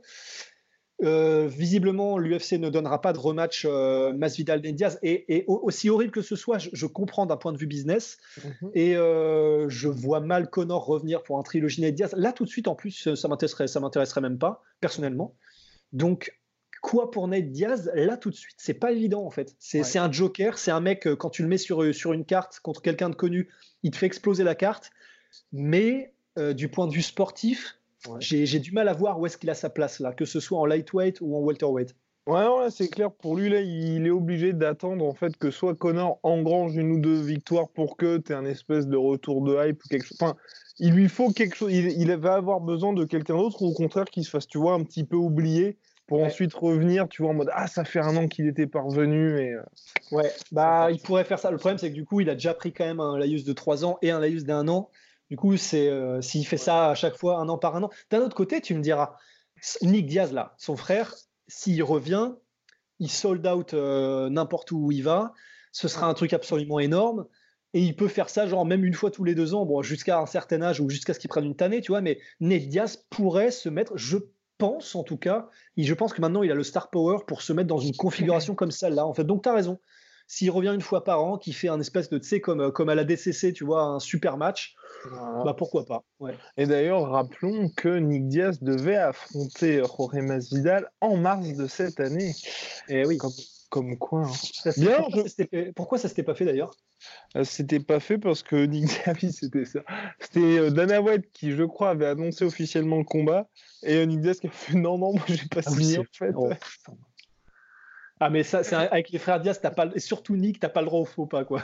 euh, 1.04 1.48
visiblement, 1.48 2.18
l'UFC 2.18 2.54
ne 2.54 2.70
donnera 2.70 3.02
pas 3.02 3.14
de 3.14 3.20
rematch 3.20 3.66
euh, 3.68 4.14
Masvidal 4.14 4.62
Diaz. 4.62 5.00
Et, 5.04 5.36
et, 5.36 5.46
aussi 5.48 5.90
horrible 5.90 6.12
que 6.12 6.22
ce 6.22 6.36
soit, 6.36 6.58
je, 6.58 6.86
comprends 6.86 7.26
d'un 7.26 7.38
point 7.38 7.52
de 7.52 7.58
vue 7.58 7.68
business. 7.68 8.18
Mhm. 8.44 8.72
Et 8.74 8.96
euh, 8.96 9.70
je 9.70 9.88
vois 9.88 10.20
mal 10.20 10.50
Connor 10.50 10.86
revenir 10.86 11.24
pour 11.24 11.38
un 11.38 11.44
trilogie 11.44 11.82
Ned 11.82 11.96
Diaz. 11.96 12.14
Là, 12.18 12.32
tout 12.32 12.46
de 12.46 12.50
suite, 12.50 12.68
en 12.68 12.76
plus, 12.76 13.14
ça 13.16 13.28
m'intéresserait, 13.28 13.68
ça 13.68 13.80
m'intéresserait 13.80 14.22
même 14.22 14.38
pas 14.38 14.64
personnellement. 14.80 15.36
Donc 15.92 16.34
Quoi 16.84 17.12
pour 17.12 17.30
Nate 17.30 17.50
Diaz 17.50 17.90
Là, 17.96 18.18
tout 18.18 18.30
de 18.30 18.36
suite, 18.36 18.58
c'est 18.60 18.74
pas 18.74 18.92
évident 18.92 19.26
en 19.26 19.30
fait. 19.30 19.56
C'est 19.58 19.98
un 19.98 20.12
joker, 20.12 20.58
c'est 20.58 20.70
un 20.70 20.82
mec, 20.82 21.08
euh, 21.08 21.16
quand 21.16 21.30
tu 21.30 21.42
le 21.42 21.48
mets 21.48 21.58
sur, 21.58 21.96
sur 21.96 22.12
une 22.12 22.26
carte 22.26 22.60
contre 22.60 22.82
quelqu'un 22.82 23.10
de 23.10 23.16
connu, 23.16 23.48
il 23.84 23.92
te 23.92 23.96
fait 23.96 24.06
exploser 24.06 24.44
la 24.44 24.54
carte. 24.54 24.92
Mais 25.54 26.14
euh, 26.38 26.52
du 26.54 26.68
point 26.68 26.86
de 26.88 26.92
vue 26.92 27.02
sportif, 27.02 27.80
j'ai 28.20 28.60
du 28.60 28.72
mal 28.72 28.88
à 28.88 28.94
voir 28.94 29.20
où 29.20 29.26
est-ce 29.26 29.38
qu'il 29.38 29.50
a 29.50 29.56
sa 29.56 29.70
place 29.70 30.00
là, 30.00 30.14
que 30.14 30.26
ce 30.26 30.40
soit 30.40 30.60
en 30.60 30.66
lightweight 30.66 31.20
ou 31.22 31.36
en 31.36 31.40
welterweight. 31.40 31.96
Ouais, 32.26 32.48
ouais 32.48 32.70
c'est 32.70 32.88
clair. 32.88 33.12
Pour 33.12 33.36
lui, 33.36 33.50
là, 33.50 33.60
il 33.60 34.08
est 34.08 34.12
obligé 34.12 34.54
d'attendre 34.54 35.06
en 35.06 35.14
fait 35.14 35.36
que 35.36 35.52
soit 35.52 35.76
Connor 35.76 36.20
engrange 36.24 36.76
une 36.78 36.92
ou 36.92 37.00
deux 37.00 37.20
victoires 37.20 37.68
pour 37.70 37.98
que 37.98 38.18
tu 38.18 38.32
aies 38.32 38.36
un 38.36 38.46
espèce 38.46 38.88
de 38.88 38.96
retour 38.96 39.42
de 39.42 39.56
hype 39.56 39.84
ou 39.84 39.88
quelque 39.90 40.06
chose. 40.06 40.18
Enfin, 40.22 40.36
il 40.80 40.94
lui 40.94 41.10
faut 41.10 41.32
quelque 41.32 41.56
chose. 41.56 41.74
Il, 41.74 41.92
il 41.92 42.16
va 42.16 42.36
avoir 42.36 42.62
besoin 42.62 42.94
de 42.94 43.04
quelqu'un 43.04 43.36
d'autre 43.36 43.62
ou 43.62 43.68
au 43.68 43.74
contraire 43.74 44.06
qu'il 44.06 44.24
se 44.24 44.30
fasse, 44.30 44.48
tu 44.48 44.58
vois, 44.58 44.74
un 44.74 44.84
petit 44.84 45.04
peu 45.04 45.18
oublier 45.18 45.78
pour 46.08 46.22
ensuite 46.22 46.54
revenir, 46.54 47.08
tu 47.08 47.22
vois, 47.22 47.32
en 47.32 47.34
mode 47.34 47.50
ah 47.54 47.68
ça 47.68 47.86
fait 47.86 48.00
un 48.00 48.16
an 48.18 48.28
qu'il 48.28 48.48
était 48.48 48.68
parvenu 48.68 49.40
et 49.40 49.54
euh, 49.54 49.62
ouais, 50.12 50.32
bah 50.52 50.92
il 50.92 51.00
pourrait 51.00 51.24
faire 51.24 51.40
ça. 51.40 51.50
Le 51.50 51.58
problème 51.58 51.78
c'est 51.78 51.90
que 51.90 51.96
du 51.96 52.06
coup 52.06 52.20
il 52.20 52.30
a 52.30 52.34
déjà 52.34 52.54
pris 52.54 52.74
quand 52.74 52.86
même 52.86 53.00
un 53.00 53.18
laïus 53.18 53.46
de 53.46 53.54
3 53.54 53.86
ans 53.86 53.98
et 54.02 54.12
un 54.12 54.20
laïus 54.20 54.44
d'un 54.44 54.68
an. 54.68 54.90
Du 55.34 55.38
coup 55.38 55.58
c'est 55.58 55.90
euh, 55.90 56.22
s'il 56.22 56.46
fait 56.46 56.58
ça 56.58 56.92
à 56.92 56.94
chaque 56.94 57.18
fois 57.18 57.40
un 57.40 57.50
an 57.50 57.58
par 57.58 57.76
un 57.76 57.82
an. 57.82 57.90
D'un 58.12 58.20
autre 58.20 58.36
côté 58.36 58.62
tu 58.62 58.76
me 58.76 58.82
diras 58.82 59.16
Nick 59.82 60.06
Diaz 60.06 60.32
là, 60.32 60.54
son 60.60 60.76
frère, 60.76 61.16
s'il 61.48 61.82
revient, 61.82 62.34
il 63.00 63.10
sold 63.10 63.44
out 63.48 63.74
euh, 63.74 64.30
n'importe 64.30 64.72
où 64.72 64.92
il 64.92 65.02
va, 65.02 65.34
ce 65.72 65.88
sera 65.88 66.06
un 66.06 66.14
truc 66.14 66.34
absolument 66.34 66.80
énorme. 66.80 67.26
Et 67.74 67.82
il 67.82 67.96
peut 67.96 68.10
faire 68.10 68.30
ça, 68.30 68.46
genre 68.46 68.64
même 68.64 68.86
une 68.86 68.94
fois 68.94 69.10
tous 69.10 69.24
les 69.24 69.34
deux 69.34 69.56
ans, 69.56 69.66
bon, 69.66 69.82
jusqu'à 69.82 70.20
un 70.20 70.28
certain 70.28 70.62
âge 70.62 70.80
ou 70.80 70.88
jusqu'à 70.88 71.16
ce 71.16 71.20
qu'il 71.20 71.32
prenne 71.32 71.46
une 71.46 71.56
tannée, 71.56 71.82
tu 71.82 71.94
vois. 71.94 72.02
Mais 72.02 72.20
Nick 72.40 72.70
Diaz 72.70 73.04
pourrait 73.10 73.50
se 73.50 73.70
mettre, 73.70 73.98
je 73.98 74.20
pense 74.60 74.94
en 74.94 75.02
tout 75.02 75.18
cas, 75.18 75.50
et 75.78 75.84
je 75.84 75.96
pense 75.96 76.14
que 76.14 76.22
maintenant 76.22 76.44
il 76.44 76.52
a 76.52 76.56
le 76.56 76.62
star 76.62 76.92
power 76.92 77.24
pour 77.26 77.42
se 77.42 77.54
mettre 77.54 77.70
dans 77.70 77.80
une 77.80 77.96
configuration 77.96 78.54
comme 78.54 78.70
celle-là. 78.70 79.08
En 79.08 79.16
fait, 79.16 79.24
donc 79.24 79.42
tu 79.42 79.50
as 79.50 79.54
raison. 79.56 79.80
S'il 80.34 80.50
revient 80.50 80.72
une 80.74 80.82
fois 80.82 81.04
par 81.04 81.24
an, 81.24 81.38
qui 81.38 81.54
fait 81.54 81.68
un 81.68 81.80
espèce 81.80 82.10
de, 82.10 82.18
tu 82.18 82.28
sais, 82.28 82.42
comme, 82.42 82.72
comme 82.72 82.90
à 82.90 82.96
la 82.96 83.04
DCC, 83.04 83.54
tu 83.54 83.64
vois, 83.66 83.84
un 83.84 84.00
super 84.00 84.36
match, 84.36 84.74
bah 85.12 85.54
pourquoi 85.56 85.86
pas. 85.86 86.04
Et 86.58 86.66
d'ailleurs, 86.66 87.08
rappelons 87.08 87.70
que 87.78 88.00
Nick 88.00 88.28
Diaz 88.30 88.60
devait 88.64 88.96
affronter 88.96 89.84
Jorge 89.84 90.16
Masvidal 90.16 90.90
en 91.02 91.18
mars 91.18 91.54
de 91.54 91.68
cette 91.68 92.00
année. 92.00 92.32
Et 92.90 93.02
eh 93.02 93.06
oui. 93.06 93.20
Comme, 93.70 93.96
quoi. 94.00 94.24
Hein. 94.26 95.72
pourquoi, 95.76 96.00
ça 96.00 96.10
s'était 96.10 96.24
pas 96.24 96.34
fait 96.34 96.46
d'ailleurs? 96.46 96.72
Euh, 97.36 97.44
c'était 97.44 97.80
pas 97.80 98.00
fait 98.00 98.18
parce 98.18 98.42
que 98.42 98.66
Nick 98.66 98.86
Diaz, 98.86 99.36
c'était 99.40 99.66
ça. 99.66 99.82
C'était 100.20 100.58
euh, 100.58 100.72
Dana 100.72 101.00
White 101.00 101.32
qui, 101.32 101.52
je 101.52 101.64
crois, 101.64 101.92
avait 101.92 102.08
annoncé 102.08 102.44
officiellement 102.44 102.98
le 102.98 103.04
combat 103.04 103.48
et 103.84 103.98
euh, 103.98 104.06
Nick 104.06 104.22
Diaz 104.22 104.40
qui 104.40 104.48
a 104.48 104.52
fait 104.52 104.74
non, 104.74 104.98
non, 104.98 105.14
moi 105.14 105.24
j'ai 105.28 105.48
pas 105.48 105.62
ah 105.64 105.70
signé 105.70 106.00
en 106.00 106.06
fait. 106.12 106.34
Oh, 106.36 106.50
ah 108.26 108.30
mais 108.30 108.44
ça, 108.44 108.64
c'est 108.64 108.76
avec 108.76 109.10
les 109.10 109.20
frères 109.20 109.40
Diaz, 109.40 109.60
t'as 109.62 109.72
pas, 109.72 109.88
et 109.94 110.00
surtout 110.00 110.36
Nick, 110.36 110.60
t'as 110.60 110.70
pas 110.70 110.82
le 110.82 110.88
droit 110.88 111.02
au 111.02 111.06
faux 111.06 111.26
pas 111.26 111.44
quoi. 111.44 111.64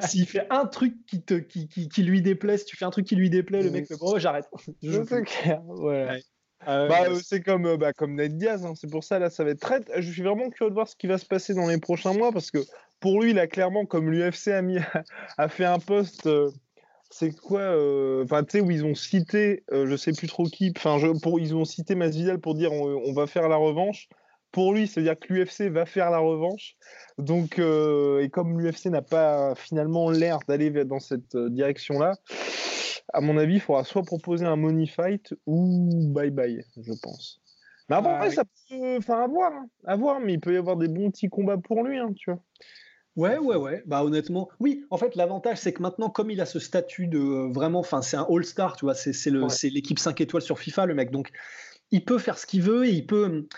S'il 0.00 0.26
fait 0.26 0.46
un 0.50 0.66
truc 0.66 0.94
qui 1.06 1.22
te, 1.22 1.34
qui, 1.34 1.68
qui, 1.68 1.88
qui, 1.88 2.02
lui 2.02 2.22
déplaît, 2.22 2.58
si 2.58 2.64
tu 2.64 2.76
fais 2.76 2.84
un 2.84 2.90
truc 2.90 3.06
qui 3.06 3.16
lui 3.16 3.30
déplaît, 3.30 3.62
le 3.62 3.70
mec 3.70 3.86
fait 3.86 3.98
bon, 3.98 4.18
j'arrête. 4.18 4.46
c'est 4.82 5.22
clair, 5.24 5.62
ouais. 5.68 6.20
bah, 6.66 7.04
c'est 7.22 7.42
comme, 7.42 7.76
bah, 7.76 7.92
comme 7.92 8.14
Ned 8.14 8.36
Diaz, 8.38 8.64
hein. 8.64 8.74
c'est 8.74 8.90
pour 8.90 9.04
ça 9.04 9.18
là, 9.18 9.30
ça 9.30 9.44
va 9.44 9.50
être 9.50 9.60
très. 9.60 9.80
Je 9.96 10.10
suis 10.10 10.22
vraiment 10.22 10.50
curieux 10.50 10.70
de 10.70 10.74
voir 10.74 10.88
ce 10.88 10.96
qui 10.96 11.06
va 11.06 11.18
se 11.18 11.26
passer 11.26 11.54
dans 11.54 11.68
les 11.68 11.78
prochains 11.78 12.12
mois 12.12 12.32
parce 12.32 12.50
que 12.50 12.58
pour 13.00 13.22
lui, 13.22 13.30
il 13.30 13.38
a 13.38 13.46
clairement, 13.46 13.86
comme 13.86 14.10
l'UFC 14.10 14.48
a, 14.48 14.62
mis, 14.62 14.78
a 15.38 15.48
fait 15.48 15.64
un 15.64 15.78
post, 15.78 16.26
euh, 16.26 16.50
c'est 17.10 17.34
quoi 17.34 17.60
euh, 17.60 18.24
Enfin, 18.24 18.44
tu 18.44 18.52
sais, 18.52 18.60
où 18.60 18.70
ils 18.70 18.84
ont 18.84 18.94
cité, 18.94 19.64
euh, 19.72 19.86
je 19.86 19.96
sais 19.96 20.12
plus 20.12 20.28
trop 20.28 20.44
qui, 20.44 20.72
enfin, 20.76 20.98
ils 21.38 21.54
ont 21.54 21.64
cité 21.64 21.94
Masvidal 21.94 22.38
pour 22.38 22.54
dire 22.54 22.72
on, 22.72 23.12
va 23.12 23.26
faire 23.26 23.48
la 23.48 23.56
revanche. 23.56 24.08
Pour 24.52 24.74
lui, 24.74 24.88
c'est-à-dire 24.88 25.18
que 25.18 25.32
l'UFC 25.32 25.70
va 25.70 25.86
faire 25.86 26.10
la 26.10 26.18
revanche. 26.18 26.76
Donc, 27.18 27.58
et 27.58 28.28
comme 28.30 28.60
l'UFC 28.60 28.86
n'a 28.86 29.02
pas 29.02 29.54
finalement 29.54 30.10
l'air 30.10 30.38
d'aller 30.48 30.84
dans 30.84 30.98
cette 30.98 31.36
direction-là, 31.36 32.14
à 33.12 33.20
mon 33.20 33.36
avis, 33.36 33.54
il 33.54 33.60
faudra 33.60 33.84
soit 33.84 34.02
proposer 34.02 34.46
un 34.46 34.56
money 34.56 34.86
fight 34.86 35.34
ou 35.46 35.88
bye 36.12 36.30
bye, 36.30 36.64
je 36.76 36.92
pense. 37.02 37.40
Mais 37.88 37.96
après, 37.96 38.12
ah 38.20 38.30
ça 38.30 38.44
peut, 38.44 38.96
enfin, 38.98 39.24
à 39.24 39.26
voir, 39.26 39.52
hein. 39.52 39.68
à 39.84 39.96
voir, 39.96 40.20
mais 40.20 40.34
il 40.34 40.40
peut 40.40 40.54
y 40.54 40.56
avoir 40.56 40.76
des 40.76 40.86
bons 40.86 41.10
petits 41.10 41.28
combats 41.28 41.58
pour 41.58 41.82
lui, 41.82 41.98
hein, 41.98 42.12
tu 42.14 42.30
vois. 42.30 42.40
Ouais, 43.16 43.36
ouais, 43.38 43.56
ouais. 43.56 43.82
Bah 43.86 44.04
honnêtement, 44.04 44.48
oui. 44.60 44.84
En 44.90 44.96
fait, 44.96 45.16
l'avantage, 45.16 45.58
c'est 45.58 45.72
que 45.72 45.82
maintenant, 45.82 46.08
comme 46.08 46.30
il 46.30 46.40
a 46.40 46.46
ce 46.46 46.60
statut 46.60 47.08
de 47.08 47.18
euh, 47.18 47.52
vraiment, 47.52 47.80
enfin, 47.80 48.00
c'est 48.00 48.16
un 48.16 48.26
All-Star, 48.30 48.76
tu 48.76 48.84
vois, 48.84 48.94
c'est 48.94 49.70
l'équipe 49.70 49.98
5 49.98 50.20
étoiles 50.20 50.42
sur 50.42 50.60
FIFA, 50.60 50.86
le 50.86 50.94
mec. 50.94 51.10
Donc, 51.10 51.30
il 51.90 52.04
peut 52.04 52.18
faire 52.18 52.38
ce 52.38 52.46
qu'il 52.46 52.62
veut. 52.62 52.86
Et 52.86 52.90
il 52.90 53.06
peut, 53.06 53.48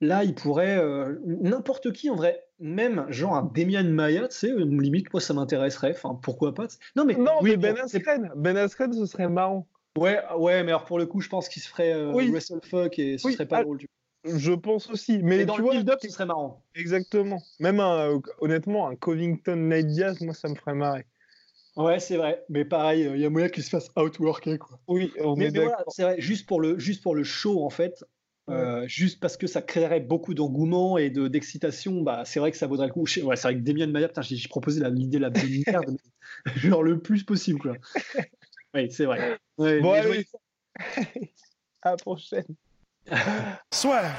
là, 0.00 0.24
il 0.24 0.34
pourrait 0.34 0.78
euh, 0.78 1.16
n'importe 1.26 1.92
qui 1.92 2.10
en 2.10 2.16
vrai. 2.16 2.44
même 2.58 3.06
genre 3.10 3.34
un 3.34 3.50
Demian 3.54 3.84
Maya, 3.84 4.28
tu 4.28 4.36
sais, 4.36 4.52
limite, 4.56 5.12
moi 5.12 5.20
ça 5.20 5.34
m'intéresserait. 5.34 5.92
Enfin, 5.92 6.18
pourquoi 6.22 6.54
pas 6.54 6.66
Non, 6.96 7.04
mais, 7.04 7.14
non, 7.14 7.32
oui, 7.42 7.56
Ben 7.56 7.76
Askren, 7.78 8.30
Ben 8.36 8.56
Askren, 8.56 8.92
ce 8.92 9.06
serait 9.06 9.28
marrant. 9.28 9.66
Ouais, 9.98 10.20
ouais, 10.36 10.62
mais 10.62 10.70
alors 10.70 10.84
pour 10.84 10.98
le 10.98 11.06
coup, 11.06 11.20
je 11.20 11.28
pense 11.28 11.48
qu'il 11.48 11.62
se 11.62 11.68
ferait 11.68 11.92
euh, 11.92 12.12
WrestleFuck 12.12 12.98
et 12.98 13.18
ce 13.18 13.30
serait 13.30 13.46
pas 13.46 13.58
ah, 13.58 13.62
drôle 13.64 13.78
du 13.78 13.88
Je 14.24 14.52
pense 14.52 14.88
aussi, 14.88 15.20
mais 15.22 15.44
dans 15.44 15.56
tu 15.56 15.62
le 15.62 15.70
build-up, 15.70 15.98
ce 16.00 16.08
serait 16.08 16.26
marrant. 16.26 16.62
Exactement. 16.74 17.42
Même 17.58 17.80
un, 17.80 18.20
honnêtement, 18.38 18.88
un 18.88 18.94
Covington 18.94 19.56
Night 19.56 19.86
Diaz, 19.88 20.20
moi 20.20 20.34
ça 20.34 20.48
me 20.48 20.54
ferait 20.54 20.74
marrer. 20.74 21.06
Ouais, 21.76 21.98
c'est 21.98 22.16
vrai, 22.16 22.44
mais 22.48 22.64
pareil, 22.64 23.08
il 23.14 23.20
y 23.20 23.24
a 23.24 23.30
moyen 23.30 23.48
qu'il 23.48 23.62
se 23.62 23.70
fasse 23.70 23.90
outworker 23.96 24.58
quoi. 24.58 24.78
Oui, 24.86 25.12
on 25.20 25.36
mais, 25.36 25.46
est 25.46 25.50
mais 25.52 25.64
voilà, 25.64 25.84
c'est 25.88 26.02
vrai, 26.02 26.20
juste 26.20 26.46
pour 26.46 26.60
le 26.60 26.78
juste 26.78 27.02
pour 27.02 27.14
le 27.14 27.24
show 27.24 27.64
en 27.64 27.70
fait, 27.70 28.04
euh, 28.48 28.86
juste 28.88 29.20
parce 29.20 29.36
que 29.36 29.46
ça 29.46 29.62
créerait 29.62 30.00
beaucoup 30.00 30.34
d'engouement 30.34 30.98
et 30.98 31.10
de, 31.10 31.28
d'excitation, 31.28 32.02
bah, 32.02 32.22
c'est 32.24 32.40
vrai 32.40 32.50
que 32.50 32.56
ça 32.56 32.66
vaudrait 32.66 32.86
le 32.86 32.92
coup. 32.92 33.04
Ouais, 33.22 33.36
c'est 33.36 33.42
vrai 33.42 33.54
que 33.54 33.60
Damien 33.60 33.86
Maya, 33.86 34.08
j'ai, 34.22 34.36
j'ai 34.36 34.48
proposé 34.48 34.82
l'idée 34.90 35.18
la 35.18 35.30
bonne 35.30 35.42
merde, 35.66 35.96
genre 36.56 36.82
le 36.82 36.98
plus 36.98 37.24
possible. 37.24 37.60
Quoi. 37.60 37.74
Oui, 38.74 38.90
c'est 38.90 39.04
vrai. 39.04 39.38
Ouais, 39.58 39.80
bon, 39.80 39.92
allez. 39.92 40.26
à 41.82 41.90
la 41.90 41.96
prochaine. 41.96 42.46
Soit. 43.72 44.18